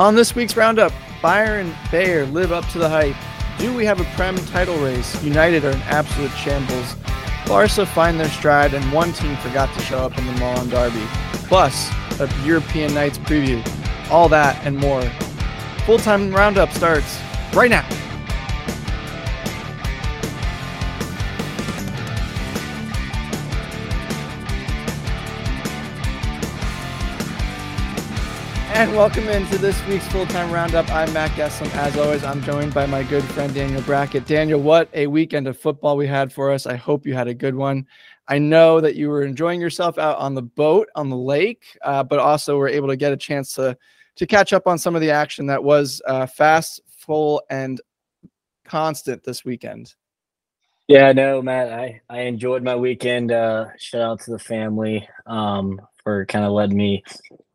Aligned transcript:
On 0.00 0.14
this 0.14 0.34
week's 0.34 0.56
roundup, 0.56 0.94
and 1.22 1.76
Bayer 1.90 2.24
live 2.24 2.52
up 2.52 2.66
to 2.70 2.78
the 2.78 2.88
hype. 2.88 3.14
Do 3.58 3.76
we 3.76 3.84
have 3.84 4.00
a 4.00 4.04
Prem 4.16 4.34
title 4.46 4.78
race? 4.78 5.22
United 5.22 5.62
are 5.62 5.72
in 5.72 5.80
absolute 5.82 6.30
shambles. 6.30 6.96
Barca 7.46 7.84
find 7.84 8.18
their 8.18 8.30
stride, 8.30 8.72
and 8.72 8.92
one 8.94 9.12
team 9.12 9.36
forgot 9.36 9.70
to 9.74 9.80
show 9.82 9.98
up 9.98 10.16
in 10.16 10.24
the 10.24 10.32
Milan 10.32 10.70
Derby. 10.70 11.06
Plus, 11.48 11.90
a 12.18 12.30
European 12.46 12.94
Nights 12.94 13.18
preview. 13.18 13.62
All 14.10 14.30
that 14.30 14.64
and 14.64 14.74
more. 14.78 15.02
Full 15.84 15.98
time 15.98 16.32
roundup 16.32 16.72
starts 16.72 17.20
right 17.52 17.68
now. 17.68 17.86
And 28.80 28.96
welcome 28.96 29.28
into 29.28 29.58
this 29.58 29.78
week's 29.86 30.08
full 30.08 30.24
time 30.24 30.50
roundup. 30.50 30.90
I'm 30.90 31.12
Matt 31.12 31.32
Gesslin. 31.32 31.70
As 31.74 31.98
always, 31.98 32.24
I'm 32.24 32.42
joined 32.42 32.72
by 32.72 32.86
my 32.86 33.02
good 33.02 33.22
friend 33.24 33.52
Daniel 33.52 33.82
Brackett. 33.82 34.24
Daniel, 34.24 34.58
what 34.58 34.88
a 34.94 35.06
weekend 35.06 35.46
of 35.46 35.58
football 35.58 35.98
we 35.98 36.06
had 36.06 36.32
for 36.32 36.50
us. 36.50 36.64
I 36.64 36.76
hope 36.76 37.04
you 37.04 37.12
had 37.12 37.28
a 37.28 37.34
good 37.34 37.54
one. 37.54 37.86
I 38.26 38.38
know 38.38 38.80
that 38.80 38.94
you 38.94 39.10
were 39.10 39.22
enjoying 39.22 39.60
yourself 39.60 39.98
out 39.98 40.16
on 40.16 40.34
the 40.34 40.40
boat 40.40 40.88
on 40.94 41.10
the 41.10 41.16
lake, 41.16 41.76
uh, 41.82 42.02
but 42.02 42.20
also 42.20 42.56
were 42.56 42.70
able 42.70 42.88
to 42.88 42.96
get 42.96 43.12
a 43.12 43.18
chance 43.18 43.52
to 43.56 43.76
to 44.16 44.26
catch 44.26 44.54
up 44.54 44.66
on 44.66 44.78
some 44.78 44.94
of 44.94 45.02
the 45.02 45.10
action 45.10 45.44
that 45.48 45.62
was 45.62 46.00
uh, 46.06 46.24
fast, 46.24 46.80
full, 46.88 47.42
and 47.50 47.82
constant 48.64 49.22
this 49.24 49.44
weekend. 49.44 49.94
Yeah, 50.88 51.12
no, 51.12 51.42
Matt, 51.42 51.70
I, 51.70 52.00
I 52.08 52.20
enjoyed 52.22 52.62
my 52.62 52.76
weekend. 52.76 53.30
Uh, 53.30 53.66
shout 53.76 54.00
out 54.00 54.20
to 54.22 54.30
the 54.30 54.38
family 54.38 55.06
um, 55.26 55.78
for 56.02 56.24
kind 56.24 56.46
of 56.46 56.52
letting 56.52 56.78
me 56.78 57.04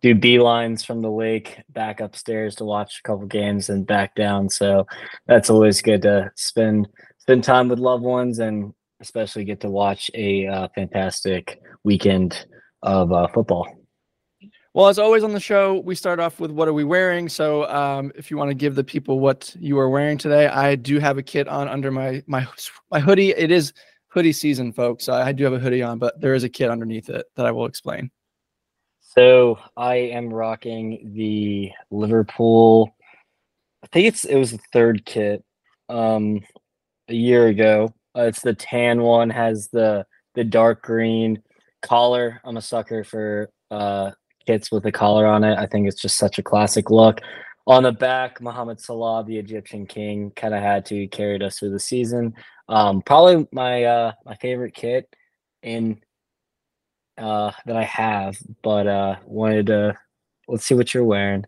do 0.05 0.13
beelines 0.13 0.85
from 0.85 1.01
the 1.01 1.09
lake 1.09 1.63
back 1.69 1.99
upstairs 1.99 2.53
to 2.53 2.63
watch 2.63 2.99
a 2.99 3.07
couple 3.07 3.25
games 3.25 3.69
and 3.69 3.87
back 3.87 4.13
down. 4.13 4.47
So 4.49 4.85
that's 5.25 5.49
always 5.49 5.81
good 5.81 6.03
to 6.03 6.31
spend 6.35 6.87
spend 7.17 7.43
time 7.43 7.69
with 7.69 7.79
loved 7.79 8.03
ones 8.03 8.37
and 8.37 8.71
especially 8.99 9.45
get 9.45 9.61
to 9.61 9.69
watch 9.71 10.11
a 10.13 10.45
uh, 10.45 10.67
fantastic 10.75 11.59
weekend 11.83 12.45
of 12.83 13.11
uh, 13.11 13.27
football. 13.33 13.67
Well, 14.75 14.89
as 14.89 14.99
always 14.99 15.23
on 15.23 15.33
the 15.33 15.39
show, 15.39 15.79
we 15.79 15.95
start 15.95 16.19
off 16.19 16.39
with 16.39 16.51
what 16.51 16.67
are 16.67 16.73
we 16.73 16.83
wearing. 16.83 17.27
So, 17.27 17.67
um, 17.69 18.11
if 18.13 18.29
you 18.29 18.37
want 18.37 18.51
to 18.51 18.55
give 18.55 18.75
the 18.75 18.83
people 18.83 19.19
what 19.19 19.55
you 19.59 19.79
are 19.79 19.89
wearing 19.89 20.19
today, 20.19 20.45
I 20.47 20.75
do 20.75 20.99
have 20.99 21.17
a 21.17 21.23
kit 21.23 21.47
on 21.47 21.67
under 21.67 21.89
my 21.89 22.21
my 22.27 22.45
my 22.91 22.99
hoodie. 22.99 23.31
It 23.31 23.49
is 23.49 23.73
hoodie 24.09 24.33
season, 24.33 24.71
folks. 24.71 25.09
I 25.09 25.31
do 25.31 25.45
have 25.45 25.53
a 25.53 25.59
hoodie 25.59 25.81
on, 25.81 25.97
but 25.97 26.21
there 26.21 26.35
is 26.35 26.43
a 26.43 26.49
kit 26.49 26.69
underneath 26.69 27.09
it 27.09 27.25
that 27.37 27.47
I 27.47 27.51
will 27.51 27.65
explain. 27.65 28.11
So, 29.17 29.57
I 29.77 29.95
am 29.95 30.33
rocking 30.33 31.13
the 31.15 31.71
Liverpool. 31.89 32.93
I 33.83 33.87
think 33.87 34.07
it's 34.07 34.25
it 34.25 34.35
was 34.35 34.51
the 34.51 34.59
third 34.73 35.05
kit 35.05 35.43
um, 35.87 36.41
a 37.07 37.13
year 37.13 37.47
ago. 37.47 37.93
Uh, 38.17 38.23
it's 38.23 38.41
the 38.41 38.53
tan 38.53 39.01
one, 39.01 39.29
has 39.29 39.69
the 39.69 40.05
the 40.33 40.43
dark 40.43 40.81
green 40.81 41.41
collar. 41.81 42.41
I'm 42.43 42.57
a 42.57 42.61
sucker 42.61 43.03
for 43.03 43.49
uh 43.71 44.11
kits 44.45 44.71
with 44.71 44.85
a 44.85 44.91
collar 44.91 45.25
on 45.25 45.43
it. 45.43 45.57
I 45.57 45.65
think 45.65 45.87
it's 45.87 46.01
just 46.01 46.17
such 46.17 46.37
a 46.37 46.43
classic 46.43 46.89
look. 46.89 47.21
On 47.67 47.83
the 47.83 47.91
back, 47.91 48.41
Mohamed 48.41 48.79
Salah, 48.79 49.23
the 49.25 49.37
Egyptian 49.37 49.87
king, 49.87 50.31
kind 50.35 50.53
of 50.53 50.61
had 50.61 50.85
to 50.87 51.07
carried 51.07 51.41
us 51.41 51.57
through 51.57 51.71
the 51.71 51.79
season. 51.79 52.33
Um, 52.67 53.01
probably 53.01 53.47
my 53.51 53.83
uh, 53.83 54.11
my 54.25 54.35
favorite 54.35 54.73
kit 54.73 55.07
in 55.63 56.01
uh, 57.17 57.51
that 57.65 57.75
I 57.75 57.83
have, 57.83 58.37
but 58.61 58.87
uh, 58.87 59.15
wanted 59.25 59.67
to 59.67 59.97
let's 60.47 60.65
see 60.65 60.75
what 60.75 60.93
you're 60.93 61.03
wearing. 61.03 61.45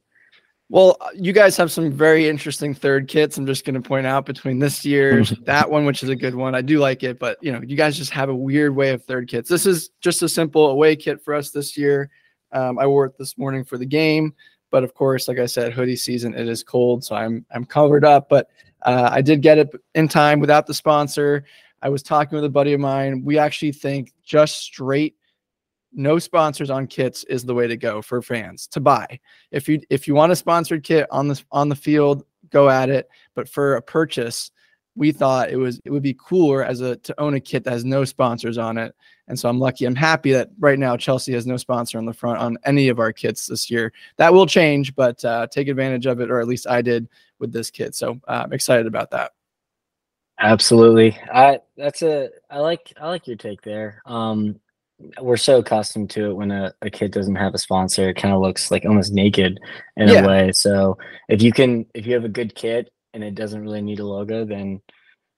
Well, 0.70 0.98
you 1.16 1.32
guys 1.32 1.56
have 1.58 1.72
some 1.72 1.92
very 1.92 2.28
interesting 2.28 2.73
third 2.73 3.08
kits. 3.08 3.38
I'm 3.38 3.46
just 3.46 3.64
going 3.64 3.82
to 3.82 3.88
point 3.88 4.06
out 4.06 4.26
between 4.26 4.60
this 4.60 4.84
year's 4.84 5.30
that 5.45 5.70
one, 5.70 5.86
which 5.86 6.04
is 6.04 6.10
a 6.10 6.16
good 6.16 6.36
one. 6.36 6.56
I 6.56 6.62
do 6.62 6.80
like 6.80 7.04
it, 7.04 7.20
but 7.20 7.38
you 7.42 7.54
know, 7.54 7.62
you 7.62 7.78
guys 7.78 7.98
just 7.98 8.12
have 8.12 8.30
a 8.30 8.36
weird 8.36 8.76
way 8.76 8.89
of 8.89 9.04
third 9.04 9.30
kits. 9.30 9.50
This 9.50 9.66
is 9.66 9.92
just 10.02 10.22
a 10.23 10.30
simple 10.30 10.67
away 10.70 10.95
kit 10.95 11.23
for 11.23 11.33
us 11.33 11.52
this 11.52 11.78
year. 11.78 12.10
Um, 12.52 12.80
I 12.80 12.88
wore 12.88 13.05
it 13.05 13.17
this 13.17 13.38
morning 13.38 13.64
for 13.64 13.78
the 13.78 13.86
game, 13.86 14.34
but 14.70 14.84
of 14.84 14.94
course, 14.94 15.28
like 15.28 15.39
I 15.39 15.45
said, 15.45 15.72
hoodie 15.72 15.95
season. 15.95 16.34
It 16.34 16.49
is 16.49 16.64
cold, 16.64 17.04
so 17.04 17.16
I'm 17.16 17.45
I'm 17.52 17.64
covered 17.64 18.04
up. 18.04 18.28
But 18.28 18.49
uh, 18.82 19.10
I 19.11 19.22
did 19.22 19.42
get 19.42 19.58
it 19.58 19.70
in 19.95 20.08
time 20.08 20.39
without 20.39 20.67
the 20.67 20.73
sponsor. 20.73 21.45
I 21.82 21.89
was 21.89 22.04
talking 22.04 22.36
with 22.36 22.45
a 22.45 22.49
buddy 22.49 22.73
of 22.73 22.80
mine. 22.80 23.23
We 23.23 23.38
actually 23.38 23.72
think 23.72 24.11
just 24.23 24.60
straight 24.60 25.16
no 25.98 26.20
sponsors 26.20 26.70
on 26.70 26.88
kits 26.88 27.24
is 27.26 27.44
the 27.44 27.54
way 27.54 27.68
to 27.68 27.76
go 27.76 28.02
for 28.02 28.22
fans 28.22 28.68
to 28.68 28.80
buy. 28.80 29.20
If 29.52 29.68
you 29.68 29.82
if 29.90 30.08
you 30.08 30.16
want 30.16 30.32
a 30.32 30.36
sponsored 30.36 30.84
kit 30.84 31.08
on 31.12 31.28
the 31.28 31.42
on 31.52 31.70
the 31.70 31.76
field, 31.76 32.24
go 32.50 32.70
at 32.70 32.90
it. 32.90 33.10
But 33.36 33.50
for 33.50 33.76
a 33.76 33.82
purchase, 33.82 34.52
we 34.96 35.12
thought 35.12 35.50
it 35.50 35.58
was 35.58 35.82
it 35.86 35.92
would 35.92 36.04
be 36.04 36.14
cooler 36.14 36.64
as 36.64 36.82
a 36.82 36.96
to 36.98 37.20
own 37.20 37.34
a 37.34 37.40
kit 37.40 37.64
that 37.64 37.72
has 37.72 37.86
no 37.86 38.06
sponsors 38.06 38.58
on 38.58 38.78
it. 38.78 38.96
And 39.28 39.38
so 39.38 39.50
I'm 39.50 39.60
lucky. 39.60 39.86
I'm 39.86 39.96
happy 39.96 40.32
that 40.32 40.50
right 40.60 40.80
now 40.80 40.96
Chelsea 40.96 41.34
has 41.34 41.46
no 41.46 41.58
sponsor 41.58 41.98
on 41.98 42.06
the 42.06 42.14
front 42.14 42.40
on 42.40 42.58
any 42.66 42.90
of 42.90 43.00
our 43.00 43.12
kits 43.12 43.48
this 43.48 43.70
year. 43.70 43.92
That 44.18 44.34
will 44.34 44.46
change, 44.46 44.96
but 44.96 45.24
uh, 45.26 45.48
take 45.48 45.68
advantage 45.68 46.06
of 46.06 46.22
it, 46.22 46.32
or 46.32 46.40
at 46.40 46.48
least 46.48 46.68
I 46.68 46.82
did 46.82 47.10
with 47.40 47.52
this 47.52 47.70
kit. 47.70 47.94
So 47.94 48.20
uh, 48.28 48.44
I'm 48.46 48.54
excited 48.54 48.88
about 48.88 49.12
that. 49.12 49.32
Absolutely. 50.40 51.18
I 51.34 51.60
that's 51.76 52.04
a 52.04 52.30
I 52.50 52.60
like 52.60 52.94
I 53.00 53.08
like 53.08 53.28
your 53.28 53.38
take 53.38 53.62
there. 53.64 54.02
Um 54.06 54.60
we're 55.22 55.38
so 55.38 55.60
accustomed 55.60 56.10
to 56.12 56.32
it 56.32 56.34
when 56.34 56.52
a, 56.52 56.74
a 56.82 56.90
kid 56.90 57.12
doesn't 57.12 57.36
have 57.36 57.54
a 57.54 57.60
sponsor, 57.60 58.10
it 58.10 58.16
kind 58.16 58.34
of 58.34 58.42
looks 58.42 58.72
like 58.72 58.86
almost 58.86 59.14
naked 59.14 59.60
in 59.96 60.08
yeah. 60.08 60.24
a 60.24 60.28
way. 60.28 60.52
So 60.52 60.98
if 61.30 61.42
you 61.42 61.52
can 61.52 61.86
if 61.94 62.06
you 62.06 62.14
have 62.16 62.26
a 62.26 62.30
good 62.30 62.56
kit 62.56 62.92
and 63.14 63.24
it 63.24 63.36
doesn't 63.36 63.62
really 63.62 63.82
need 63.82 64.00
a 64.00 64.06
logo, 64.06 64.46
then 64.46 64.82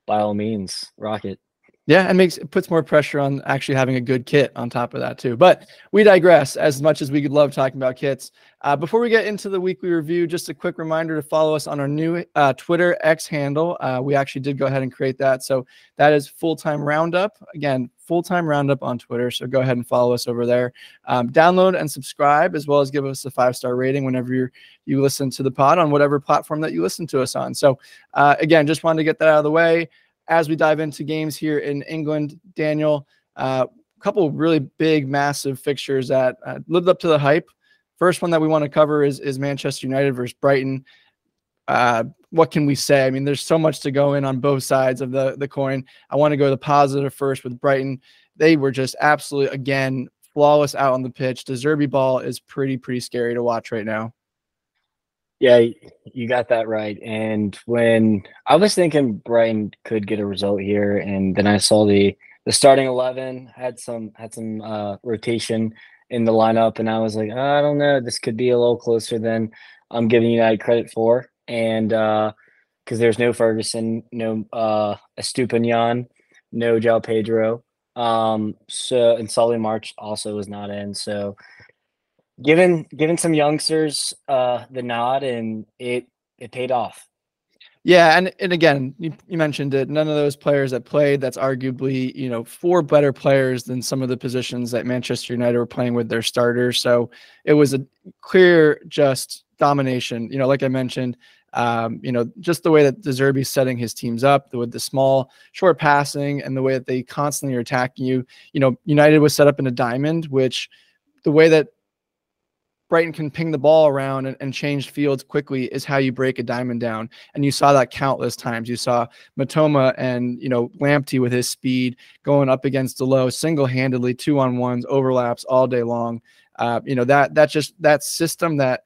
by 0.08 0.20
all 0.20 0.34
means, 0.34 0.86
rock 0.98 1.26
it. 1.26 1.40
Yeah, 1.90 2.06
and 2.08 2.16
makes 2.20 2.38
it 2.38 2.52
puts 2.52 2.70
more 2.70 2.84
pressure 2.84 3.20
on 3.20 3.42
actually 3.48 3.74
having 3.74 3.96
a 3.96 4.00
good 4.00 4.28
kit 4.28 4.52
on 4.56 4.70
top 4.70 4.94
of 4.94 5.00
that 5.00 5.18
too. 5.18 5.36
But 5.36 5.68
we 5.92 6.04
digress. 6.04 6.56
As 6.56 6.84
much 6.84 7.02
as 7.02 7.12
we 7.12 7.20
could 7.20 7.32
love 7.32 7.52
talking 7.52 7.80
about 7.80 7.96
kits, 7.96 8.32
uh, 8.62 8.76
before 8.76 9.00
we 9.00 9.10
get 9.10 9.26
into 9.26 9.50
the 9.50 9.60
weekly 9.60 9.90
review, 9.90 10.28
just 10.28 10.50
a 10.50 10.54
quick 10.54 10.78
reminder 10.78 11.16
to 11.16 11.24
follow 11.24 11.56
us 11.56 11.66
on 11.66 11.80
our 11.80 11.88
new 11.88 12.24
uh, 12.36 12.54
Twitter 12.54 12.96
X 13.02 13.26
handle. 13.26 13.76
Uh, 13.80 14.00
we 14.04 14.14
actually 14.14 14.42
did 14.42 14.56
go 14.56 14.68
ahead 14.68 14.84
and 14.84 14.94
create 14.94 15.18
that, 15.18 15.42
so 15.42 15.66
that 15.96 16.14
is 16.14 16.28
full 16.28 16.56
time 16.56 16.80
roundup. 16.80 17.36
Again, 17.56 17.90
full 17.98 18.22
time 18.22 18.46
roundup 18.46 18.84
on 18.84 19.00
Twitter. 19.00 19.32
So 19.32 19.48
go 19.48 19.62
ahead 19.62 19.78
and 19.78 19.88
follow 19.88 20.14
us 20.14 20.28
over 20.28 20.46
there. 20.46 20.74
Um, 21.08 21.32
download 21.32 21.76
and 21.76 21.90
subscribe, 21.90 22.56
as 22.56 22.68
well 22.68 22.82
as 22.82 22.92
give 22.92 23.06
us 23.06 23.26
a 23.26 23.32
five 23.32 23.56
star 23.56 23.76
rating 23.76 24.06
whenever 24.06 24.32
you 24.32 24.50
you 24.86 25.02
listen 25.02 25.32
to 25.32 25.42
the 25.42 25.50
pod 25.50 25.80
on 25.80 25.90
whatever 25.90 26.20
platform 26.20 26.62
that 26.62 26.72
you 26.72 26.84
listen 26.84 27.08
to 27.08 27.20
us 27.20 27.36
on. 27.36 27.56
So 27.56 27.80
uh, 28.14 28.36
again, 28.40 28.68
just 28.68 28.84
wanted 28.84 28.98
to 28.98 29.06
get 29.06 29.18
that 29.18 29.28
out 29.28 29.40
of 29.40 29.44
the 29.44 29.50
way 29.50 29.90
as 30.30 30.48
we 30.48 30.56
dive 30.56 30.80
into 30.80 31.04
games 31.04 31.36
here 31.36 31.60
in 31.60 31.82
England, 31.84 32.40
Daniel, 32.56 33.08
a 33.36 33.42
uh, 33.42 33.66
couple 34.00 34.32
really 34.32 34.60
big, 34.60 35.08
massive 35.08 35.60
fixtures 35.60 36.08
that 36.08 36.38
uh, 36.46 36.60
lived 36.68 36.88
up 36.88 37.00
to 37.00 37.08
the 37.08 37.20
hype. 37.20 37.50
First 37.98 38.22
one 38.22 38.32
that 38.32 38.40
we 38.40 38.48
want 38.48 38.64
to 38.64 38.70
cover 38.70 39.04
is 39.04 39.20
is 39.20 39.38
Manchester 39.40 39.88
United 39.88 40.16
versus 40.16 40.36
Brighton. 40.40 40.86
Uh, 41.68 42.06
what 42.30 42.52
can 42.52 42.66
we 42.66 42.76
say? 42.76 43.06
I 43.06 43.10
mean, 43.10 43.26
there's 43.26 43.42
so 43.42 43.58
much 43.58 43.82
to 43.82 43.92
go 43.92 44.14
in 44.14 44.24
on 44.24 44.40
both 44.40 44.64
sides 44.64 45.02
of 45.02 45.12
the 45.12 45.36
the 45.38 45.48
coin. 45.48 45.84
I 46.10 46.16
want 46.16 46.32
to 46.32 46.38
go 46.38 46.50
the 46.50 46.58
positive 46.58 47.14
first 47.14 47.44
with 47.44 47.60
Brighton. 47.60 48.00
They 48.38 48.56
were 48.56 48.72
just 48.72 48.96
absolutely 49.02 49.54
again 49.54 50.08
flawless 50.34 50.76
out 50.76 50.94
on 50.94 51.02
the 51.02 51.10
pitch. 51.10 51.44
De 51.44 51.54
Zerbi 51.54 51.90
ball 51.90 52.20
is 52.20 52.40
pretty 52.40 52.78
pretty 52.78 53.02
scary 53.02 53.34
to 53.34 53.44
watch 53.44 53.72
right 53.72 53.86
now. 53.86 54.14
Yeah, 55.40 55.64
you 56.14 56.28
got 56.28 56.50
that 56.50 56.68
right. 56.68 57.00
And 57.02 57.58
when 57.66 58.24
I 58.46 58.58
was 58.58 58.76
thinking 58.76 59.14
Brighton 59.14 59.72
could 59.86 60.06
get 60.06 60.20
a 60.20 60.26
result 60.26 60.60
here, 60.62 60.98
and 60.98 61.36
then 61.36 61.48
I 61.48 61.58
saw 61.58 61.86
the 61.86 62.18
the 62.46 62.52
starting 62.52 62.88
eleven 62.88 63.48
had 63.56 63.80
some 63.80 64.12
had 64.16 64.34
some 64.34 64.62
uh, 64.62 64.98
rotation 65.04 65.74
in 66.10 66.26
the 66.26 66.34
lineup, 66.34 66.80
and 66.80 66.90
I 66.90 67.00
was 67.00 67.16
like, 67.16 67.32
I 67.32 67.62
don't 67.62 67.78
know, 67.78 68.02
this 68.02 68.20
could 68.20 68.36
be 68.36 68.50
a 68.50 68.58
little 68.58 68.78
closer 68.78 69.18
than 69.20 69.52
I'm 69.92 70.08
giving 70.10 70.30
United 70.32 70.60
credit 70.60 70.92
for, 70.92 71.30
and 71.48 71.90
because 71.90 72.34
uh, 72.92 72.98
there's 72.98 73.20
no 73.20 73.32
Ferguson, 73.32 74.04
no 74.12 74.46
uh, 74.52 74.96
Estupiñán, 75.18 76.08
no 76.52 76.80
João 76.80 77.02
Pedro, 77.04 77.64
um, 77.96 78.56
so 78.68 79.16
and 79.16 79.32
Solly 79.32 79.58
March 79.58 79.94
also 79.98 80.36
was 80.36 80.50
not 80.50 80.70
in, 80.70 80.94
so 80.94 81.38
given 82.42 82.84
given 82.96 83.18
some 83.18 83.34
youngsters 83.34 84.14
uh, 84.28 84.66
the 84.72 84.82
nod, 84.82 85.24
and 85.24 85.66
it 85.78 86.08
it 86.38 86.52
paid 86.52 86.72
off. 86.72 87.08
Yeah, 87.84 88.18
and 88.18 88.34
and 88.40 88.52
again, 88.52 88.94
you, 89.00 89.14
you 89.28 89.38
mentioned 89.38 89.74
it. 89.74 89.90
None 89.90 90.08
of 90.08 90.16
those 90.16 90.36
players 90.36 90.72
that 90.72 90.86
played. 90.86 91.22
That's 91.22 91.38
arguably 91.38 92.14
you 92.14 92.30
know 92.30 92.44
four 92.44 92.82
better 92.82 93.14
players 93.14 93.64
than 93.64 93.82
some 93.82 94.02
of 94.02 94.10
the 94.10 94.18
positions 94.18 94.72
that 94.72 94.86
Manchester 94.86 95.34
United 95.34 95.58
were 95.58 95.66
playing 95.66 95.94
with 95.94 96.10
their 96.10 96.22
starters. 96.22 96.80
So 96.80 97.10
it 97.46 97.54
was 97.54 97.74
a 97.74 97.86
clear 98.22 98.82
just 98.88 99.46
domination. 99.58 100.30
You 100.30 100.40
know, 100.40 100.48
like 100.48 100.62
I 100.62 100.68
mentioned, 100.68 101.18
um, 101.54 102.00
you 102.04 102.12
know, 102.12 102.30
just 102.40 102.64
the 102.64 102.72
way 102.72 102.84
that 102.84 103.02
De 103.02 103.12
Zerbi's 103.12 103.50
setting 103.50 103.78
his 103.78 103.94
teams 103.94 104.24
up 104.24 104.54
with 104.54 104.72
the 104.72 104.80
small, 104.80 105.32
short 105.54 105.80
passing 105.80 106.42
and 106.42 106.56
the 106.56 106.62
way 106.62 106.74
that 106.74 106.86
they 106.86 107.02
constantly 107.02 107.56
are 107.56 107.62
attacking 107.62 108.06
you. 108.06 108.26
You 108.52 108.60
know, 108.60 108.78
United 108.86 109.20
was 109.20 109.34
set 109.34 109.48
up 109.48 109.60
in 109.60 109.68
a 109.68 109.72
diamond, 109.72 110.26
which 110.26 110.70
the 111.24 111.32
way 111.32 111.50
that 111.50 111.70
Brighton 112.90 113.14
can 113.14 113.30
ping 113.30 113.52
the 113.52 113.58
ball 113.58 113.88
around 113.88 114.26
and, 114.26 114.36
and, 114.40 114.52
change 114.52 114.90
fields 114.90 115.24
quickly 115.24 115.66
is 115.66 115.86
how 115.86 115.98
you 115.98 116.12
break 116.12 116.40
a 116.40 116.44
diamond 116.44 116.82
down. 116.82 117.08
And 117.36 117.46
you 117.46 117.52
saw 117.52 117.72
that 117.72 117.92
countless 117.92 118.36
times. 118.36 118.68
You 118.68 118.76
saw 118.76 119.06
Mitoma 119.38 119.94
and 119.98 120.42
you 120.42 120.50
know 120.50 120.70
Lamptey 120.82 121.22
with 121.22 121.32
his 121.32 121.48
speed 121.48 121.96
going 122.24 122.50
up 122.50 122.66
against 122.66 122.98
the 122.98 123.06
low 123.06 123.30
single 123.30 123.68
handedly, 123.68 124.14
two 124.16 124.40
on 124.40 124.58
ones, 124.58 124.86
overlaps 124.90 125.44
all 125.46 125.68
day 125.68 125.84
long. 125.84 126.22
Uh, 126.58 126.82
you 126.84 126.96
know 126.96 127.06
that 127.06 127.36
that 127.36 127.50
just 127.50 127.74
that 127.82 128.04
system 128.04 128.58
that 128.58 128.84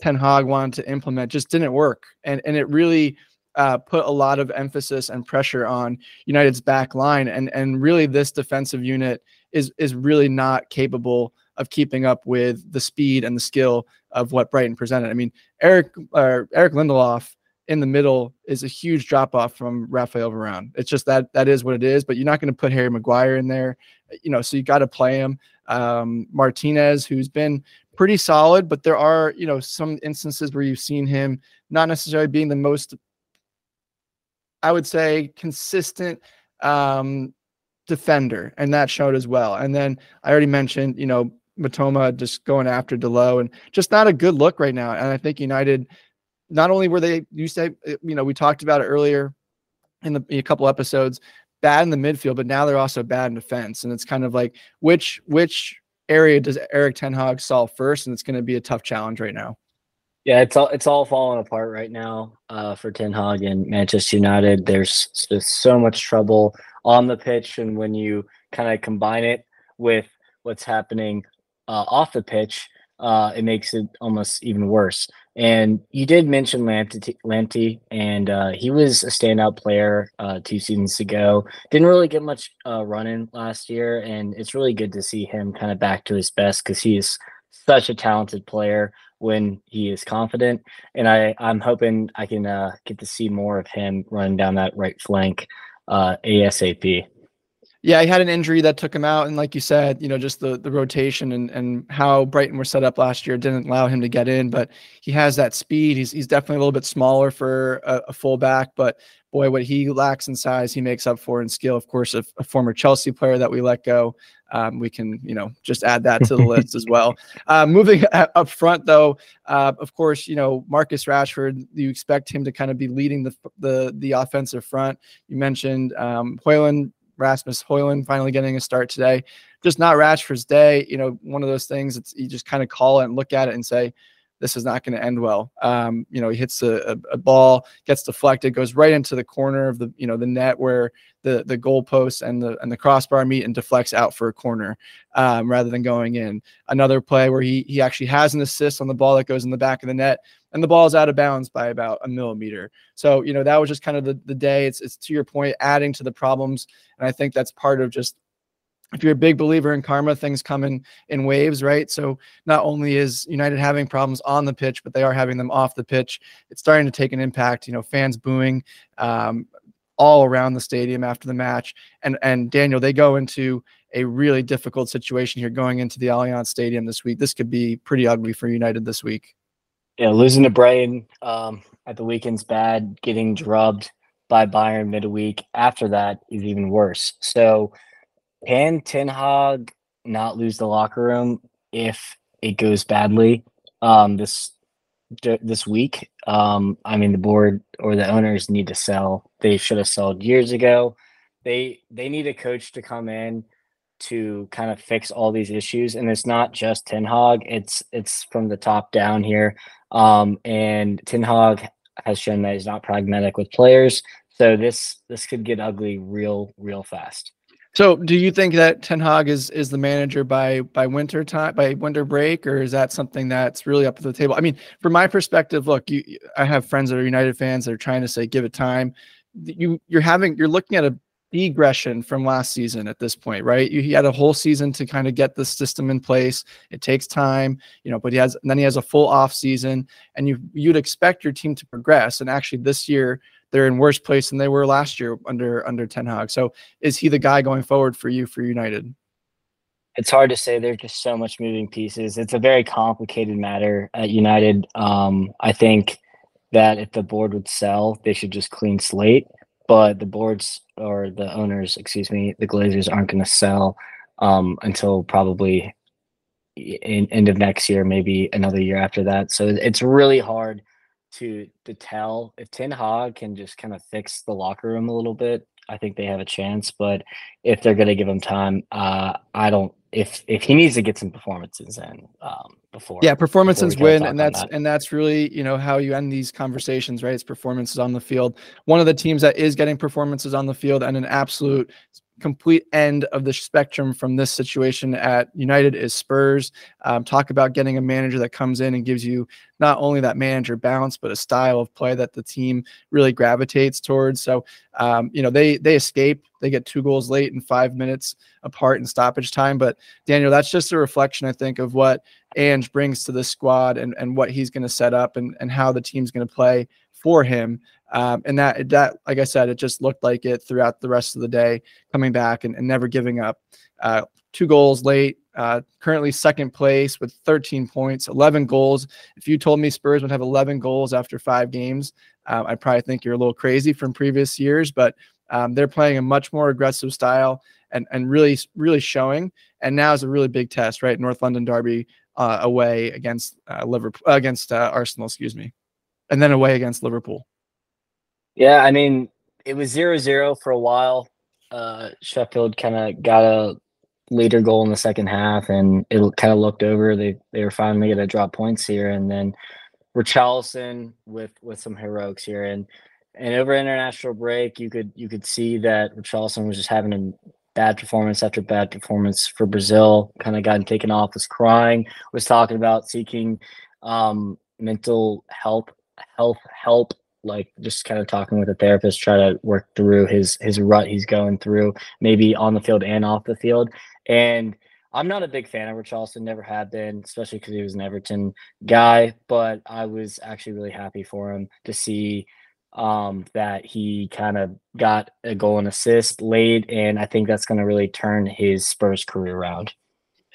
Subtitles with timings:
[0.00, 3.16] Ten Hag wanted to implement just didn't work, and and it really
[3.56, 8.06] uh, put a lot of emphasis and pressure on United's back line, and and really
[8.06, 9.22] this defensive unit
[9.52, 14.32] is is really not capable of keeping up with the speed and the skill of
[14.32, 15.10] what Brighton presented.
[15.10, 17.34] I mean, Eric uh, Eric Lindelof
[17.68, 20.70] in the middle is a huge drop off from Rafael Varane.
[20.74, 22.04] It's just that that is what it is.
[22.04, 23.76] But you're not going to put Harry Maguire in there,
[24.22, 24.42] you know.
[24.42, 25.38] So you got to play him.
[25.68, 27.62] Um, Martinez, who's been
[27.96, 31.40] pretty solid, but there are you know some instances where you've seen him
[31.70, 32.94] not necessarily being the most,
[34.62, 36.20] I would say, consistent
[36.62, 37.32] um,
[37.86, 39.54] defender, and that showed as well.
[39.54, 41.30] And then I already mentioned, you know,
[41.62, 44.92] Mitoma just going after Dalot and just not a good look right now.
[44.92, 45.86] And I think United,
[46.50, 49.32] not only were they, you say, uh, you know, we talked about it earlier
[50.02, 51.20] in the in a couple episodes,
[51.60, 53.84] bad in the midfield, but now they're also bad in defense.
[53.84, 55.76] And it's kind of like which which
[56.08, 58.06] area does Eric Ten Hag solve first?
[58.06, 59.56] And it's going to be a tough challenge right now.
[60.24, 64.16] Yeah, it's all it's all falling apart right now uh, for Ten Hag and Manchester
[64.16, 64.66] United.
[64.66, 66.54] There's just so much trouble
[66.84, 69.44] on the pitch, and when you kind of combine it
[69.78, 70.06] with
[70.44, 71.24] what's happening
[71.68, 72.68] uh, off the pitch,
[72.98, 75.08] uh, it makes it almost even worse.
[75.34, 81.00] And you did mention Lamptey, and uh, he was a standout player uh, two seasons
[81.00, 81.44] ago.
[81.70, 85.52] Didn't really get much uh, running last year, and it's really good to see him
[85.52, 87.18] kind of back to his best because he is
[87.50, 90.62] such a talented player when he is confident.
[90.94, 94.56] And I, I'm hoping I can uh, get to see more of him running down
[94.56, 95.46] that right flank
[95.88, 97.06] uh, ASAP.
[97.84, 100.16] Yeah, he had an injury that took him out, and like you said, you know,
[100.16, 103.88] just the the rotation and and how Brighton were set up last year didn't allow
[103.88, 104.50] him to get in.
[104.50, 104.70] But
[105.00, 105.96] he has that speed.
[105.96, 108.98] He's he's definitely a little bit smaller for a, a fullback, but
[109.32, 111.74] boy, what he lacks in size, he makes up for in skill.
[111.74, 114.14] Of course, a, a former Chelsea player that we let go,
[114.52, 117.16] um, we can you know just add that to the list as well.
[117.48, 121.66] Uh, moving up front, though, uh, of course, you know Marcus Rashford.
[121.74, 125.00] You expect him to kind of be leading the the the offensive front.
[125.26, 129.24] You mentioned um, Højlund Rasmus Højlund finally getting a start today.
[129.62, 130.86] Just not Rashford's day.
[130.88, 131.96] You know, one of those things.
[131.96, 133.94] It's you just kind of call it and look at it and say,
[134.42, 135.52] this is not going to end well.
[135.62, 139.68] Um, you know, he hits a, a, ball, gets deflected, goes right into the corner
[139.68, 140.90] of the you know the net where
[141.22, 144.76] the the goalpost and the and the crossbar meet and deflects out for a corner
[145.14, 146.42] um, rather than going in.
[146.66, 149.50] Another play where he he actually has an assist on the ball that goes in
[149.50, 150.18] the back of the net
[150.52, 152.70] and the ball is out of bounds by about a millimeter.
[152.96, 154.66] So you know that was just kind of the the day.
[154.66, 156.66] It's it's to your point, adding to the problems,
[156.98, 158.16] and I think that's part of just
[158.92, 161.90] if you're a big believer in karma, things come in in waves, right?
[161.90, 165.50] So not only is United having problems on the pitch, but they are having them
[165.50, 166.20] off the pitch.
[166.50, 167.66] It's starting to take an impact.
[167.66, 168.62] You know, fans booing
[168.98, 169.46] um,
[169.96, 174.42] all around the stadium after the match, and and Daniel, they go into a really
[174.42, 177.18] difficult situation here going into the Allianz Stadium this week.
[177.18, 179.34] This could be pretty ugly for United this week.
[179.98, 182.98] Yeah, losing to Brighton um, at the weekend's bad.
[183.02, 183.90] Getting drubbed
[184.28, 187.12] by Bayern midweek after that is even worse.
[187.20, 187.72] So
[188.46, 189.72] can Ten Hag
[190.04, 191.40] not lose the locker room
[191.70, 193.44] if it goes badly
[193.80, 194.52] um, this
[195.42, 196.10] this week?
[196.26, 199.30] Um, I mean, the board or the owners need to sell.
[199.40, 200.96] They should have sold years ago.
[201.44, 203.44] They they need a coach to come in
[204.00, 207.42] to kind of fix all these issues, and it's not just Ten Hag.
[207.46, 209.56] It's it's from the top down here.
[209.90, 211.68] Um, and Ten Hag
[212.04, 214.02] has shown that he's not pragmatic with players.
[214.30, 217.32] So this this could get ugly real real fast.
[217.74, 221.54] So, do you think that Ten Hag is is the manager by by winter time
[221.54, 224.34] by winter break, or is that something that's really up to the table?
[224.34, 226.02] I mean, from my perspective, look, you,
[226.36, 228.94] I have friends that are United fans that are trying to say give it time.
[229.42, 230.94] You you're having you're looking at a
[231.32, 233.70] degression from last season at this point, right?
[233.70, 236.44] You, he had a whole season to kind of get the system in place.
[236.70, 239.88] It takes time, you know, but he has then he has a full off season,
[240.14, 242.20] and you you'd expect your team to progress.
[242.20, 243.20] And actually, this year
[243.52, 246.30] they're in worse place than they were last year under under Ten Hag.
[246.30, 248.92] So is he the guy going forward for you for United?
[249.96, 250.58] It's hard to say.
[250.58, 252.16] There's just so much moving pieces.
[252.16, 254.66] It's a very complicated matter at United.
[254.74, 255.98] Um, I think
[256.52, 259.26] that if the board would sell, they should just clean slate.
[259.68, 263.76] But the boards or the owners, excuse me, the Glazers aren't going to sell
[264.18, 265.74] um, until probably
[266.56, 269.30] in end of next year, maybe another year after that.
[269.30, 270.62] So it's really hard
[271.12, 274.96] to to tell if Ten Hag can just kind of fix the locker room a
[274.96, 275.46] little bit.
[275.68, 277.02] I think they have a chance, but
[277.44, 280.82] if they're going to give him time, uh, I don't if if he needs to
[280.82, 283.00] get some performances in um, before.
[283.02, 284.52] Yeah, performances before win, and that's that.
[284.52, 287.14] and that's really you know how you end these conversations, right?
[287.14, 288.38] It's performances on the field.
[288.64, 291.70] One of the teams that is getting performances on the field and an absolute
[292.22, 296.52] complete end of the spectrum from this situation at United is Spurs.
[296.84, 300.16] Um, talk about getting a manager that comes in and gives you not only that
[300.16, 304.22] manager bounce, but a style of play that the team really gravitates towards.
[304.22, 304.44] So,
[304.78, 306.24] um, you know, they they escape.
[306.40, 309.58] They get two goals late and five minutes apart in stoppage time.
[309.58, 312.04] But Daniel, that's just a reflection, I think, of what
[312.36, 315.52] Ange brings to the squad and, and what he's going to set up and, and
[315.52, 317.60] how the team's going to play for him.
[317.92, 321.14] Um, and that that like I said, it just looked like it throughout the rest
[321.14, 323.38] of the day, coming back and, and never giving up.
[323.80, 328.86] Uh, two goals late, uh, currently second place with 13 points, 11 goals.
[329.16, 331.92] If you told me Spurs would have 11 goals after five games,
[332.26, 334.72] um, I probably think you're a little crazy from previous years.
[334.72, 334.94] But
[335.30, 339.32] um, they're playing a much more aggressive style and and really really showing.
[339.60, 340.98] And now is a really big test, right?
[340.98, 345.52] North London Derby uh, away against uh, Liverpool against uh, Arsenal, excuse me,
[346.10, 347.26] and then away against Liverpool.
[348.34, 349.08] Yeah, I mean,
[349.44, 351.08] it was zero zero for a while.
[351.50, 353.56] Uh, Sheffield kind of got a
[354.10, 356.96] later goal in the second half, and it kind of looked over.
[356.96, 359.34] They they were finally going to drop points here, and then
[359.96, 362.66] Richarlison with with some heroics here, and
[363.14, 367.28] and over international break, you could you could see that Richarlison was just having a
[367.54, 370.12] bad performance after bad performance for Brazil.
[370.20, 373.38] Kind of gotten taken off, was crying, was talking about seeking
[373.82, 375.68] um, mental health
[376.16, 380.36] health help like just kind of talking with a therapist, try to work through his
[380.40, 383.70] his rut he's going through, maybe on the field and off the field.
[384.06, 384.56] And
[384.92, 387.80] I'm not a big fan of Richarlison, never have been, especially because he was an
[387.80, 388.34] Everton
[388.66, 389.14] guy.
[389.28, 392.26] But I was actually really happy for him to see
[392.74, 397.46] um, that he kind of got a goal and assist late, and I think that's
[397.46, 399.72] going to really turn his Spurs career around.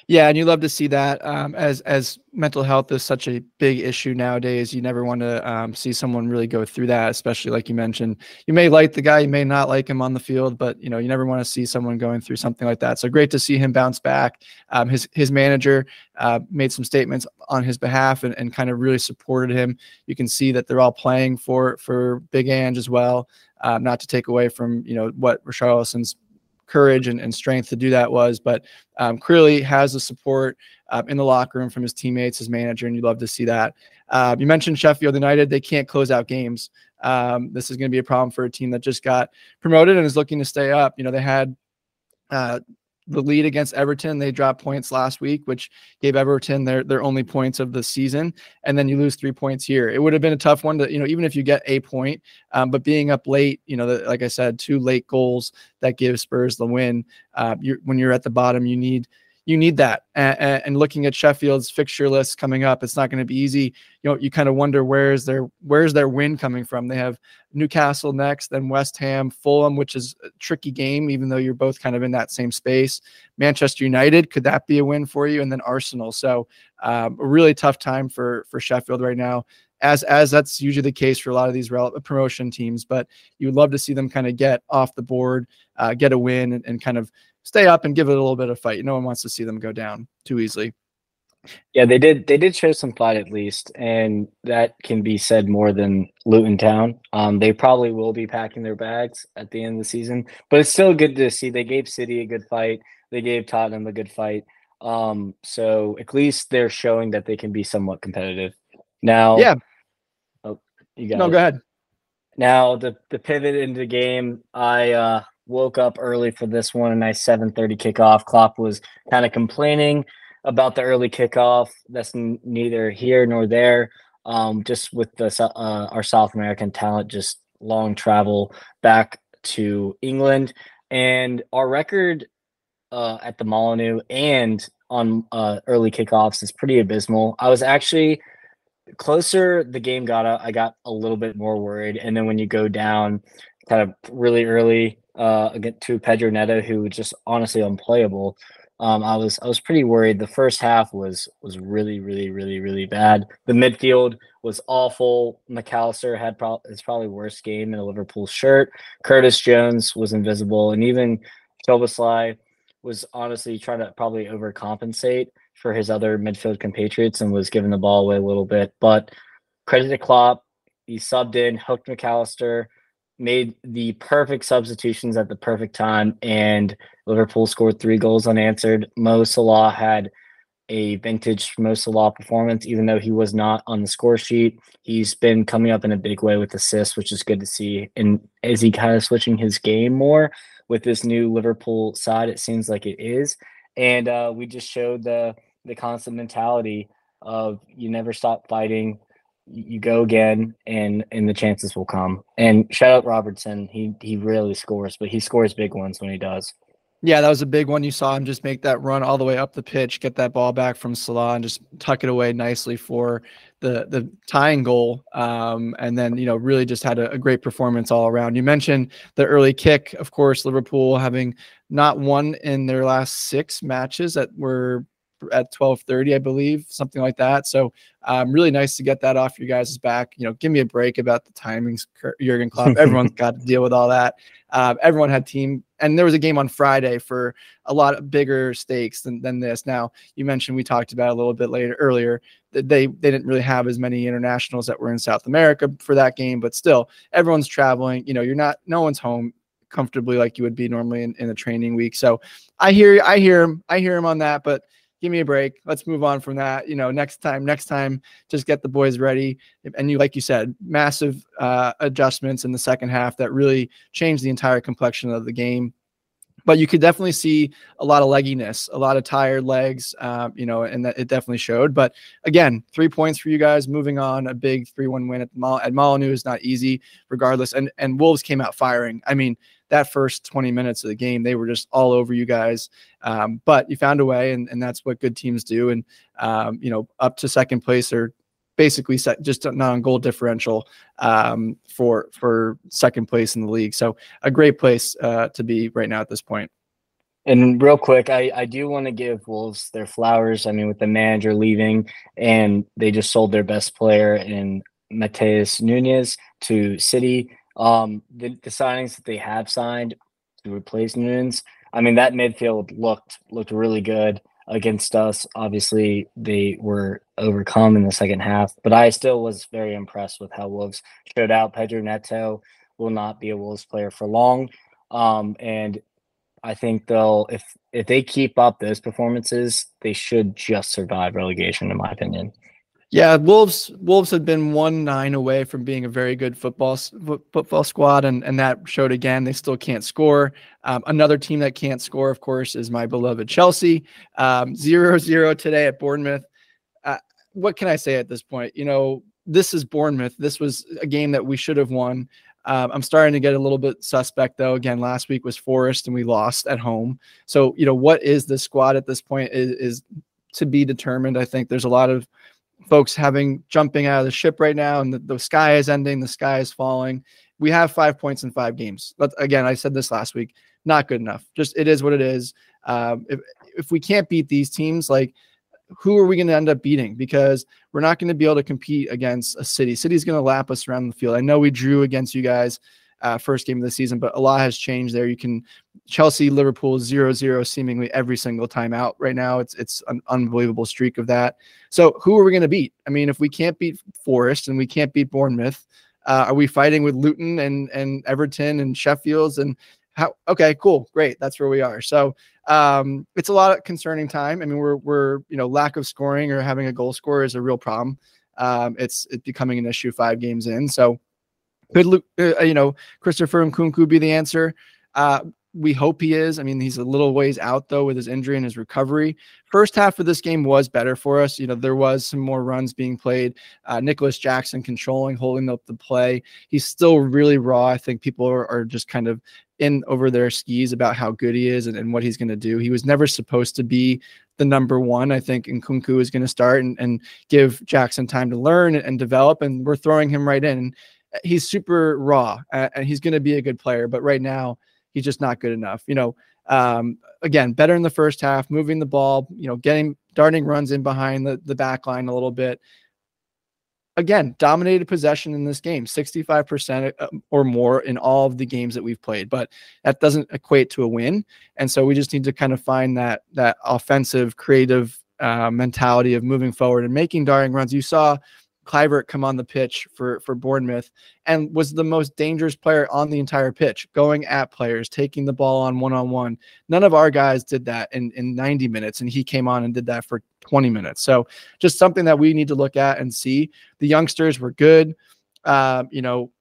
[0.09, 1.23] Yeah, and you love to see that.
[1.25, 5.45] Um, as as mental health is such a big issue nowadays, you never want to
[5.49, 7.09] um, see someone really go through that.
[7.09, 10.13] Especially like you mentioned, you may like the guy, you may not like him on
[10.13, 12.79] the field, but you know you never want to see someone going through something like
[12.79, 12.99] that.
[12.99, 14.43] So great to see him bounce back.
[14.69, 15.85] Um, his his manager
[16.17, 19.77] uh, made some statements on his behalf and, and kind of really supported him.
[20.05, 23.27] You can see that they're all playing for for Big Ange as well.
[23.59, 26.15] Um, not to take away from you know what Richarlison's
[26.67, 28.39] courage and, and strength to do that was.
[28.39, 28.65] But
[28.99, 30.57] um, clearly has the support
[30.89, 33.45] uh, in the locker room from his teammates, his manager, and you'd love to see
[33.45, 33.73] that.
[34.09, 36.69] Uh, you mentioned Sheffield United; they can't close out games.
[37.03, 39.29] Um, this is going to be a problem for a team that just got
[39.61, 40.95] promoted and is looking to stay up.
[40.97, 41.55] You know, they had
[42.29, 42.59] uh,
[43.07, 44.17] the lead against Everton.
[44.17, 45.71] They dropped points last week, which
[46.01, 48.33] gave Everton their their only points of the season.
[48.63, 49.89] And then you lose three points here.
[49.89, 51.79] It would have been a tough one to, you know, even if you get a
[51.79, 52.21] point,
[52.51, 55.97] um, but being up late, you know, the, like I said, two late goals that
[55.97, 57.05] give Spurs the win.
[57.33, 59.07] Uh, you're, when you're at the bottom, you need
[59.47, 60.03] you need that.
[60.13, 63.73] And, and, looking at Sheffield's fixture list coming up, it's not going to be easy.
[64.03, 66.89] You know, you kind of wonder where's their where's their win coming from.
[66.89, 67.17] They have
[67.53, 71.79] Newcastle next, then West Ham, Fulham, which is a tricky game, even though you're both
[71.79, 72.99] kind of in that same space.
[73.37, 75.41] Manchester United, could that be a win for you?
[75.41, 76.11] And then Arsenal.
[76.11, 76.49] So
[76.83, 79.45] um, a really tough time for for Sheffield right now.
[79.79, 81.69] As, as that's usually the case for a lot of these
[82.03, 85.47] promotion teams, but you would love to see them kind of get off the board,
[85.75, 87.11] uh, get a win, and, and kind of
[87.47, 88.83] stay up and give it a little bit of fight.
[88.83, 90.73] No one wants to see them go down too easily.
[91.73, 92.27] Yeah, they did.
[92.27, 96.57] They did show some fight at least, and that can be said more than Luton
[96.57, 96.99] Town.
[97.13, 100.59] Um, they probably will be packing their bags at the end of the season, but
[100.59, 102.81] it's still good to see they gave City a good fight.
[103.11, 104.43] They gave Tottenham a good fight.
[104.81, 108.53] Um, so at least they're showing that they can be somewhat competitive.
[109.01, 109.55] Now, yeah.
[110.43, 110.59] Oh,
[110.97, 111.27] you got no.
[111.27, 111.31] It.
[111.31, 111.61] Go ahead.
[112.35, 114.43] Now the the pivot into the game.
[114.53, 118.25] I uh, woke up early for this one, a nice 7:30 kickoff.
[118.25, 120.05] Klopp was kind of complaining
[120.43, 121.69] about the early kickoff.
[121.89, 123.91] That's n- neither here nor there.
[124.25, 130.53] Um, just with the uh, our South American talent, just long travel back to England,
[130.91, 132.27] and our record
[132.91, 137.35] uh, at the Molineux and on uh, early kickoffs is pretty abysmal.
[137.39, 138.21] I was actually
[138.95, 141.97] closer the game got I got a little bit more worried.
[141.97, 143.21] And then when you go down
[143.67, 148.37] kind of really early uh, to Pedro Neto, who was just honestly unplayable.
[148.79, 150.19] Um, I was I was pretty worried.
[150.19, 153.25] The first half was was really really really really bad.
[153.47, 155.41] The midfield was awful.
[155.47, 158.71] Mac Allister had pro- his probably worst game in a Liverpool shirt.
[159.03, 161.19] Curtis Jones was invisible, and even
[161.67, 162.37] Szoboszlai
[162.83, 167.77] was honestly trying to probably overcompensate for his other midfield compatriots and was giving the
[167.77, 168.73] ball away a little bit.
[168.79, 169.11] But
[169.65, 170.45] credit to Klopp,
[170.85, 172.69] he subbed in, hooked Mac Allister,
[173.19, 178.91] made the perfect substitutions at the perfect time, and Liverpool scored three goals unanswered.
[178.95, 180.11] Mo Salah had
[180.69, 184.59] a vintage Mo Salah performance, even though he was not on the score sheet.
[184.83, 187.89] He's been coming up in a big way with assists, which is good to see.
[187.95, 190.31] And is he kind of switching his game more
[190.67, 192.29] with this new Liverpool side?
[192.29, 193.37] It seems like it is.
[193.77, 196.89] And uh, we just showed the the constant mentality
[197.21, 198.99] of you never stop fighting,
[199.49, 202.23] you go again, and and the chances will come.
[202.37, 206.17] And shout out Robertson, he he really scores, but he scores big ones when he
[206.17, 206.53] does.
[207.03, 207.83] Yeah, that was a big one.
[207.83, 210.33] You saw him just make that run all the way up the pitch, get that
[210.33, 213.21] ball back from Salah, and just tuck it away nicely for
[213.59, 215.03] the the tying goal.
[215.13, 218.35] Um, and then you know really just had a, a, great performance all around.
[218.35, 221.35] You mentioned the early kick, of course, Liverpool having
[221.69, 224.83] not won in their last six matches that were
[225.31, 227.47] at 12:30, I believe, something like that.
[227.47, 230.13] So, um, really nice to get that off your guys' back.
[230.17, 231.87] You know, give me a break about the timings,
[232.21, 232.77] Jurgen Klopp.
[232.77, 234.15] Everyone's got to deal with all that.
[234.49, 238.09] Uh, everyone had team, and there was a game on Friday for a lot of
[238.09, 239.65] bigger stakes than, than this.
[239.65, 242.21] Now, you mentioned we talked about a little bit later earlier
[242.53, 245.95] that they they didn't really have as many internationals that were in South America for
[245.95, 248.07] that game, but still, everyone's traveling.
[248.07, 249.33] You know, you're not, no one's home
[249.69, 251.93] comfortably like you would be normally in, in a training week.
[251.93, 252.21] So,
[252.59, 254.63] I hear, I hear him, I hear him on that, but
[255.01, 255.61] give me a break.
[255.65, 256.67] Let's move on from that.
[256.67, 259.37] You know, next time, next time, just get the boys ready.
[259.75, 264.23] And you, like you said, massive uh, adjustments in the second half that really changed
[264.23, 265.73] the entire complexion of the game.
[266.45, 270.31] But you could definitely see a lot of legginess, a lot of tired legs, um,
[270.33, 271.73] you know, and that it definitely showed.
[271.73, 273.67] But again, three points for you guys.
[273.67, 277.51] Moving on, a big three-one win at Mal- at Molineux is not easy, regardless.
[277.51, 279.01] And and Wolves came out firing.
[279.05, 279.35] I mean,
[279.69, 282.69] that first 20 minutes of the game, they were just all over you guys.
[283.01, 285.69] Um, but you found a way, and, and that's what good teams do.
[285.69, 285.83] And,
[286.19, 288.13] um, you know, up to second place or
[288.57, 290.67] basically set just not on goal differential
[290.99, 293.73] um, for for second place in the league.
[293.73, 296.51] So a great place uh, to be right now at this point.
[297.25, 300.47] And real quick, I, I do want to give Wolves their flowers.
[300.47, 305.61] I mean, with the manager leaving and they just sold their best player in Matheus
[305.61, 307.29] Nunes to City.
[307.57, 309.95] Um, the, the signings that they have signed
[310.43, 315.27] to replace Nunes, I mean, that midfield looked looked really good against us.
[315.35, 320.31] Obviously, they were overcome in the second half, but I still was very impressed with
[320.31, 320.81] how Wolves
[321.17, 321.53] showed out.
[321.53, 322.41] Pedro Neto
[322.77, 324.49] will not be a Wolves player for long,
[324.91, 325.81] um, and
[326.43, 331.71] I think they'll if if they keep up those performances, they should just survive relegation,
[331.71, 332.31] in my opinion.
[332.89, 337.65] Yeah, Wolves Wolves had been one nine away from being a very good football football
[337.65, 339.25] squad, and and that showed again.
[339.25, 340.31] They still can't score.
[340.63, 343.83] Um, another team that can't score, of course, is my beloved Chelsea.
[344.17, 346.23] Um, zero zero today at Bournemouth.
[346.85, 346.97] Uh,
[347.33, 348.55] what can I say at this point?
[348.55, 350.15] You know, this is Bournemouth.
[350.17, 352.07] This was a game that we should have won.
[352.45, 354.53] Um, I'm starting to get a little bit suspect though.
[354.53, 357.01] Again, last week was Forest and we lost at home.
[357.25, 359.83] So you know, what is this squad at this point is, is
[360.35, 361.17] to be determined.
[361.17, 362.07] I think there's a lot of
[362.67, 365.99] folks having jumping out of the ship right now and the, the sky is ending,
[365.99, 367.03] the sky is falling.
[367.39, 368.93] We have five points in five games.
[368.97, 371.25] But again, I said this last week, not good enough.
[371.35, 372.33] Just it is what it is.
[372.65, 373.19] Um, if,
[373.57, 375.13] if we can't beat these teams, like
[375.69, 376.95] who are we going to end up beating?
[376.95, 379.75] Because we're not going to be able to compete against a city.
[379.75, 381.15] City's going to lap us around the field.
[381.15, 382.59] I know we drew against you guys
[383.01, 385.07] uh, first game of the season, but a lot has changed there.
[385.07, 385.43] You can
[385.87, 389.39] Chelsea, Liverpool, zero zero seemingly every single time out right now.
[389.39, 391.37] It's it's an unbelievable streak of that.
[391.69, 392.73] So who are we going to beat?
[392.87, 395.65] I mean, if we can't beat Forest and we can't beat Bournemouth,
[396.05, 399.55] uh, are we fighting with Luton and and Everton and Sheffield's and
[399.93, 400.15] how?
[400.27, 401.19] Okay, cool, great.
[401.19, 401.81] That's where we are.
[401.81, 402.15] So
[402.47, 404.41] um, it's a lot of concerning time.
[404.41, 407.35] I mean, we're we're you know lack of scoring or having a goal scorer is
[407.35, 407.97] a real problem.
[408.37, 410.67] Um, it's it's becoming an issue five games in.
[410.67, 410.99] So
[411.73, 414.53] could Luke, uh, you know, Christopher Nkunku be the answer?
[414.95, 415.21] Uh,
[415.53, 416.39] we hope he is.
[416.39, 419.17] I mean, he's a little ways out though with his injury and his recovery.
[419.45, 421.39] First half of this game was better for us.
[421.39, 423.37] You know, there was some more runs being played.
[423.65, 426.21] Uh, Nicolas Jackson controlling, holding up the play.
[426.49, 427.65] He's still really raw.
[427.65, 429.19] I think people are, are just kind of
[429.59, 432.35] in over their skis about how good he is and, and what he's going to
[432.35, 432.59] do.
[432.59, 433.99] He was never supposed to be
[434.37, 435.11] the number one.
[435.11, 438.85] I think Nkunku is going to start and, and give Jackson time to learn and,
[438.85, 439.41] and develop.
[439.41, 440.75] And we're throwing him right in
[441.23, 444.57] he's super raw and he's going to be a good player, but right now
[444.93, 445.83] he's just not good enough.
[445.87, 446.15] You know,
[446.47, 450.71] um, again, better in the first half, moving the ball, you know, getting darting runs
[450.71, 452.59] in behind the, the back line a little bit.
[453.97, 458.75] Again, dominated possession in this game, 65% uh, or more in all of the games
[458.75, 459.51] that we've played, but
[459.83, 461.25] that doesn't equate to a win.
[461.57, 466.13] And so we just need to kind of find that that offensive, creative uh, mentality
[466.13, 467.73] of moving forward and making darting runs.
[467.73, 468.17] You saw
[468.67, 470.91] Kluivert come on the pitch for for Bournemouth
[471.25, 475.33] and was the most dangerous player on the entire pitch, going at players, taking the
[475.33, 476.37] ball on one on one.
[476.69, 479.73] None of our guys did that in in 90 minutes, and he came on and
[479.73, 481.01] did that for 20 minutes.
[481.01, 481.27] So
[481.59, 483.49] just something that we need to look at and see.
[483.79, 484.95] The youngsters were good.
[485.43, 486.31] Uh, you know,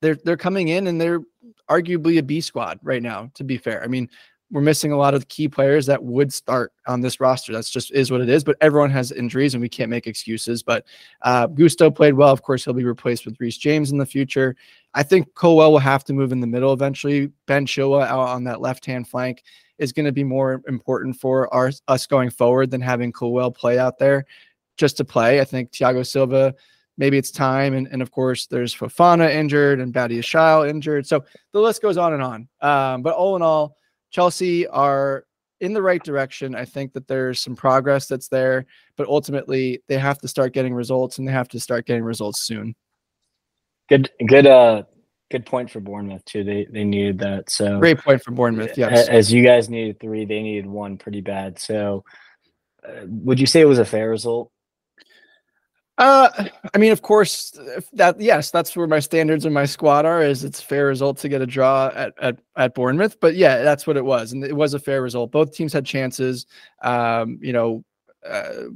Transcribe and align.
they're 0.00 0.18
they're 0.24 0.36
coming 0.36 0.68
in 0.68 0.86
and 0.86 1.00
they're 1.00 1.20
arguably 1.68 2.18
a 2.18 2.22
B 2.22 2.40
squad 2.40 2.80
right 2.82 3.02
now. 3.02 3.30
To 3.34 3.44
be 3.44 3.58
fair, 3.58 3.82
I 3.82 3.86
mean 3.86 4.08
we're 4.50 4.62
missing 4.62 4.92
a 4.92 4.96
lot 4.96 5.14
of 5.14 5.28
key 5.28 5.46
players 5.48 5.84
that 5.86 6.02
would 6.02 6.32
start 6.32 6.72
on 6.86 7.00
this 7.00 7.20
roster. 7.20 7.52
That's 7.52 7.70
just 7.70 7.90
is 7.90 8.10
what 8.10 8.20
it 8.20 8.28
is. 8.28 8.44
But 8.44 8.56
everyone 8.60 8.90
has 8.90 9.12
injuries, 9.12 9.54
and 9.54 9.60
we 9.60 9.68
can't 9.68 9.90
make 9.90 10.06
excuses. 10.06 10.62
But 10.62 10.86
uh, 11.22 11.46
Gusto 11.48 11.90
played 11.90 12.14
well. 12.14 12.32
Of 12.32 12.42
course, 12.42 12.64
he'll 12.64 12.74
be 12.74 12.84
replaced 12.84 13.26
with 13.26 13.38
Reece 13.40 13.58
James 13.58 13.90
in 13.90 13.98
the 13.98 14.06
future. 14.06 14.56
I 14.94 15.02
think 15.02 15.34
Colwill 15.34 15.72
will 15.72 15.78
have 15.78 16.04
to 16.04 16.14
move 16.14 16.32
in 16.32 16.40
the 16.40 16.46
middle 16.46 16.72
eventually. 16.72 17.30
Ben 17.46 17.66
Chilwell 17.66 18.06
out 18.06 18.28
on 18.28 18.44
that 18.44 18.60
left 18.60 18.86
hand 18.86 19.06
flank 19.06 19.42
is 19.78 19.92
going 19.92 20.06
to 20.06 20.12
be 20.12 20.24
more 20.24 20.62
important 20.66 21.16
for 21.16 21.52
our, 21.54 21.70
us 21.86 22.06
going 22.06 22.30
forward 22.30 22.70
than 22.70 22.80
having 22.80 23.12
Colwill 23.12 23.50
play 23.50 23.78
out 23.78 23.98
there 23.98 24.24
just 24.76 24.96
to 24.96 25.04
play. 25.04 25.40
I 25.40 25.44
think 25.44 25.72
Thiago 25.72 26.06
Silva. 26.06 26.54
Maybe 26.96 27.16
it's 27.16 27.30
time, 27.30 27.74
and, 27.74 27.86
and 27.92 28.02
of 28.02 28.10
course 28.10 28.46
there's 28.46 28.74
Fofana 28.74 29.32
injured 29.32 29.78
and 29.78 29.94
Badiashile 29.94 30.68
injured, 30.68 31.06
so 31.06 31.24
the 31.52 31.60
list 31.60 31.80
goes 31.80 31.96
on 31.96 32.12
and 32.12 32.22
on. 32.22 32.48
Um, 32.60 33.02
but 33.02 33.14
all 33.14 33.36
in 33.36 33.42
all, 33.42 33.76
Chelsea 34.10 34.66
are 34.66 35.24
in 35.60 35.72
the 35.72 35.82
right 35.82 36.02
direction. 36.02 36.54
I 36.54 36.64
think 36.64 36.92
that 36.92 37.08
there's 37.08 37.40
some 37.40 37.56
progress 37.56 38.06
that's 38.06 38.28
there, 38.28 38.66
but 38.96 39.08
ultimately 39.08 39.82
they 39.88 39.98
have 39.98 40.18
to 40.18 40.28
start 40.28 40.52
getting 40.52 40.74
results 40.74 41.18
and 41.18 41.26
they 41.26 41.32
have 41.32 41.48
to 41.48 41.60
start 41.60 41.86
getting 41.86 42.04
results 42.04 42.42
soon. 42.42 42.74
Good, 43.88 44.10
good, 44.26 44.46
uh, 44.46 44.84
good 45.30 45.46
point 45.46 45.70
for 45.70 45.80
Bournemouth 45.80 46.24
too. 46.24 46.44
They 46.44 46.66
they 46.70 46.84
needed 46.84 47.18
that. 47.20 47.50
So 47.50 47.78
great 47.78 47.98
point 47.98 48.22
for 48.22 48.30
Bournemouth. 48.30 48.76
Yes, 48.76 49.08
as 49.08 49.32
you 49.32 49.42
guys 49.42 49.68
needed 49.68 50.00
three, 50.00 50.24
they 50.24 50.42
needed 50.42 50.66
one 50.66 50.96
pretty 50.96 51.20
bad. 51.20 51.58
So, 51.58 52.04
uh, 52.86 53.06
would 53.06 53.40
you 53.40 53.46
say 53.46 53.60
it 53.60 53.66
was 53.66 53.78
a 53.78 53.84
fair 53.84 54.10
result? 54.10 54.50
Uh, 55.98 56.48
I 56.72 56.78
mean, 56.78 56.92
of 56.92 57.02
course, 57.02 57.58
that 57.92 58.20
yes, 58.20 58.52
that's 58.52 58.76
where 58.76 58.86
my 58.86 59.00
standards 59.00 59.44
and 59.44 59.52
my 59.52 59.66
squad 59.66 60.06
are. 60.06 60.22
Is 60.22 60.44
it's 60.44 60.60
fair 60.60 60.86
result 60.86 61.18
to 61.18 61.28
get 61.28 61.42
a 61.42 61.46
draw 61.46 61.90
at 61.92 62.14
at 62.20 62.38
at 62.56 62.74
Bournemouth, 62.74 63.18
but 63.20 63.34
yeah, 63.34 63.62
that's 63.62 63.84
what 63.84 63.96
it 63.96 64.04
was, 64.04 64.32
and 64.32 64.44
it 64.44 64.54
was 64.54 64.74
a 64.74 64.78
fair 64.78 65.02
result. 65.02 65.32
Both 65.32 65.52
teams 65.52 65.72
had 65.72 65.84
chances. 65.84 66.46
Um, 66.82 67.40
you 67.42 67.52
know, 67.52 67.84
uh, 68.24 68.66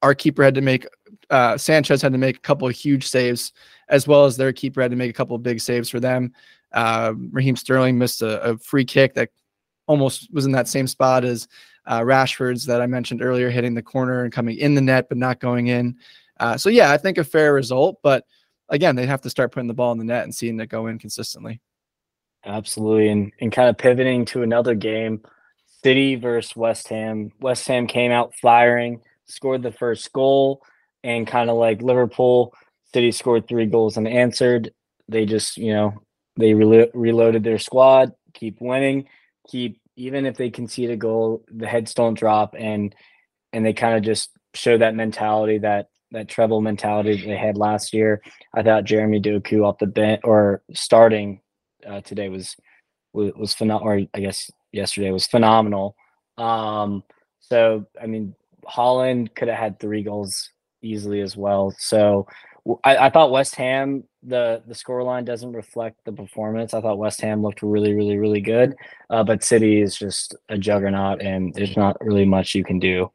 our 0.00 0.14
keeper 0.14 0.42
had 0.42 0.54
to 0.54 0.62
make 0.62 0.86
uh, 1.28 1.58
Sanchez 1.58 2.00
had 2.00 2.12
to 2.12 2.18
make 2.18 2.38
a 2.38 2.40
couple 2.40 2.66
of 2.66 2.74
huge 2.74 3.06
saves, 3.06 3.52
as 3.90 4.08
well 4.08 4.24
as 4.24 4.38
their 4.38 4.52
keeper 4.52 4.80
had 4.80 4.90
to 4.92 4.96
make 4.96 5.10
a 5.10 5.14
couple 5.14 5.36
of 5.36 5.42
big 5.42 5.60
saves 5.60 5.90
for 5.90 6.00
them. 6.00 6.32
Uh, 6.72 7.12
Raheem 7.30 7.54
Sterling 7.54 7.98
missed 7.98 8.22
a, 8.22 8.40
a 8.42 8.56
free 8.56 8.86
kick 8.86 9.12
that 9.14 9.28
almost 9.86 10.32
was 10.32 10.46
in 10.46 10.52
that 10.52 10.68
same 10.68 10.86
spot 10.86 11.22
as 11.22 11.48
uh, 11.86 12.00
Rashford's 12.00 12.64
that 12.66 12.80
I 12.80 12.86
mentioned 12.86 13.22
earlier, 13.22 13.50
hitting 13.50 13.74
the 13.74 13.82
corner 13.82 14.24
and 14.24 14.32
coming 14.32 14.56
in 14.56 14.74
the 14.74 14.80
net 14.80 15.08
but 15.08 15.18
not 15.18 15.40
going 15.40 15.66
in. 15.66 15.96
Uh, 16.42 16.56
so 16.56 16.68
yeah, 16.68 16.90
I 16.90 16.96
think 16.98 17.18
a 17.18 17.24
fair 17.24 17.54
result, 17.54 17.98
but 18.02 18.24
again, 18.68 18.96
they 18.96 19.06
have 19.06 19.20
to 19.20 19.30
start 19.30 19.52
putting 19.52 19.68
the 19.68 19.74
ball 19.74 19.92
in 19.92 19.98
the 19.98 20.04
net 20.04 20.24
and 20.24 20.34
seeing 20.34 20.58
it 20.58 20.66
go 20.66 20.88
in 20.88 20.98
consistently. 20.98 21.60
Absolutely, 22.44 23.10
and 23.10 23.30
and 23.40 23.52
kind 23.52 23.68
of 23.68 23.78
pivoting 23.78 24.24
to 24.24 24.42
another 24.42 24.74
game, 24.74 25.22
City 25.84 26.16
versus 26.16 26.56
West 26.56 26.88
Ham. 26.88 27.30
West 27.40 27.68
Ham 27.68 27.86
came 27.86 28.10
out 28.10 28.34
firing, 28.34 29.00
scored 29.26 29.62
the 29.62 29.70
first 29.70 30.12
goal, 30.12 30.62
and 31.04 31.28
kind 31.28 31.48
of 31.48 31.56
like 31.58 31.80
Liverpool, 31.80 32.52
City 32.92 33.12
scored 33.12 33.46
three 33.46 33.66
goals 33.66 33.96
unanswered. 33.96 34.72
They 35.08 35.26
just 35.26 35.56
you 35.56 35.72
know 35.72 36.02
they 36.36 36.54
re- 36.54 36.90
reloaded 36.92 37.44
their 37.44 37.60
squad, 37.60 38.14
keep 38.34 38.60
winning, 38.60 39.06
keep 39.48 39.80
even 39.94 40.26
if 40.26 40.36
they 40.36 40.50
concede 40.50 40.90
a 40.90 40.96
goal, 40.96 41.44
the 41.48 41.68
heads 41.68 41.94
don't 41.94 42.18
drop, 42.18 42.56
and 42.58 42.92
and 43.52 43.64
they 43.64 43.74
kind 43.74 43.94
of 43.96 44.02
just 44.02 44.30
show 44.54 44.76
that 44.76 44.96
mentality 44.96 45.58
that 45.58 45.86
that 46.12 46.28
treble 46.28 46.60
mentality 46.60 47.16
that 47.16 47.26
they 47.26 47.36
had 47.36 47.56
last 47.56 47.92
year. 47.92 48.22
I 48.54 48.62
thought 48.62 48.84
Jeremy 48.84 49.20
Doku 49.20 49.64
off 49.66 49.78
the 49.78 49.86
bench 49.86 50.20
or 50.24 50.62
starting 50.72 51.40
uh, 51.86 52.00
today 52.02 52.28
was 52.28 52.56
was, 53.12 53.32
was 53.34 53.54
phenomenal. 53.54 53.88
Or 53.88 54.00
I 54.14 54.20
guess 54.20 54.50
yesterday 54.72 55.10
was 55.10 55.26
phenomenal. 55.26 55.96
Um, 56.38 57.02
so 57.40 57.86
I 58.00 58.06
mean, 58.06 58.34
Haaland 58.66 59.34
could 59.34 59.48
have 59.48 59.58
had 59.58 59.80
three 59.80 60.02
goals 60.02 60.50
easily 60.82 61.20
as 61.20 61.36
well. 61.36 61.74
So 61.78 62.26
I, 62.84 62.96
I 62.96 63.10
thought 63.10 63.32
West 63.32 63.56
Ham 63.56 64.04
the 64.22 64.62
the 64.66 64.74
scoreline 64.74 65.24
doesn't 65.24 65.52
reflect 65.52 66.04
the 66.04 66.12
performance. 66.12 66.74
I 66.74 66.80
thought 66.80 66.98
West 66.98 67.20
Ham 67.22 67.42
looked 67.42 67.62
really, 67.62 67.94
really, 67.94 68.18
really 68.18 68.40
good, 68.40 68.76
uh, 69.10 69.24
but 69.24 69.42
City 69.42 69.80
is 69.80 69.96
just 69.96 70.36
a 70.48 70.56
juggernaut, 70.56 71.20
and 71.20 71.52
there's 71.54 71.76
not 71.76 71.96
really 72.00 72.24
much 72.24 72.54
you 72.54 72.64
can 72.64 72.78
do. 72.78 73.10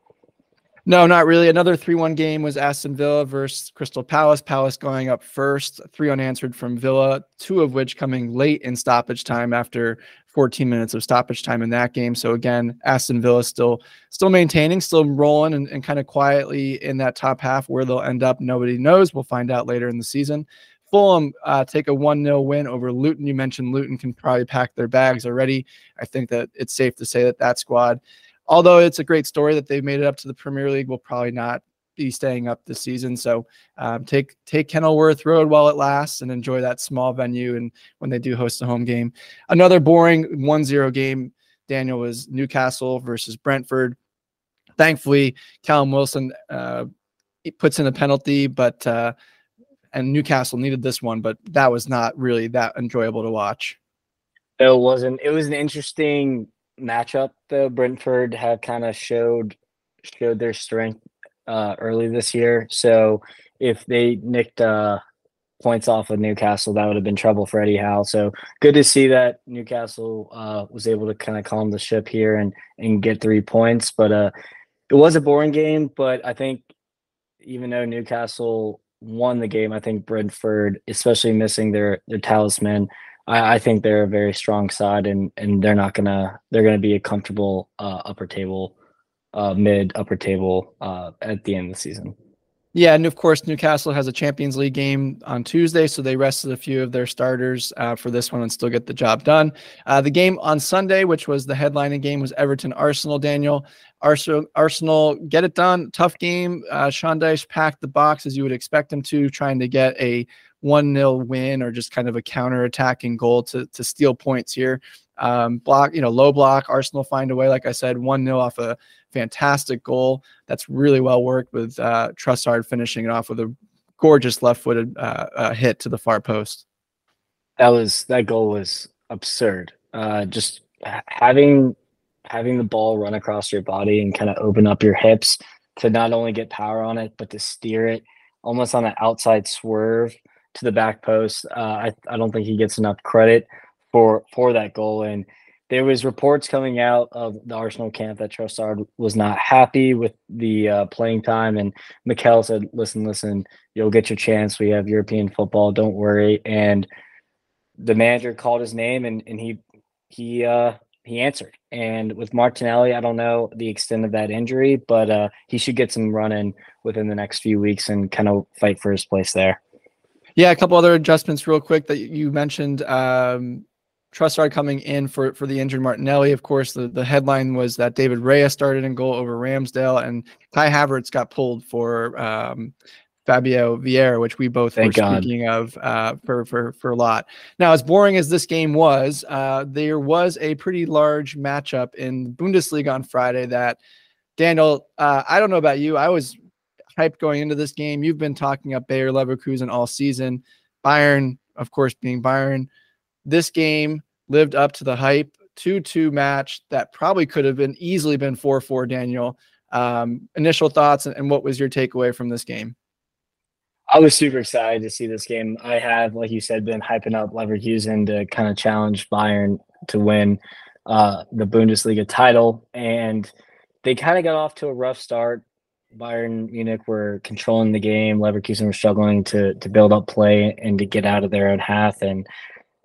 No, 0.89 1.05
not 1.05 1.25
really. 1.25 1.49
Another 1.49 1.75
3 1.75 1.95
1 1.95 2.15
game 2.15 2.41
was 2.41 2.55
Aston 2.55 2.95
Villa 2.95 3.25
versus 3.25 3.73
Crystal 3.75 4.03
Palace. 4.03 4.41
Palace 4.41 4.77
going 4.77 5.09
up 5.09 5.21
first, 5.21 5.81
three 5.91 6.09
unanswered 6.09 6.55
from 6.55 6.77
Villa, 6.77 7.25
two 7.37 7.61
of 7.61 7.73
which 7.73 7.97
coming 7.97 8.33
late 8.33 8.61
in 8.61 8.73
stoppage 8.73 9.25
time 9.25 9.51
after 9.51 9.97
14 10.27 10.69
minutes 10.69 10.93
of 10.93 11.03
stoppage 11.03 11.43
time 11.43 11.61
in 11.61 11.69
that 11.71 11.91
game. 11.91 12.15
So 12.15 12.35
again, 12.35 12.79
Aston 12.85 13.21
Villa 13.21 13.43
still 13.43 13.81
still 14.11 14.29
maintaining, 14.29 14.79
still 14.79 15.03
rolling 15.03 15.55
and, 15.55 15.67
and 15.67 15.83
kind 15.83 15.99
of 15.99 16.07
quietly 16.07 16.81
in 16.81 16.95
that 16.99 17.17
top 17.17 17.41
half. 17.41 17.67
Where 17.67 17.83
they'll 17.83 17.99
end 17.99 18.23
up, 18.23 18.39
nobody 18.39 18.77
knows. 18.77 19.13
We'll 19.13 19.25
find 19.25 19.51
out 19.51 19.67
later 19.67 19.89
in 19.89 19.97
the 19.97 20.05
season. 20.05 20.47
Fulham 20.89 21.33
uh, 21.43 21.65
take 21.65 21.89
a 21.89 21.93
1 21.93 22.23
0 22.23 22.39
win 22.39 22.65
over 22.65 22.93
Luton. 22.93 23.27
You 23.27 23.35
mentioned 23.35 23.73
Luton 23.73 23.97
can 23.97 24.13
probably 24.13 24.45
pack 24.45 24.73
their 24.75 24.87
bags 24.87 25.25
already. 25.25 25.65
I 25.99 26.05
think 26.05 26.29
that 26.29 26.49
it's 26.53 26.73
safe 26.73 26.95
to 26.95 27.05
say 27.05 27.25
that 27.25 27.39
that 27.39 27.59
squad 27.59 27.99
although 28.47 28.79
it's 28.79 28.99
a 28.99 29.03
great 29.03 29.27
story 29.27 29.53
that 29.55 29.67
they've 29.67 29.83
made 29.83 29.99
it 29.99 30.05
up 30.05 30.17
to 30.17 30.27
the 30.27 30.33
Premier 30.33 30.69
League, 30.69 30.87
will 30.87 30.97
probably 30.97 31.31
not 31.31 31.61
be 31.95 32.11
staying 32.11 32.47
up 32.47 32.63
this 32.65 32.79
season. 32.79 33.17
So 33.17 33.45
um, 33.77 34.05
take 34.05 34.35
take 34.45 34.67
Kenilworth 34.67 35.25
Road 35.25 35.49
while 35.49 35.67
it 35.67 35.75
lasts 35.75 36.21
and 36.21 36.31
enjoy 36.31 36.61
that 36.61 36.79
small 36.79 37.11
venue. 37.11 37.57
And 37.57 37.71
when 37.99 38.09
they 38.09 38.19
do 38.19 38.35
host 38.35 38.61
a 38.61 38.65
home 38.65 38.85
game, 38.85 39.11
another 39.49 39.79
boring 39.79 40.25
1-0 40.25 40.93
game. 40.93 41.33
Daniel 41.67 41.99
was 41.99 42.29
Newcastle 42.29 43.01
versus 43.01 43.35
Brentford. 43.35 43.97
Thankfully, 44.77 45.35
Callum 45.63 45.91
Wilson 45.91 46.31
uh, 46.49 46.85
puts 47.57 47.79
in 47.79 47.87
a 47.87 47.91
penalty, 47.91 48.47
but 48.47 48.87
uh, 48.87 49.13
and 49.91 50.13
Newcastle 50.13 50.59
needed 50.59 50.81
this 50.81 51.01
one, 51.01 51.19
but 51.19 51.37
that 51.51 51.71
was 51.71 51.89
not 51.89 52.17
really 52.17 52.47
that 52.49 52.77
enjoyable 52.77 53.23
to 53.23 53.31
watch. 53.31 53.77
It 54.59 54.75
wasn't. 54.75 55.19
It 55.23 55.31
was 55.31 55.47
an 55.47 55.53
interesting 55.53 56.47
matchup 56.79 57.31
though. 57.49 57.69
Brentford 57.69 58.33
have 58.33 58.61
kind 58.61 58.85
of 58.85 58.95
showed 58.95 59.55
showed 60.03 60.39
their 60.39 60.53
strength 60.53 61.01
uh, 61.47 61.75
early 61.79 62.07
this 62.07 62.33
year. 62.33 62.67
So 62.69 63.21
if 63.59 63.85
they 63.85 64.19
nicked 64.21 64.61
uh, 64.61 64.99
points 65.61 65.87
off 65.87 66.09
of 66.09 66.19
Newcastle, 66.19 66.73
that 66.73 66.85
would 66.85 66.95
have 66.95 67.03
been 67.03 67.15
trouble 67.15 67.45
for 67.45 67.59
Eddie 67.59 67.77
Howe. 67.77 68.03
So 68.03 68.31
good 68.61 68.75
to 68.75 68.83
see 68.83 69.07
that 69.07 69.41
Newcastle 69.47 70.29
uh, 70.31 70.65
was 70.69 70.87
able 70.87 71.07
to 71.07 71.15
kind 71.15 71.37
of 71.37 71.45
calm 71.45 71.71
the 71.71 71.79
ship 71.79 72.07
here 72.07 72.35
and 72.35 72.53
and 72.77 73.01
get 73.01 73.21
three 73.21 73.41
points. 73.41 73.91
But 73.91 74.11
uh, 74.11 74.31
it 74.89 74.95
was 74.95 75.15
a 75.15 75.21
boring 75.21 75.51
game. 75.51 75.89
But 75.95 76.25
I 76.25 76.33
think 76.33 76.61
even 77.41 77.69
though 77.69 77.85
Newcastle 77.85 78.81
won 79.01 79.39
the 79.39 79.47
game, 79.47 79.73
I 79.73 79.79
think 79.79 80.05
Brentford, 80.05 80.79
especially 80.87 81.33
missing 81.33 81.71
their 81.71 82.01
their 82.07 82.19
talisman, 82.19 82.87
I, 83.27 83.55
I, 83.55 83.59
think 83.59 83.83
they're 83.83 84.03
a 84.03 84.07
very 84.07 84.33
strong 84.33 84.69
side, 84.69 85.05
and 85.05 85.31
and 85.37 85.63
they're 85.63 85.75
not 85.75 85.93
gonna 85.93 86.39
they're 86.51 86.63
gonna 86.63 86.77
be 86.77 86.95
a 86.95 86.99
comfortable 86.99 87.69
uh, 87.77 88.01
upper 88.05 88.25
table, 88.25 88.75
uh, 89.33 89.53
mid 89.53 89.91
upper 89.95 90.15
table 90.15 90.73
uh, 90.81 91.11
at 91.21 91.43
the 91.43 91.55
end 91.55 91.69
of 91.69 91.75
the 91.75 91.79
season. 91.79 92.15
Yeah, 92.77 92.93
and 92.93 93.07
of 93.07 93.15
course 93.15 93.47
Newcastle 93.47 93.91
has 93.91 94.05
a 94.05 94.11
Champions 94.11 94.55
League 94.55 94.75
game 94.75 95.19
on 95.25 95.43
Tuesday, 95.43 95.87
so 95.87 96.03
they 96.03 96.15
rested 96.15 96.51
a 96.51 96.57
few 96.57 96.83
of 96.83 96.91
their 96.91 97.07
starters 97.07 97.73
uh, 97.77 97.95
for 97.95 98.11
this 98.11 98.31
one 98.31 98.43
and 98.43 98.51
still 98.51 98.69
get 98.69 98.85
the 98.85 98.93
job 98.93 99.23
done. 99.23 99.51
Uh, 99.87 99.99
the 99.99 100.11
game 100.11 100.37
on 100.43 100.59
Sunday, 100.59 101.03
which 101.03 101.27
was 101.27 101.47
the 101.47 101.55
headlining 101.55 102.01
game, 102.01 102.19
was 102.19 102.33
Everton 102.33 102.73
Arsenal. 102.73 103.17
Daniel 103.17 103.65
Arsenal, 104.01 104.45
Arsenal 104.55 105.15
get 105.27 105.43
it 105.43 105.55
done. 105.55 105.89
Tough 105.89 106.19
game. 106.19 106.63
Uh, 106.69 106.91
Sean 106.91 107.19
Dyche 107.19 107.49
packed 107.49 107.81
the 107.81 107.87
box 107.87 108.27
as 108.27 108.37
you 108.37 108.43
would 108.43 108.51
expect 108.51 108.93
him 108.93 109.01
to, 109.01 109.27
trying 109.27 109.57
to 109.57 109.67
get 109.67 109.99
a 109.99 110.27
one 110.61 110.93
nil 110.93 111.21
win 111.21 111.61
or 111.61 111.71
just 111.71 111.91
kind 111.91 112.09
of 112.09 112.15
a 112.15 112.21
counter 112.21 112.63
attacking 112.63 113.17
goal 113.17 113.43
to 113.43 113.65
to 113.67 113.83
steal 113.83 114.13
points 114.13 114.53
here. 114.53 114.81
Um, 115.19 115.57
block, 115.57 115.95
you 115.95 116.01
know, 116.01 116.09
low 116.09 116.31
block. 116.31 116.65
Arsenal 116.69 117.03
find 117.03 117.31
a 117.31 117.35
way. 117.35 117.49
Like 117.49 117.65
I 117.65 117.71
said, 117.71 117.97
one 117.97 118.23
nil 118.23 118.39
off 118.39 118.59
a 118.59 118.77
fantastic 119.11 119.83
goal. 119.83 120.23
That's 120.47 120.69
really 120.69 121.01
well 121.01 121.23
worked 121.23 121.53
with 121.53 121.79
uh, 121.79 122.11
Trossard 122.13 122.65
finishing 122.65 123.05
it 123.05 123.11
off 123.11 123.29
with 123.29 123.39
a 123.39 123.53
gorgeous 123.97 124.43
left 124.43 124.61
footed 124.61 124.95
uh, 124.97 125.27
uh, 125.35 125.53
hit 125.53 125.79
to 125.79 125.89
the 125.89 125.97
far 125.97 126.21
post. 126.21 126.65
That 127.57 127.69
was 127.69 128.05
that 128.05 128.25
goal 128.25 128.49
was 128.49 128.87
absurd. 129.09 129.73
Uh, 129.93 130.25
just 130.25 130.61
having 131.07 131.75
having 132.25 132.57
the 132.57 132.63
ball 132.63 132.97
run 132.97 133.13
across 133.13 133.51
your 133.51 133.61
body 133.61 134.01
and 134.01 134.13
kind 134.13 134.29
of 134.29 134.37
open 134.37 134.67
up 134.67 134.83
your 134.83 134.93
hips 134.93 135.37
to 135.79 135.89
not 135.89 136.11
only 136.11 136.31
get 136.31 136.49
power 136.49 136.83
on 136.83 136.97
it 136.97 137.13
but 137.17 137.29
to 137.29 137.39
steer 137.39 137.87
it 137.87 138.03
almost 138.43 138.75
on 138.75 138.85
an 138.85 138.93
outside 138.99 139.47
swerve 139.47 140.13
to 140.57 140.65
the 140.65 140.71
back 140.71 141.01
post. 141.01 141.45
Uh, 141.55 141.59
I 141.59 141.93
I 142.07 142.17
don't 142.17 142.31
think 142.31 142.45
he 142.45 142.57
gets 142.57 142.77
enough 142.77 142.97
credit 143.03 143.47
for 143.91 144.23
for 144.33 144.53
that 144.53 144.73
goal. 144.73 145.03
And 145.03 145.25
there 145.69 145.83
was 145.83 146.05
reports 146.05 146.47
coming 146.47 146.79
out 146.79 147.09
of 147.11 147.37
the 147.45 147.55
Arsenal 147.55 147.91
camp 147.91 148.19
that 148.19 148.31
Trossard 148.31 148.87
was 148.97 149.15
not 149.15 149.37
happy 149.37 149.93
with 149.93 150.13
the 150.29 150.69
uh, 150.69 150.85
playing 150.87 151.23
time, 151.23 151.57
and 151.57 151.73
Mikel 152.05 152.43
said, 152.43 152.69
"Listen, 152.73 153.03
listen, 153.03 153.45
you'll 153.75 153.89
get 153.89 154.09
your 154.09 154.17
chance. 154.17 154.59
We 154.59 154.69
have 154.69 154.87
European 154.87 155.29
football. 155.29 155.71
Don't 155.71 155.93
worry." 155.93 156.41
And 156.45 156.87
the 157.77 157.95
manager 157.95 158.33
called 158.33 158.61
his 158.61 158.73
name, 158.73 159.05
and 159.05 159.23
and 159.27 159.39
he 159.39 159.59
he 160.09 160.45
uh, 160.45 160.75
he 161.03 161.19
answered. 161.19 161.57
And 161.71 162.13
with 162.13 162.33
Martinelli, 162.33 162.93
I 162.93 163.01
don't 163.01 163.15
know 163.17 163.49
the 163.55 163.69
extent 163.69 164.05
of 164.05 164.11
that 164.11 164.31
injury, 164.31 164.77
but 164.87 165.09
uh, 165.09 165.29
he 165.47 165.57
should 165.57 165.75
get 165.75 165.91
some 165.91 166.13
running 166.13 166.53
within 166.83 167.07
the 167.07 167.15
next 167.15 167.39
few 167.39 167.59
weeks 167.59 167.89
and 167.89 168.11
kind 168.11 168.29
of 168.29 168.45
fight 168.59 168.79
for 168.79 168.91
his 168.91 169.05
place 169.05 169.33
there. 169.33 169.61
Yeah, 170.37 170.51
a 170.51 170.55
couple 170.55 170.77
other 170.77 170.93
adjustments 170.93 171.47
real 171.47 171.59
quick 171.59 171.87
that 171.87 171.97
you 171.97 172.31
mentioned. 172.31 172.83
Um, 172.83 173.65
Trossard 174.13 174.51
coming 174.51 174.79
in 174.81 175.07
for 175.07 175.33
for 175.33 175.47
the 175.47 175.59
injured 175.59 175.81
Martinelli. 175.81 176.31
Of 176.31 176.43
course, 176.43 176.73
the, 176.73 176.87
the 176.87 177.03
headline 177.03 177.55
was 177.55 177.75
that 177.77 177.95
David 177.95 178.19
Raya 178.19 178.51
started 178.51 178.83
in 178.83 178.93
goal 178.93 179.13
over 179.13 179.35
Ramsdale, 179.35 180.07
and 180.07 180.23
Kai 180.53 180.69
Havertz 180.69 181.09
got 181.09 181.31
pulled 181.31 181.65
for 181.65 182.17
um, 182.19 182.71
Fabio 183.25 183.77
Vieira, 183.77 184.21
which 184.21 184.37
we 184.37 184.47
both 184.47 184.75
Thank 184.75 184.95
were 184.95 185.01
God. 185.01 185.23
speaking 185.23 185.49
of 185.49 185.75
uh, 185.81 186.15
for 186.23 186.45
for 186.45 186.71
for 186.73 186.91
a 186.91 186.95
lot. 186.95 187.25
Now, 187.57 187.73
as 187.73 187.81
boring 187.81 188.15
as 188.15 188.29
this 188.29 188.45
game 188.45 188.75
was, 188.75 189.25
uh, 189.27 189.65
there 189.67 189.99
was 189.99 190.37
a 190.39 190.53
pretty 190.55 190.85
large 190.85 191.35
matchup 191.35 191.95
in 191.95 192.33
Bundesliga 192.33 192.93
on 192.93 193.01
Friday. 193.01 193.47
That 193.47 193.79
Daniel, 194.37 194.87
uh, 194.99 195.23
I 195.27 195.39
don't 195.39 195.49
know 195.49 195.57
about 195.57 195.79
you, 195.79 195.97
I 195.97 196.09
was 196.09 196.37
hyped 196.97 197.19
going 197.19 197.41
into 197.41 197.55
this 197.55 197.71
game. 197.71 198.03
You've 198.03 198.17
been 198.17 198.35
talking 198.35 198.73
up 198.73 198.87
Bayer 198.87 199.11
Leverkusen 199.11 199.69
all 199.69 199.87
season. 199.87 200.43
Bayern, 200.83 201.37
of 201.55 201.71
course, 201.71 201.93
being 201.93 202.21
Bayern. 202.21 202.67
This 203.25 203.49
game 203.49 204.01
lived 204.27 204.55
up 204.55 204.71
to 204.73 204.83
the 204.83 204.95
hype. 204.95 205.31
2-2 205.57 206.11
match 206.11 206.61
that 206.69 206.93
probably 206.93 207.25
could 207.25 207.43
have 207.43 207.55
been 207.55 207.75
easily 207.79 208.15
been 208.15 208.35
4-4 208.35 208.87
Daniel. 208.87 209.39
Um, 209.71 210.29
initial 210.35 210.69
thoughts 210.69 211.07
and, 211.07 211.15
and 211.17 211.29
what 211.29 211.43
was 211.43 211.59
your 211.59 211.67
takeaway 211.67 212.13
from 212.13 212.29
this 212.29 212.43
game? 212.43 212.75
I 213.91 213.99
was 213.99 214.15
super 214.15 214.39
excited 214.39 214.81
to 214.81 214.89
see 214.89 215.07
this 215.07 215.25
game. 215.25 215.57
I 215.63 215.79
have, 215.79 216.13
like 216.13 216.29
you 216.29 216.41
said, 216.41 216.65
been 216.65 216.81
hyping 216.81 217.15
up 217.15 217.31
Leverkusen 217.31 218.05
to 218.07 218.25
kind 218.25 218.49
of 218.49 218.57
challenge 218.57 219.09
Bayern 219.09 219.59
to 219.87 219.99
win 219.99 220.39
uh, 220.85 221.23
the 221.31 221.45
Bundesliga 221.45 222.07
title, 222.07 222.67
and 222.73 223.31
they 223.83 223.95
kind 223.95 224.17
of 224.17 224.25
got 224.25 224.35
off 224.35 224.55
to 224.55 224.67
a 224.67 224.73
rough 224.73 224.99
start. 224.99 225.43
Bayern 225.97 226.51
Munich 226.51 226.87
were 226.87 227.21
controlling 227.23 227.71
the 227.71 227.79
game. 227.79 228.19
Leverkusen 228.19 228.65
were 228.65 228.73
struggling 228.73 229.23
to 229.25 229.53
to 229.55 229.69
build 229.69 229.93
up 229.93 230.07
play 230.07 230.55
and 230.61 230.77
to 230.79 230.85
get 230.85 231.05
out 231.05 231.23
of 231.23 231.31
their 231.31 231.49
own 231.49 231.59
half. 231.59 232.01
And 232.01 232.27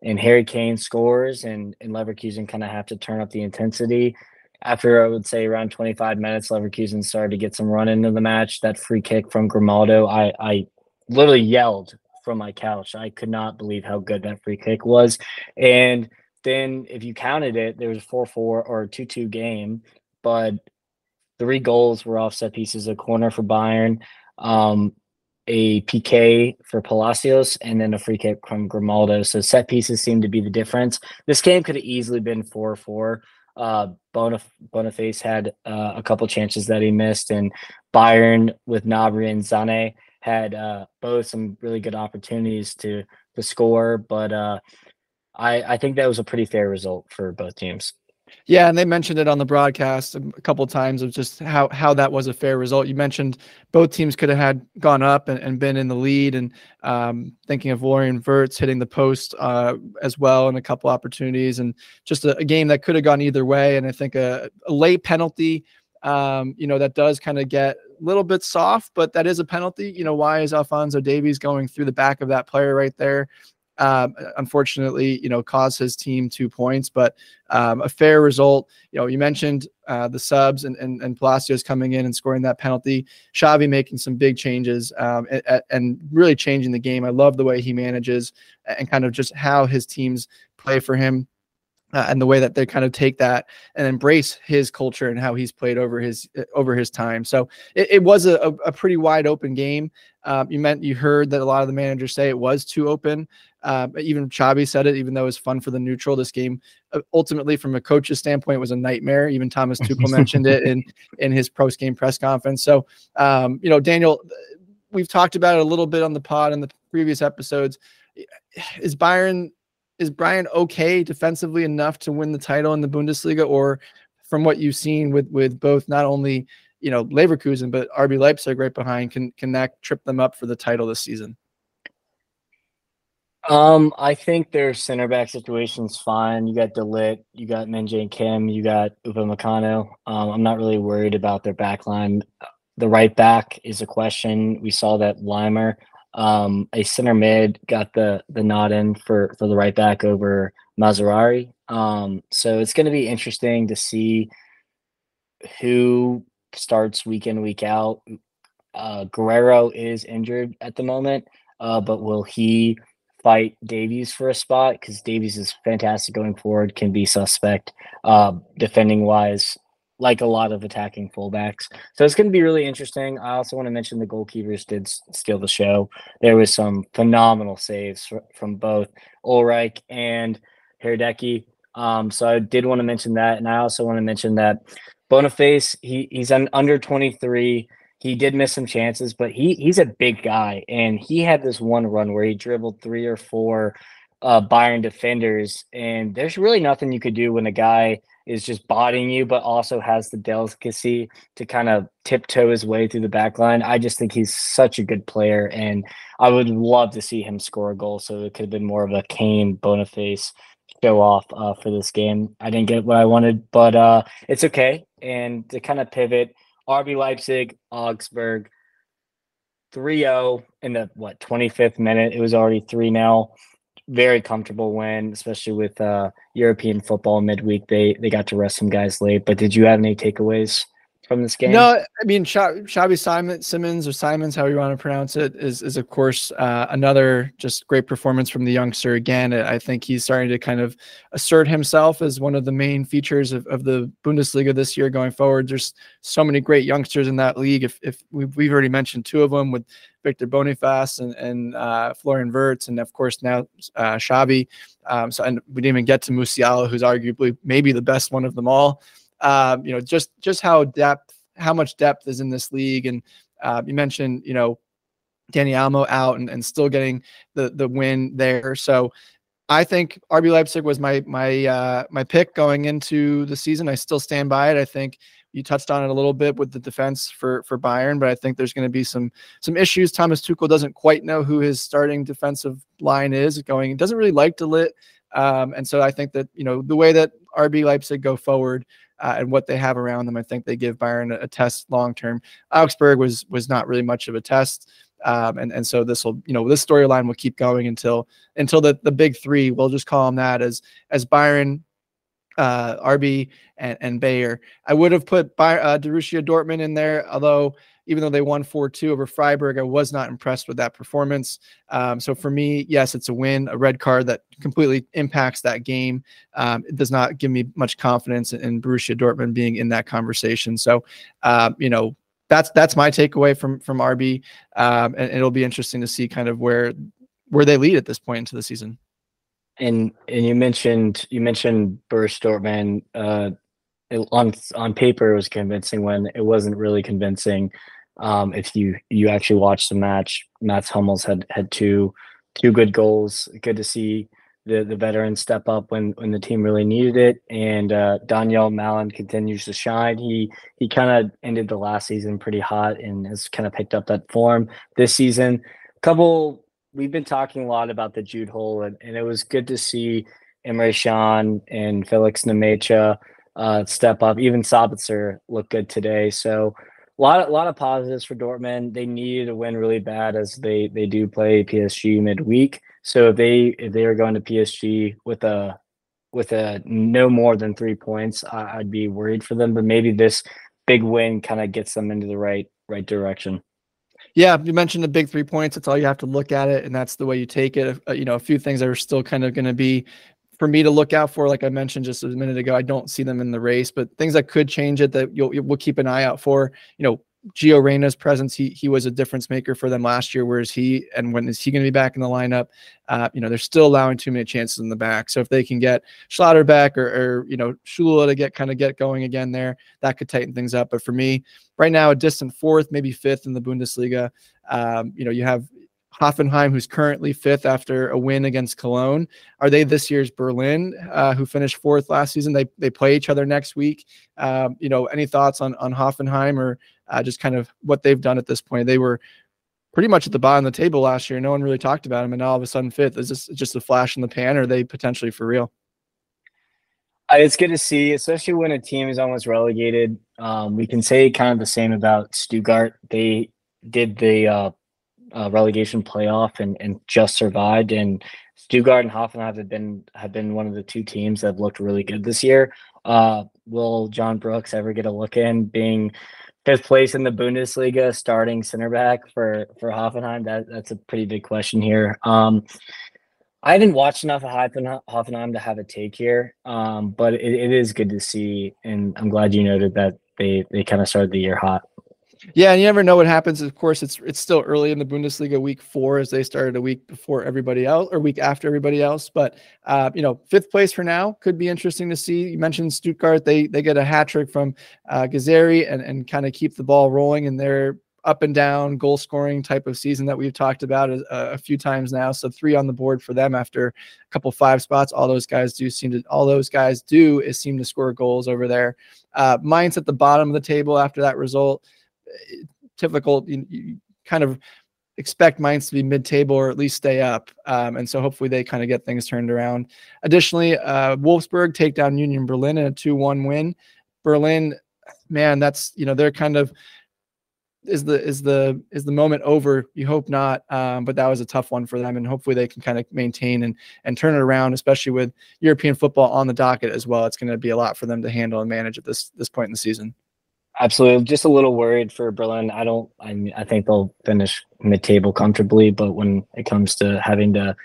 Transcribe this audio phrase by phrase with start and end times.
[0.02, 4.16] and Harry Kane scores, and and Leverkusen kind of have to turn up the intensity.
[4.62, 8.20] After I would say around 25 minutes, Leverkusen started to get some run into the
[8.20, 8.60] match.
[8.60, 10.66] That free kick from Grimaldo, I I
[11.08, 12.94] literally yelled from my couch.
[12.94, 15.18] I could not believe how good that free kick was.
[15.56, 16.08] And
[16.44, 19.82] then if you counted it, there was a 4 4 or 2 2 game,
[20.22, 20.54] but
[21.42, 23.98] three goals were offset pieces a corner for Bayern,
[24.38, 24.92] um,
[25.48, 29.24] a PK for Palacios, and then a free kick from Grimaldo.
[29.24, 31.00] So set pieces seemed to be the difference.
[31.26, 33.22] This game could have easily been 4 4.
[33.56, 37.52] Uh, Bonif- Boniface had uh, a couple chances that he missed, and
[37.92, 43.02] Bayern with Gnabry and Sané had uh, both some really good opportunities to
[43.34, 44.60] to score, but uh,
[45.34, 47.94] I I think that was a pretty fair result for both teams.
[48.46, 51.68] Yeah, and they mentioned it on the broadcast a couple of times of just how
[51.68, 52.88] how that was a fair result.
[52.88, 53.38] You mentioned
[53.70, 57.32] both teams could have had gone up and, and been in the lead, and um,
[57.46, 61.74] thinking of Florian Wirtz hitting the post uh, as well in a couple opportunities, and
[62.04, 63.76] just a, a, game that could have gone either way.
[63.76, 65.64] And I think a, a late penalty,
[66.02, 69.38] um, you know, that does kind of get a little bit soft, but that is
[69.38, 69.90] a penalty.
[69.90, 73.28] You know, why is Alphonso Davies going through the back of that player right there?
[73.82, 77.16] Um, unfortunately, you know, caused his team two points, but
[77.50, 78.68] um, a fair result.
[78.92, 82.42] You know, you mentioned uh, the subs and, and, and Palacios coming in and scoring
[82.42, 83.04] that penalty.
[83.34, 87.04] Xabi making some big changes um, and, and really changing the game.
[87.04, 88.32] I love the way he manages
[88.66, 91.26] and kind of just how his teams play for him
[91.92, 95.18] uh, and the way that they kind of take that and embrace his culture and
[95.18, 97.24] how he's played over his uh, over his time.
[97.24, 99.90] So it, it was a, a, pretty wide open game.
[100.24, 102.88] Um, you meant you heard that a lot of the managers say it was too
[102.88, 103.28] open.
[103.62, 106.16] Uh, even Xabi said it, even though it was fun for the neutral.
[106.16, 106.60] This game,
[106.92, 109.28] uh, ultimately, from a coach's standpoint, was a nightmare.
[109.28, 110.82] Even Thomas Tuchel mentioned it in
[111.18, 112.62] in his post game press conference.
[112.62, 114.20] So, um, you know, Daniel,
[114.90, 117.78] we've talked about it a little bit on the pod in the previous episodes.
[118.80, 119.50] Is Bayern
[120.02, 123.80] is Bayern okay defensively enough to win the title in the Bundesliga, or
[124.28, 126.46] from what you've seen with with both not only
[126.80, 130.46] you know Leverkusen but RB Leipzig right behind, can can that trip them up for
[130.46, 131.36] the title this season?
[133.48, 136.46] Um, I think their center back situation's fine.
[136.46, 139.88] You got De Ligt, you got Min Jae Kim, you got Upamecano.
[140.06, 142.22] Um, I'm not really worried about their back line.
[142.76, 144.60] The right back is a question.
[144.60, 145.74] We saw that Laimer
[146.14, 150.52] um, a center mid got the the nod in for for the right back over
[150.80, 151.52] Mazraoui.
[151.68, 154.28] Um, so it's going to be interesting to see
[155.60, 158.02] who starts week in week out.
[158.74, 161.26] Uh, Guerreiro is injured at the moment,
[161.60, 162.78] uh, but will he
[163.22, 164.74] fight Davies for a spot?
[164.80, 167.72] Because Davies is fantastic going forward, can be suspect
[168.04, 169.56] uh, defending wise
[170.02, 171.68] like a lot of attacking fullbacks.
[171.94, 173.20] So it's going to be really interesting.
[173.20, 175.90] I also want to mention the goalkeepers did steal the show.
[176.20, 178.88] There was some phenomenal saves from both
[179.24, 180.40] Ulreich and
[180.82, 181.44] Hradecky.
[181.76, 184.58] Um, so I did want to mention that, and I also want to mention that
[185.08, 187.68] Boniface he he's un, under 23.
[188.00, 191.60] He did miss some chances, but he he's a big guy, and he had this
[191.60, 193.76] one run where he dribbled three or four
[194.20, 198.66] uh, Bayern defenders, and there's really nothing you could do when a guy is just
[198.68, 203.08] bodying you, but also has the delicacy to kind of tiptoe his way through the
[203.08, 203.62] back line.
[203.62, 205.84] I just think he's such a good player, and
[206.20, 207.98] I would love to see him score a goal.
[207.98, 210.32] So it could have been more of a Kane Boniface
[210.82, 212.36] show off uh, for this game.
[212.40, 214.84] I didn't get what I wanted, but uh, it's okay.
[215.00, 216.34] And to kind of pivot,
[216.68, 218.48] RB Leipzig, Augsburg,
[219.72, 222.12] 3-0 in the what 25th minute.
[222.12, 223.32] It was already 3 0
[223.88, 227.66] very comfortable win, especially with uh, European football midweek.
[227.68, 229.24] They they got to rest some guys late.
[229.24, 230.64] But did you have any takeaways
[231.08, 231.52] from this game?
[231.52, 235.62] No, I mean Xavi Simon Simmons or Simons, how you want to pronounce it, is
[235.62, 238.94] is of course uh, another just great performance from the youngster.
[238.94, 240.76] Again, I think he's starting to kind of
[241.12, 245.10] assert himself as one of the main features of, of the Bundesliga this year going
[245.10, 245.48] forward.
[245.48, 247.64] There's so many great youngsters in that league.
[247.64, 249.64] If if we've, we've already mentioned two of them with
[250.02, 253.98] Victor Boniface and, and uh, Florian Wirtz, and of course now uh.
[254.86, 258.24] Um, so and we didn't even get to Musiala, who's arguably maybe the best one
[258.24, 258.82] of them all.
[259.20, 263.02] Um, you know, just just how depth, how much depth is in this league, and
[263.42, 264.58] uh, you mentioned you know
[265.32, 267.02] Dani Olmo out and, and still getting
[267.34, 268.54] the the win there.
[268.54, 268.92] So
[269.48, 273.68] I think RB Leipzig was my my uh, my pick going into the season.
[273.68, 274.56] I still stand by it.
[274.56, 274.98] I think
[275.32, 278.14] you touched on it a little bit with the defense for for Bayern, but I
[278.14, 279.92] think there's going to be some some issues.
[279.92, 283.76] Thomas Tuchel doesn't quite know who his starting defensive line is going.
[283.76, 284.70] Doesn't really like de Ligt,
[285.14, 288.64] um, and so I think that you know the way that RB Leipzig go forward
[289.00, 291.70] uh, and what they have around them, I think they give Bayern a, a test
[291.70, 292.22] long term.
[292.52, 294.70] Augsburg was was not really much of a test.
[295.04, 298.60] Um, and and so this will you know this storyline will keep going until until
[298.60, 301.60] the the big three we'll just call them that as as Bayern
[302.38, 304.40] uh, RB and, and Bayer.
[304.66, 307.54] I would have put By, uh, Borussia Dortmund in there, although
[307.86, 311.40] even though they won 4-2 over Freiburg, I was not impressed with that performance.
[311.68, 315.64] Um, so for me, yes, it's a win, a red card that completely impacts that
[315.64, 316.04] game.
[316.34, 319.86] Um, it does not give me much confidence in, in Borussia Dortmund being in that
[319.86, 320.56] conversation.
[320.56, 320.84] So,
[321.24, 321.96] uh, you know,
[322.28, 324.22] that's that's my takeaway from from RB,
[324.56, 326.72] um, and it'll be interesting to see kind of where
[327.28, 328.78] where they lead at this point into the season.
[329.58, 332.84] And and you mentioned you mentioned Borussia Dortmund.
[332.94, 333.30] Uh,
[334.10, 337.52] on on paper, it was convincing when it wasn't really convincing.
[337.98, 341.94] Um, if you you actually watched the match, Mats Hummels had had two
[342.34, 343.28] two good goals.
[343.42, 344.08] Good to see
[344.46, 347.22] the the veteran step up when when the team really needed it.
[347.30, 349.98] And uh, Donyell Malen continues to shine.
[349.98, 353.74] He he kind of ended the last season pretty hot and has kind of picked
[353.74, 355.42] up that form this season.
[355.82, 356.41] Couple
[356.74, 359.58] we've been talking a lot about the Jude hole, and, and it was good to
[359.58, 360.06] see
[360.46, 362.98] Emre Can and Felix Nmecha
[363.36, 364.18] uh, step up.
[364.18, 366.10] Even Sabitzer looked good today.
[366.10, 366.54] So
[366.98, 368.74] a lot, a lot of positives for Dortmund.
[368.74, 372.60] They needed a win really bad as they they do play PSG midweek.
[372.82, 375.58] So if they if they are going to PSG with a
[376.12, 379.54] with a no more than three points, I, I'd be worried for them.
[379.54, 380.22] But maybe this
[380.66, 383.42] big win kind of gets them into the right right direction.
[384.14, 385.56] Yeah, you mentioned the big three points.
[385.56, 387.80] That's all you have to look at it, and that's the way you take it.
[387.88, 389.86] Uh, you know, a few things that are still kind of going to be
[390.38, 391.28] for me to look out for.
[391.28, 393.88] Like I mentioned just a minute ago, I don't see them in the race, but
[393.96, 396.52] things that could change it that you'll we'll keep an eye out for.
[396.76, 397.00] You know,
[397.34, 400.26] Gio Reyna's presence, he he was a difference maker for them last year.
[400.26, 402.48] Whereas he and when is he going to be back in the lineup?
[402.88, 405.08] Uh, you know, they're still allowing too many chances in the back.
[405.08, 408.58] So if they can get Schlotterbeck or, or you know Schula to get kind of
[408.58, 410.70] get going again there, that could tighten things up.
[410.70, 411.22] But for me,
[411.58, 414.10] right now, a distant fourth, maybe fifth in the Bundesliga.
[414.48, 415.46] Um, you know, you have
[416.00, 419.06] Hoffenheim, who's currently fifth after a win against Cologne.
[419.40, 422.32] Are they this year's Berlin, uh, who finished fourth last season?
[422.32, 423.86] They they play each other next week.
[424.16, 428.00] Um, you know, any thoughts on on Hoffenheim or uh, just kind of what they've
[428.00, 428.66] done at this point?
[428.66, 429.00] They were
[429.72, 431.20] pretty much at the bottom of the table last year.
[431.20, 432.96] No one really talked about them, and now all of a sudden fifth.
[432.96, 435.52] Is this just a flash in the pan, or are they potentially for real?
[437.10, 439.98] It's good to see, especially when a team is almost relegated.
[440.22, 442.74] Um, we can say kind of the same about Stuttgart.
[442.90, 443.30] They
[443.68, 444.50] did the uh,
[445.12, 447.72] uh, relegation playoff and, and just survived.
[447.72, 448.04] And
[448.36, 451.58] Stuttgart and Hoffenheim have been have been one of the two teams that have looked
[451.58, 452.54] really good this year.
[452.84, 455.90] Uh, will John Brooks ever get a look in being
[456.46, 460.24] fifth place in the Bundesliga, starting center back for for Hoffenheim?
[460.24, 461.98] That that's a pretty big question here.
[462.04, 462.44] Um,
[463.42, 467.50] I haven't watched enough of Hoffenheim to have a take here, um, but it, it
[467.50, 471.10] is good to see, and I'm glad you noted that they they kind of started
[471.10, 471.62] the year hot.
[472.34, 473.40] Yeah, and you never know what happens.
[473.40, 476.60] Of course, it's it's still early in the Bundesliga, week four, as they started a
[476.60, 479.10] week before everybody else or week after everybody else.
[479.10, 482.28] But uh, you know, fifth place for now could be interesting to see.
[482.28, 484.54] You mentioned Stuttgart; they they get a hat trick from
[484.88, 488.76] uh, Guirassy and and kind of keep the ball rolling, and they're up and down
[488.76, 492.10] goal scoring type of season that we've talked about a, a, few times now.
[492.10, 493.72] So three on the board for them after a
[494.10, 494.92] couple five spots.
[494.92, 498.26] All those guys do seem to all those guys do is seem to score goals
[498.26, 498.76] over there.
[499.14, 501.62] Uh, Mainz at the bottom of the table after that result.
[502.76, 504.38] Typical, you, you kind of
[504.96, 507.30] expect Mainz to be mid-table or at least stay up.
[507.46, 509.68] Um, and so hopefully they kind of get things turned around.
[510.02, 513.54] Additionally, uh, Wolfsburg take down Union Berlin in a 2-1 win.
[514.02, 514.54] Berlin,
[515.08, 516.52] man, that's you know they're kind of
[517.64, 519.66] is the is the is the moment over.
[519.74, 522.48] You hope not um, but that was a tough one for them and hopefully they
[522.48, 526.32] can kind of maintain and and turn it around especially with european football on the
[526.32, 527.06] docket as well.
[527.06, 529.28] It's going to be a lot for them to handle and manage at this this
[529.28, 529.94] point in the season.
[530.60, 531.04] Absolutely.
[531.04, 532.50] Just a little worried for berlin.
[532.50, 537.32] I don't i i think they'll finish mid-table comfortably but when it comes to having
[537.34, 537.56] to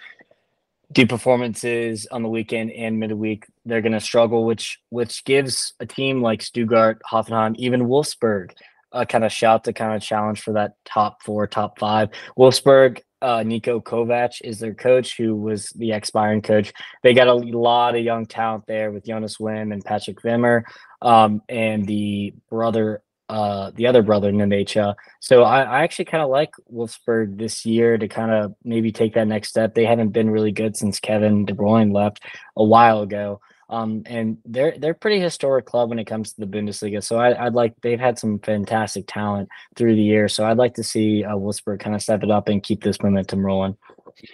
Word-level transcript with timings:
do 0.93 1.05
performances 1.05 2.07
on 2.11 2.23
the 2.23 2.29
weekend 2.29 2.71
and 2.71 2.97
midweek, 2.97 3.45
they're 3.65 3.81
going 3.81 3.91
to 3.91 3.99
struggle, 3.99 4.45
which 4.45 4.79
which 4.89 5.23
gives 5.25 5.73
a 5.79 5.85
team 5.85 6.21
like 6.21 6.41
Stuttgart, 6.41 7.01
Hoffenheim, 7.11 7.55
even 7.57 7.87
Wolfsburg 7.87 8.51
a 8.97 9.05
kind 9.05 9.23
of 9.23 9.31
shout 9.31 9.63
to 9.65 9.73
kind 9.73 9.95
of 9.95 10.01
challenge 10.01 10.41
for 10.41 10.53
that 10.53 10.73
top 10.85 11.21
four, 11.23 11.47
top 11.47 11.79
five. 11.79 12.09
Wolfsburg, 12.37 12.99
uh, 13.21 13.39
Niko 13.39 13.81
Kovac 13.81 14.41
is 14.43 14.59
their 14.59 14.73
coach, 14.73 15.17
who 15.17 15.35
was 15.35 15.69
the 15.71 15.91
ex 15.93 16.11
Bayern 16.11 16.43
coach. 16.43 16.73
They 17.03 17.13
got 17.13 17.27
a 17.27 17.33
lot 17.33 17.95
of 17.95 18.03
young 18.03 18.25
talent 18.25 18.65
there 18.67 18.91
with 18.91 19.05
Jonas 19.05 19.39
Wind 19.39 19.73
and 19.73 19.83
Patrick 19.83 20.21
Wimmer, 20.21 20.63
um, 21.01 21.41
and 21.49 21.85
the 21.85 22.33
brother 22.49 23.01
uh, 23.29 23.71
the 23.75 23.87
other 23.87 24.03
brother 24.03 24.31
Nmecha. 24.31 24.95
So 25.19 25.43
I, 25.43 25.61
I 25.63 25.83
actually 25.83 26.05
kind 26.05 26.23
of 26.23 26.29
like 26.29 26.51
Wolfsburg 26.73 27.37
this 27.37 27.65
year 27.65 27.97
to 27.97 28.07
kind 28.07 28.31
of 28.31 28.55
maybe 28.63 28.91
take 28.91 29.15
that 29.15 29.27
next 29.27 29.49
step. 29.49 29.75
They 29.75 29.85
haven't 29.85 30.09
been 30.09 30.29
really 30.29 30.53
good 30.53 30.77
since 30.77 30.99
Kevin 30.99 31.45
De 31.45 31.53
Bruyne 31.53 31.93
left 31.93 32.23
a 32.55 32.63
while 32.63 33.01
ago. 33.01 33.41
Um, 33.69 34.03
and 34.05 34.37
they're 34.45 34.77
they're 34.77 34.93
pretty 34.93 35.19
historic 35.19 35.65
club 35.65 35.89
when 35.89 35.99
it 35.99 36.05
comes 36.05 36.33
to 36.33 36.39
the 36.39 36.47
Bundesliga. 36.47 37.03
So 37.03 37.17
I, 37.17 37.43
would 37.43 37.53
like 37.53 37.73
they've 37.81 37.99
had 37.99 38.17
some 38.17 38.39
fantastic 38.39 39.05
talent 39.07 39.49
through 39.75 39.95
the 39.95 40.01
year. 40.01 40.29
So 40.29 40.45
I'd 40.45 40.57
like 40.57 40.75
to 40.75 40.83
see 40.83 41.23
uh, 41.23 41.35
Wolfsburg 41.35 41.79
kind 41.79 41.95
of 41.95 42.01
step 42.01 42.23
it 42.23 42.31
up 42.31 42.47
and 42.47 42.63
keep 42.63 42.81
this 42.81 43.01
momentum 43.01 43.45
rolling. 43.45 43.75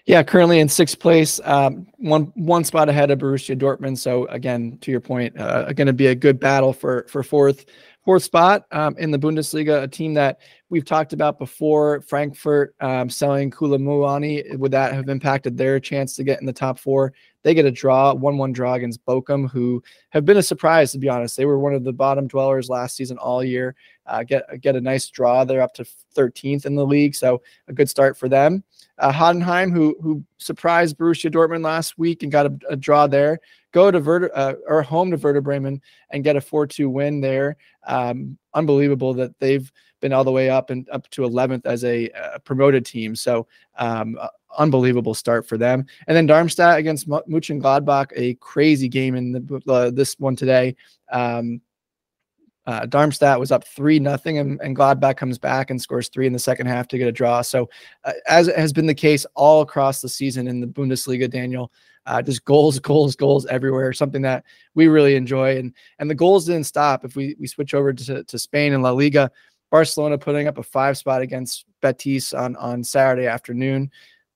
Yeah, 0.06 0.24
currently 0.24 0.60
in 0.60 0.70
sixth 0.70 1.00
place, 1.00 1.42
um, 1.44 1.88
one 1.98 2.32
one 2.36 2.64
spot 2.64 2.90
ahead 2.90 3.12
of 3.12 3.20
Borussia 3.20 3.58
Dortmund. 3.58 3.98
So 3.98 4.28
again, 4.28 4.78
to 4.82 4.92
your 4.92 5.02
point, 5.02 5.38
uh, 5.40 5.74
going 5.74 5.88
to 5.88 5.94
be 5.94 6.08
a 6.08 6.16
good 6.16 6.40
battle 6.40 6.72
for 6.72 7.06
for 7.10 7.24
fourth 7.24 7.66
fourth 8.06 8.24
spot 8.24 8.66
um, 8.72 8.96
in 8.98 9.12
the 9.12 9.20
Bundesliga, 9.20 9.84
a 9.84 9.88
team 9.88 10.14
that 10.14 10.40
we've 10.70 10.86
talked 10.86 11.14
about 11.14 11.40
before. 11.40 12.02
Frankfurt 12.02 12.76
um, 12.80 13.10
selling 13.10 13.52
Kolo 13.52 13.78
Muani, 13.78 14.58
would 14.58 14.72
that 14.72 14.94
have 14.94 15.10
impacted 15.10 15.58
their 15.58 15.80
chance 15.80 16.16
to 16.16 16.24
get 16.24 16.40
in 16.40 16.46
the 16.46 16.54
top 16.54 16.80
four? 16.80 17.14
They 17.44 17.54
get 17.54 17.66
a 17.66 17.72
draw, 17.72 18.14
one-one 18.14 18.54
draw 18.54 18.74
against 18.74 19.06
Bochum, 19.06 19.50
who 19.50 19.84
have 20.10 20.26
been 20.26 20.38
a 20.38 20.44
surprise 20.44 20.92
to 20.94 20.98
be 20.98 21.10
honest. 21.10 21.38
They 21.38 21.46
were 21.46 21.60
one 21.60 21.74
of 21.74 21.84
the 21.84 21.94
bottom 21.94 22.28
dwellers 22.28 22.70
last 22.70 22.96
season 22.96 23.18
all 23.18 23.44
year. 23.44 23.76
Uh, 24.06 24.24
get 24.24 24.44
get 24.62 24.76
a 24.76 24.82
nice 24.82 25.10
draw. 25.10 25.44
They're 25.44 25.62
up 25.62 25.74
to 25.76 25.86
13th 26.16 26.66
in 26.66 26.76
the 26.76 26.86
league, 26.86 27.16
so 27.16 27.42
a 27.68 27.74
good 27.74 27.90
start 27.90 28.18
for 28.18 28.28
them. 28.28 28.64
Uh, 28.98 29.12
who 29.12 29.96
who 30.02 30.24
surprised 30.38 30.98
Borussia 30.98 31.32
Dortmund 31.32 31.64
last 31.64 31.98
week 31.98 32.24
and 32.24 32.32
got 32.32 32.46
a, 32.46 32.60
a 32.70 32.76
draw 32.76 33.08
there, 33.08 33.40
go 33.72 33.92
to 33.92 34.00
Werder 34.00 34.32
uh, 34.36 34.54
or 34.68 34.82
home 34.82 35.12
to 35.12 35.18
Werder 35.18 35.42
Bremen 35.42 35.82
and 36.12 36.24
get 36.24 36.36
a 36.36 36.40
4-2 36.40 36.90
win 36.90 37.20
there. 37.20 37.58
Um, 37.86 38.38
unbelievable 38.54 39.14
that 39.16 39.38
they've 39.40 39.70
been 40.00 40.14
all 40.14 40.24
the 40.24 40.32
way 40.32 40.50
up 40.50 40.70
and 40.70 40.88
up 40.90 41.10
to 41.10 41.24
11th 41.24 41.66
as 41.66 41.84
a, 41.84 42.10
a 42.10 42.40
promoted 42.40 42.86
team. 42.86 43.16
So 43.16 43.48
um, 43.78 44.18
uh, 44.20 44.28
unbelievable 44.58 45.14
start 45.14 45.48
for 45.48 45.58
them. 45.58 45.86
And 46.08 46.16
then 46.16 46.26
Darmstadt 46.26 46.78
against 46.78 47.08
Mönchengladbach, 47.08 48.12
a 48.16 48.36
crazy 48.36 48.88
game 48.88 49.16
in 49.16 49.32
the, 49.32 49.62
uh, 49.68 49.92
this 49.92 50.16
one 50.20 50.36
today. 50.36 50.76
Um, 51.12 51.62
uh, 52.66 52.86
Darmstadt 52.86 53.40
was 53.40 53.52
up 53.52 53.66
three 53.66 54.00
nothing, 54.00 54.38
and, 54.38 54.60
and 54.62 54.76
Gladbach 54.76 55.18
comes 55.18 55.38
back 55.38 55.70
and 55.70 55.82
scores 55.82 56.08
three 56.08 56.28
in 56.28 56.34
the 56.34 56.40
second 56.40 56.68
half 56.68 56.88
to 56.90 56.98
get 56.98 57.08
a 57.08 57.12
draw. 57.12 57.42
So, 57.42 57.70
uh, 58.06 58.14
as 58.28 58.48
has 58.48 58.72
been 58.72 58.86
the 58.86 58.94
case 58.94 59.26
all 59.36 59.62
across 59.62 60.02
the 60.02 60.08
season 60.08 60.48
in 60.48 60.62
the 60.62 60.68
Bundesliga, 60.68 61.30
Daniel, 61.30 61.72
uh, 62.06 62.22
just 62.22 62.46
goals, 62.46 62.80
goals, 62.80 63.16
goals 63.16 63.46
everywhere. 63.48 63.92
Something 63.92 64.22
that 64.22 64.46
we 64.76 64.88
really 64.88 65.16
enjoy, 65.16 65.58
and 65.58 65.74
and 66.00 66.10
the 66.10 66.16
goals 66.16 66.46
didn't 66.46 66.66
stop. 66.66 67.04
If 67.04 67.18
we 67.18 67.36
we 67.38 67.48
switch 67.48 67.74
over 67.74 67.92
to, 67.92 68.24
to 68.24 68.40
Spain 68.40 68.74
and 68.74 68.82
La 68.82 68.92
Liga, 68.92 69.30
Barcelona 69.70 70.18
putting 70.18 70.48
up 70.48 70.58
a 70.58 70.64
five 70.64 70.98
spot 70.98 71.22
against 71.22 71.66
Betis 71.82 72.34
on 72.34 72.56
on 72.56 72.84
Saturday 72.84 73.28
afternoon. 73.28 73.92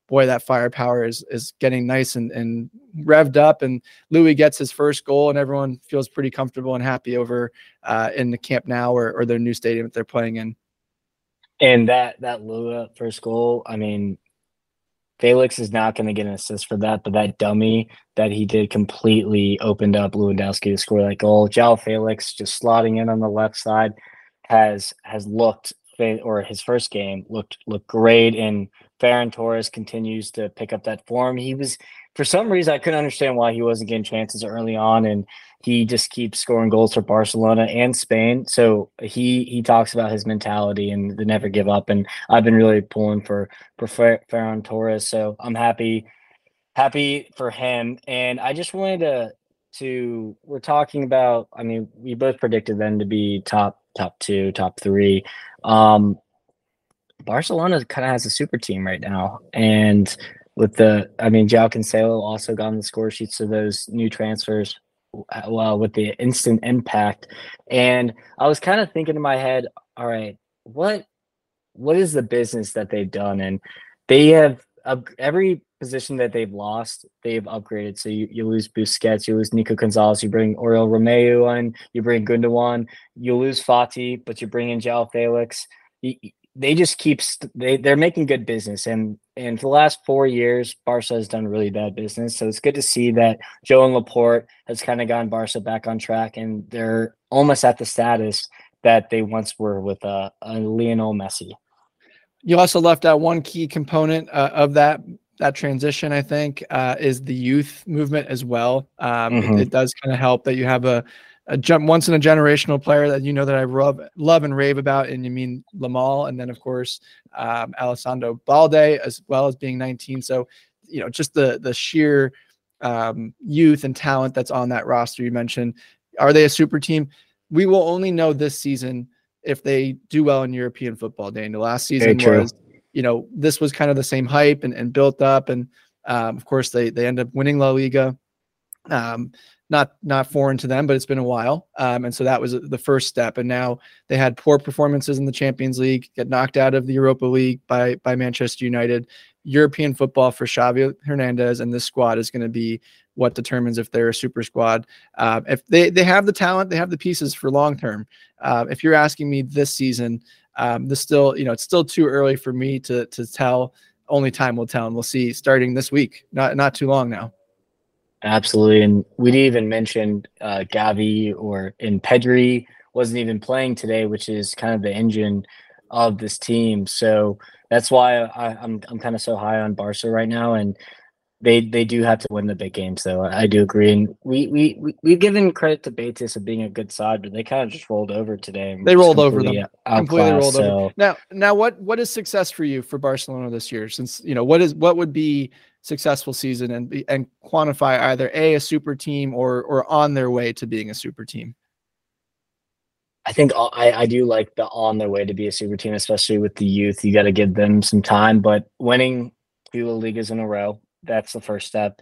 Boy, 0.08 0.26
that 0.26 0.43
firepower 0.43 1.05
is 1.05 1.24
is 1.30 1.53
getting 1.60 1.86
nice 1.86 2.16
and, 2.16 2.32
and 2.32 2.70
revved 2.99 3.38
up, 3.38 3.62
and 3.62 3.82
Louis 4.10 4.36
gets 4.36 4.58
his 4.58 4.72
first 4.72 5.03
goal, 5.03 5.30
and 5.30 5.38
everyone 5.38 5.80
feels 5.88 6.08
pretty 6.08 6.32
comfortable 6.32 6.76
and 6.76 6.84
happy 6.84 7.18
over 7.18 7.51
uh, 7.84 8.10
in 8.16 8.32
the 8.32 8.38
Camp 8.38 8.68
Nou 8.68 8.91
or, 8.91 9.12
or 9.14 9.26
their 9.26 9.39
new 9.39 9.53
stadium 9.53 9.86
that 9.86 9.93
they're 9.93 10.05
playing 10.05 10.38
in. 10.38 10.55
And 11.60 11.89
that 11.89 12.22
that 12.22 12.41
Lewa 12.41 12.95
first 12.95 13.22
goal, 13.22 13.64
I 13.66 13.76
mean, 13.76 14.18
Felix 15.20 15.58
is 15.58 15.72
not 15.72 15.95
going 15.95 16.08
to 16.08 16.14
get 16.14 16.28
an 16.28 16.34
assist 16.34 16.68
for 16.68 16.78
that, 16.78 17.03
but 17.03 17.14
that 17.14 17.38
dummy 17.38 17.89
that 18.16 18.32
he 18.32 18.45
did 18.45 18.70
completely 18.70 19.60
opened 19.60 19.95
up 19.95 20.14
Lewandowski 20.14 20.72
to 20.72 20.78
score 20.78 21.01
that 21.08 21.18
goal. 21.18 21.49
João 21.49 21.80
Felix 21.80 22.34
just 22.34 22.62
slotting 22.62 23.01
in 23.01 23.10
on 23.10 23.20
the 23.20 23.30
left 23.30 23.58
side 23.58 23.93
has 24.43 24.93
has 25.03 25.26
looked 25.26 25.74
or 25.99 26.43
his 26.43 26.62
first 26.62 26.91
game 26.91 27.26
looked 27.28 27.58
looked 27.66 27.88
great 27.88 28.36
and 28.36 28.68
Ferran 29.00 29.32
Torres 29.32 29.70
continues 29.70 30.32
to 30.32 30.50
pick 30.50 30.74
up 30.74 30.84
that 30.86 31.06
form. 31.06 31.38
He 31.38 31.56
was 31.56 31.78
for 32.16 32.26
some 32.26 32.52
reason 32.52 32.74
I 32.74 32.80
couldn't 32.80 32.98
understand 32.98 33.36
why 33.36 33.54
he 33.54 33.62
wasn't 33.62 33.89
getting 33.89 34.04
chances 34.04 34.43
early 34.43 34.76
on 34.76 35.06
and 35.06 35.26
he 35.64 35.86
just 35.86 36.10
keeps 36.10 36.39
scoring 36.39 36.70
goals 36.70 36.93
for 36.93 37.02
Barcelona 37.02 37.64
and 37.64 37.95
Spain. 37.95 38.45
So 38.48 38.89
he 39.02 39.43
he 39.43 39.62
talks 39.62 39.93
about 39.93 40.12
his 40.12 40.26
mentality 40.26 40.91
and 40.91 41.18
the 41.18 41.26
never 41.26 41.50
give 41.50 41.68
up. 41.68 41.89
And 41.89 42.08
I've 42.30 42.43
been 42.43 42.56
really 42.56 42.82
pulling 42.82 43.22
for 43.22 43.50
for 43.78 43.88
Ferran 43.88 44.64
Torres. 44.64 45.08
So 45.08 45.36
I'm 45.39 45.56
happy 45.56 46.06
happy 46.76 47.30
for 47.36 47.50
him. 47.50 48.00
And 48.08 48.39
I 48.39 48.54
just 48.54 48.74
wanted 48.74 49.00
to 49.00 49.34
to 49.80 50.38
we're 50.43 50.60
talking 50.60 51.04
about. 51.04 51.50
I 51.54 51.64
mean, 51.64 51.89
we 51.95 52.14
both 52.14 52.39
predicted 52.39 52.78
them 52.78 53.00
to 53.00 53.06
be 53.06 53.41
top 53.45 53.82
top 53.98 54.20
two, 54.20 54.52
top 54.52 54.80
three. 54.80 55.24
Um, 55.64 56.20
Barcelona 57.28 57.86
kind 57.86 58.06
of 58.06 58.12
has 58.12 58.26
a 58.26 58.32
super 58.32 58.58
team 58.58 58.88
right 58.88 59.02
now, 59.02 59.40
and 59.54 60.16
with 60.56 60.78
the, 60.78 61.12
I 61.20 61.30
mean, 61.30 61.48
João 61.48 61.70
Cancelo 61.70 62.20
also 62.24 62.56
got 62.56 62.68
on 62.68 62.78
the 62.78 62.82
score 62.82 63.12
sheets 63.12 63.40
of 63.40 63.50
those 63.50 63.88
new 63.90 64.10
transfers 64.10 64.80
well 65.48 65.78
with 65.78 65.94
the 65.94 66.10
instant 66.20 66.62
impact. 66.64 67.28
And 67.70 68.14
i 68.40 68.48
was 68.48 68.60
kind 68.60 68.80
of 68.80 68.92
thinking 68.92 69.16
in 69.16 69.22
my 69.22 69.38
head 69.38 69.68
all 69.96 70.06
right 70.06 70.38
what 70.64 71.06
what 71.74 71.96
is 71.96 72.14
the 72.14 72.24
business 72.24 72.74
that 72.74 72.90
they've 72.90 73.10
done? 73.10 73.40
And 73.40 73.62
they 74.08 74.30
have 74.30 74.62
uh, 74.84 74.98
every 75.20 75.62
position 75.80 76.18
that 76.18 76.34
they've 76.34 76.52
lost 76.52 77.06
they've 77.24 77.44
upgraded. 77.44 78.00
So 78.00 78.10
you, 78.10 78.28
you 78.32 78.48
lose 78.48 78.68
busquets 78.68 79.28
you 79.28 79.36
lose 79.36 79.54
nico 79.54 79.76
gonzalez 79.76 80.24
you 80.24 80.30
bring 80.30 80.56
oriol 80.56 80.90
romeu 80.90 81.48
on 81.48 81.76
you 81.94 82.02
bring 82.02 82.26
gundogan 82.26 82.88
you 83.16 83.36
lose 83.36 83.64
fati 83.64 84.20
but 84.26 84.42
you 84.42 84.48
bring 84.48 84.72
in 84.72 84.80
João 84.80 85.08
felix 85.12 85.68
they 86.58 86.74
just 86.74 86.97
keep 86.97 87.22
st- 87.22 87.51
they 87.55 87.78
they're 87.78 87.95
making 87.95 88.26
good 88.26 88.45
business 88.45 88.88
and 88.88 89.20
and 89.36 89.60
for 89.60 89.66
the 89.66 89.70
last 89.70 89.99
four 90.05 90.26
years 90.26 90.76
Barca 90.86 91.14
has 91.14 91.28
done 91.28 91.47
really 91.47 91.70
bad 91.70 91.95
business 91.95 92.36
so 92.36 92.47
it's 92.47 92.60
good 92.60 92.76
to 92.76 92.82
see 92.82 93.12
that 93.12 93.38
Joan 93.64 93.93
Laporta 93.93 94.45
has 94.66 94.82
kind 94.82 95.01
of 95.01 95.08
gotten 95.08 95.30
Barca 95.30 95.62
back 95.62 95.88
on 95.88 95.99
track 95.99 96.38
and 96.38 96.70
they're 96.70 97.16
almost 97.30 97.64
at 97.64 97.78
the 97.78 97.86
status 97.86 98.47
that 98.84 99.10
they 99.10 99.22
once 99.22 99.58
were 99.60 99.80
with 99.80 100.03
uh, 100.03 100.30
uh 100.41 100.53
Lionel 100.60 101.14
Messi. 101.14 101.51
You 102.43 102.58
also 102.58 102.80
left 102.80 103.05
out 103.05 103.20
one 103.20 103.41
key 103.41 103.68
component 103.68 104.30
uh, 104.30 104.51
of 104.53 104.74
that 104.74 105.01
that 105.39 105.55
transition. 105.55 106.12
I 106.12 106.22
think 106.22 106.64
uh, 106.70 106.95
is 106.99 107.24
the 107.24 107.34
youth 107.34 107.84
movement 107.88 108.28
as 108.28 108.45
well. 108.45 108.89
Um, 108.99 109.34
mm-hmm. 109.34 109.53
it, 109.53 109.62
it 109.62 109.70
does 109.70 109.93
kind 110.01 110.14
of 110.14 110.20
help 110.20 110.43
that 110.45 110.55
you 110.55 110.66
have 110.66 110.86
a 110.86 111.03
a 111.48 111.58
jump 111.58 111.86
once 111.86 112.08
in 112.08 112.14
a 112.14 112.20
generational 112.20 112.82
player 112.82 113.08
that 113.10 113.22
you 113.22 113.32
know 113.32 113.45
that 113.45 113.56
I 113.56 113.64
love, 113.64 114.02
love 114.18 114.43
and 114.43 114.56
rave 114.56 114.78
about, 114.78 115.08
and 115.10 115.24
you 115.24 115.32
mean 115.32 115.64
Lamela, 115.74 116.26
and 116.26 116.39
then 116.39 116.50
of 116.50 116.60
course 116.60 117.00
um, 117.36 117.74
Alejandro 117.80 118.41
Balde 118.45 118.76
as 118.76 119.22
well 119.28 119.48
as 119.48 119.56
being 119.56 119.78
19. 119.78 120.22
So 120.22 120.48
you 120.88 121.00
know 121.00 121.10
just 121.10 121.34
the 121.34 121.60
the 121.62 121.74
sheer 121.74 122.34
um, 122.82 123.34
youth 123.45 123.84
and 123.84 123.95
talent 123.95 124.34
that's 124.34 124.52
on 124.52 124.70
that 124.70 124.86
roster 124.86 125.24
you 125.24 125.32
mentioned. 125.32 125.76
Are 126.20 126.34
they 126.34 126.45
a 126.45 126.50
super 126.50 126.80
team? 126.80 127.10
We 127.50 127.66
will 127.66 127.88
only 127.88 128.12
know 128.12 128.34
this 128.34 128.58
season 128.60 129.08
if 129.43 129.64
they 129.64 129.93
do 130.10 130.24
well 130.24 130.43
in 130.43 130.54
European 130.54 130.95
football. 130.95 131.32
Daniel, 131.32 131.62
last 131.62 131.88
season 131.88 132.18
was, 132.18 132.54
you 132.91 133.02
know, 133.02 133.28
this 133.34 133.62
was 133.62 133.72
kind 133.72 133.89
of 133.89 133.95
the 133.95 134.04
same 134.04 134.26
hype 134.26 134.66
and, 134.66 134.74
and 134.74 134.91
built 134.91 135.22
up, 135.22 135.48
and 135.48 135.68
um, 136.06 136.36
of 136.36 136.43
course 136.43 136.70
they 136.70 136.89
they 136.89 137.08
end 137.08 137.20
up 137.20 137.30
winning 137.34 137.58
La 137.58 137.72
Liga. 137.72 138.18
Um, 138.92 139.32
not 139.70 139.94
not 140.02 140.32
foreign 140.32 140.58
to 140.60 140.68
them, 140.68 140.88
but 140.88 140.96
it's 140.96 141.06
been 141.06 141.18
a 141.18 141.24
while. 141.24 141.68
Um, 141.78 142.06
and 142.06 142.16
so 142.16 142.24
that 142.24 142.40
was 142.40 142.54
the 142.54 142.78
first 142.78 143.08
step. 143.08 143.38
And 143.38 143.48
now 143.48 143.80
they 144.08 144.18
had 144.18 144.38
poor 144.38 144.58
performances 144.58 145.18
in 145.18 145.26
the 145.26 145.32
Champions 145.32 145.78
League, 145.78 146.10
get 146.16 146.30
knocked 146.30 146.58
out 146.58 146.74
of 146.74 146.88
the 146.88 146.94
Europa 146.94 147.26
League 147.26 147.60
by 147.68 147.96
by 147.96 148.16
Manchester 148.16 148.66
United. 148.66 149.08
European 149.44 149.94
football 149.94 150.32
for 150.32 150.46
Xavi 150.46 150.94
Hernandez 151.06 151.62
and 151.62 151.74
this 151.74 151.86
squad 151.86 152.18
is 152.18 152.30
going 152.30 152.42
to 152.42 152.50
be 152.50 152.82
what 153.16 153.34
determines 153.34 153.78
if 153.78 153.90
they're 153.92 154.10
a 154.10 154.14
super 154.14 154.44
squad. 154.44 154.86
Uh, 155.18 155.42
if 155.48 155.66
they 155.68 155.90
they 155.90 156.04
have 156.04 156.26
the 156.26 156.34
talent, 156.34 156.70
they 156.70 156.76
have 156.76 156.90
the 156.90 156.98
pieces 156.98 157.34
for 157.34 157.50
long 157.50 157.78
term. 157.78 158.06
Uh, 158.42 158.66
if 158.70 158.84
you're 158.84 158.94
asking 158.94 159.30
me 159.30 159.42
this 159.42 159.74
season, 159.74 160.22
um, 160.58 160.86
this 160.86 161.00
still 161.02 161.38
you 161.38 161.46
know 161.46 161.52
it's 161.52 161.64
still 161.64 161.84
too 161.84 162.06
early 162.06 162.36
for 162.36 162.54
me 162.54 162.80
to 162.80 163.06
to 163.08 163.30
tell. 163.30 163.74
Only 164.10 164.32
time 164.32 164.56
will 164.56 164.68
tell, 164.68 164.88
and 164.88 164.96
we'll 164.96 165.04
see 165.04 165.34
starting 165.34 165.74
this 165.74 165.92
week. 165.92 166.26
Not 166.32 166.56
not 166.56 166.74
too 166.74 166.88
long 166.88 167.10
now. 167.10 167.34
Absolutely, 168.24 168.82
and 168.82 169.05
we 169.18 169.32
didn't 169.32 169.45
even 169.45 169.70
mention 169.70 170.24
uh, 170.41 170.63
Gavi 170.72 171.34
or 171.38 171.76
in 171.80 171.99
Pedri 171.99 172.65
wasn't 172.93 173.20
even 173.20 173.39
playing 173.39 173.76
today, 173.76 174.07
which 174.07 174.28
is 174.28 174.55
kind 174.55 174.74
of 174.74 174.82
the 174.82 174.91
engine 174.91 175.45
of 175.91 176.18
this 176.18 176.39
team. 176.39 176.88
So 176.88 177.38
that's 177.70 177.91
why 177.91 178.18
I, 178.18 178.51
am 178.51 178.57
I'm, 178.61 178.82
I'm 178.89 178.99
kind 178.99 179.15
of 179.15 179.22
so 179.22 179.36
high 179.36 179.59
on 179.59 179.76
Barca 179.76 180.09
right 180.09 180.28
now, 180.28 180.55
and 180.55 180.76
they 181.41 181.61
they 181.61 181.86
do 181.86 182.01
have 182.01 182.18
to 182.20 182.28
win 182.32 182.47
the 182.47 182.55
big 182.55 182.74
games. 182.74 183.03
Though 183.03 183.24
I 183.24 183.45
do 183.45 183.61
agree, 183.61 183.91
and 183.91 184.15
we 184.24 184.47
we, 184.47 184.78
we 184.80 184.95
we've 185.03 185.20
given 185.20 185.51
credit 185.51 185.84
to 185.84 185.91
Betis 185.91 186.36
of 186.36 186.43
being 186.43 186.63
a 186.63 186.70
good 186.70 186.91
side, 186.91 187.22
but 187.22 187.34
they 187.34 187.43
kind 187.43 187.61
of 187.61 187.70
just 187.70 187.88
rolled 187.89 188.09
over 188.09 188.36
today. 188.36 188.80
They 188.84 188.95
rolled 188.95 189.20
over 189.20 189.43
them 189.43 189.68
completely 189.86 190.32
rolled 190.32 190.55
so. 190.55 190.80
over. 190.80 190.93
Now 190.97 191.18
now 191.32 191.53
what 191.53 191.80
what 191.80 191.99
is 191.99 192.09
success 192.09 192.49
for 192.49 192.63
you 192.63 192.82
for 192.82 192.97
Barcelona 192.97 193.51
this 193.51 193.72
year? 193.72 193.89
Since 193.89 194.22
you 194.24 194.34
know 194.34 194.43
what 194.43 194.61
is 194.61 194.74
what 194.74 194.97
would 194.97 195.13
be 195.13 195.51
successful 195.88 196.34
season 196.34 196.72
and 196.72 197.04
and 197.08 197.28
quantify 197.44 198.00
either 198.00 198.30
a 198.34 198.56
a 198.56 198.60
super 198.60 198.96
team 198.96 199.34
or 199.34 199.64
or 199.64 199.90
on 199.90 200.14
their 200.14 200.30
way 200.30 200.52
to 200.54 200.68
being 200.68 200.90
a 200.90 200.94
super 200.94 201.24
team? 201.24 201.56
I 203.26 203.34
think 203.34 203.52
I, 203.56 203.92
I 203.92 204.06
do 204.06 204.26
like 204.26 204.56
the 204.56 204.66
on 204.66 204.98
their 204.98 205.10
way 205.10 205.26
to 205.26 205.34
be 205.34 205.48
a 205.48 205.52
super 205.52 205.76
team, 205.76 205.94
especially 205.94 206.38
with 206.38 206.56
the 206.56 206.66
youth. 206.66 207.04
You 207.04 207.14
got 207.14 207.24
to 207.24 207.32
give 207.32 207.56
them 207.56 207.82
some 207.82 208.02
time, 208.02 208.40
but 208.40 208.68
winning 208.80 209.32
two 209.74 209.92
leagues 209.92 210.32
in 210.32 210.40
a 210.40 210.48
row, 210.48 210.80
that's 211.04 211.34
the 211.34 211.42
first 211.42 211.68
step. 211.68 212.00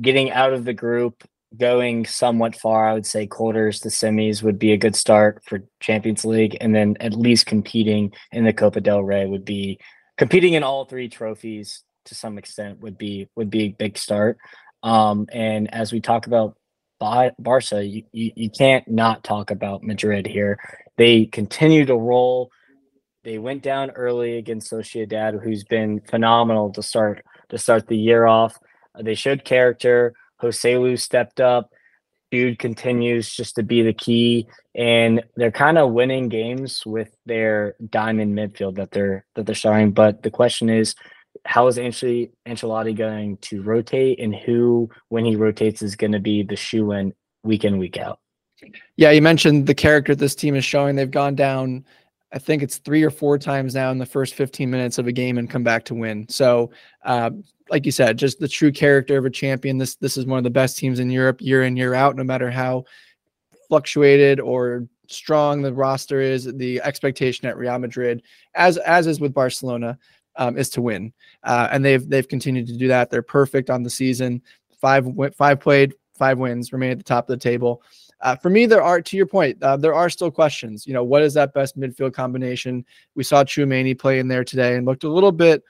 Getting 0.00 0.30
out 0.30 0.52
of 0.52 0.64
the 0.64 0.74
group, 0.74 1.24
going 1.56 2.06
somewhat 2.06 2.54
far, 2.54 2.88
I 2.88 2.92
would 2.92 3.06
say 3.06 3.26
quarters 3.26 3.80
to 3.80 3.88
semis 3.88 4.42
would 4.42 4.58
be 4.58 4.72
a 4.72 4.76
good 4.76 4.94
start 4.94 5.42
for 5.44 5.64
Champions 5.80 6.24
League, 6.24 6.56
and 6.60 6.74
then 6.74 6.96
at 7.00 7.14
least 7.14 7.46
competing 7.46 8.12
in 8.30 8.44
the 8.44 8.52
Copa 8.52 8.80
del 8.80 9.02
Rey 9.02 9.26
would 9.26 9.44
be 9.44 9.80
competing 10.16 10.54
in 10.54 10.62
all 10.62 10.84
three 10.84 11.08
trophies 11.08 11.82
to 12.06 12.14
some 12.14 12.38
extent 12.38 12.80
would 12.80 12.98
be 12.98 13.28
would 13.36 13.50
be 13.50 13.64
a 13.64 13.68
big 13.68 13.98
start. 13.98 14.38
Um, 14.82 15.26
and 15.32 15.72
as 15.74 15.92
we 15.92 16.00
talk 16.00 16.26
about 16.26 16.56
Barca, 16.98 17.84
you, 17.84 18.04
you, 18.12 18.32
you 18.34 18.50
can't 18.50 18.86
not 18.88 19.24
talk 19.24 19.50
about 19.50 19.82
Madrid 19.82 20.26
here. 20.26 20.58
They 20.96 21.26
continue 21.26 21.84
to 21.86 21.96
roll. 21.96 22.50
They 23.24 23.38
went 23.38 23.62
down 23.62 23.90
early 23.90 24.38
against 24.38 24.70
Sociedad, 24.70 25.42
who's 25.42 25.64
been 25.64 26.00
phenomenal 26.00 26.72
to 26.72 26.82
start 26.82 27.24
to 27.50 27.58
start 27.58 27.86
the 27.86 27.98
year 27.98 28.26
off. 28.26 28.56
Uh, 28.94 29.02
they 29.02 29.14
showed 29.14 29.44
character. 29.44 30.14
Jose 30.38 30.74
Joselu 30.74 30.98
stepped 30.98 31.40
up. 31.40 31.70
Dude 32.30 32.58
continues 32.58 33.30
just 33.30 33.54
to 33.54 33.62
be 33.62 33.82
the 33.82 33.92
key, 33.92 34.48
and 34.74 35.22
they're 35.36 35.52
kind 35.52 35.78
of 35.78 35.92
winning 35.92 36.28
games 36.28 36.84
with 36.84 37.10
their 37.24 37.76
diamond 37.88 38.36
midfield 38.36 38.76
that 38.76 38.90
they're 38.90 39.24
that 39.34 39.46
they're 39.46 39.54
starting. 39.54 39.92
But 39.92 40.22
the 40.22 40.30
question 40.30 40.68
is, 40.68 40.94
how 41.44 41.66
is 41.66 41.76
Ancelotti, 41.78 42.96
going 42.96 43.36
to 43.38 43.62
rotate, 43.62 44.20
and 44.20 44.34
who, 44.34 44.88
when 45.08 45.24
he 45.24 45.36
rotates, 45.36 45.82
is 45.82 45.96
going 45.96 46.12
to 46.12 46.20
be 46.20 46.42
the 46.42 46.56
shoe 46.56 46.92
in 46.92 47.12
week 47.42 47.64
in 47.64 47.78
week 47.78 47.98
out? 47.98 48.20
Yeah, 48.96 49.10
you 49.10 49.22
mentioned 49.22 49.66
the 49.66 49.74
character 49.74 50.14
this 50.14 50.34
team 50.34 50.54
is 50.54 50.64
showing. 50.64 50.96
They've 50.96 51.10
gone 51.10 51.34
down, 51.34 51.84
I 52.32 52.38
think 52.38 52.62
it's 52.62 52.78
three 52.78 53.02
or 53.02 53.10
four 53.10 53.38
times 53.38 53.74
now 53.74 53.90
in 53.90 53.98
the 53.98 54.06
first 54.06 54.34
15 54.34 54.70
minutes 54.70 54.98
of 54.98 55.06
a 55.06 55.12
game 55.12 55.38
and 55.38 55.50
come 55.50 55.62
back 55.62 55.84
to 55.86 55.94
win. 55.94 56.26
So, 56.28 56.70
uh, 57.04 57.30
like 57.70 57.84
you 57.84 57.92
said, 57.92 58.18
just 58.18 58.38
the 58.38 58.48
true 58.48 58.72
character 58.72 59.16
of 59.16 59.24
a 59.24 59.30
champion. 59.30 59.78
This 59.78 59.96
this 59.96 60.16
is 60.16 60.24
one 60.24 60.38
of 60.38 60.44
the 60.44 60.50
best 60.50 60.78
teams 60.78 61.00
in 61.00 61.10
Europe 61.10 61.40
year 61.40 61.64
in 61.64 61.76
year 61.76 61.94
out, 61.94 62.16
no 62.16 62.24
matter 62.24 62.50
how 62.50 62.84
fluctuated 63.68 64.38
or 64.38 64.86
strong 65.08 65.62
the 65.62 65.72
roster 65.72 66.20
is. 66.20 66.44
The 66.44 66.80
expectation 66.82 67.46
at 67.48 67.56
Real 67.56 67.78
Madrid, 67.78 68.22
as 68.54 68.76
as 68.78 69.06
is 69.06 69.20
with 69.20 69.34
Barcelona, 69.34 69.98
um, 70.38 70.56
is 70.58 70.70
to 70.70 70.82
win, 70.82 71.12
uh, 71.44 71.68
and 71.70 71.84
they've 71.84 72.08
they've 72.08 72.28
continued 72.28 72.66
to 72.68 72.76
do 72.76 72.88
that. 72.88 73.10
They're 73.10 73.22
perfect 73.22 73.70
on 73.70 73.82
the 73.82 73.90
season. 73.90 74.42
Five 74.80 75.08
five 75.34 75.60
played, 75.60 75.94
five 76.14 76.38
wins, 76.38 76.72
remain 76.72 76.92
at 76.92 76.98
the 76.98 77.04
top 77.04 77.24
of 77.24 77.38
the 77.38 77.42
table. 77.42 77.82
Uh, 78.20 78.34
for 78.34 78.48
me, 78.48 78.64
there 78.64 78.82
are, 78.82 79.02
to 79.02 79.16
your 79.16 79.26
point, 79.26 79.62
uh, 79.62 79.76
there 79.76 79.94
are 79.94 80.08
still 80.08 80.30
questions. 80.30 80.86
You 80.86 80.94
know, 80.94 81.04
what 81.04 81.22
is 81.22 81.34
that 81.34 81.52
best 81.52 81.78
midfield 81.78 82.14
combination? 82.14 82.84
We 83.14 83.24
saw 83.24 83.44
Tchouameni 83.44 83.98
play 83.98 84.18
in 84.18 84.28
there 84.28 84.44
today 84.44 84.76
and 84.76 84.86
looked 84.86 85.04
a 85.04 85.08
little 85.08 85.32
bit 85.32 85.62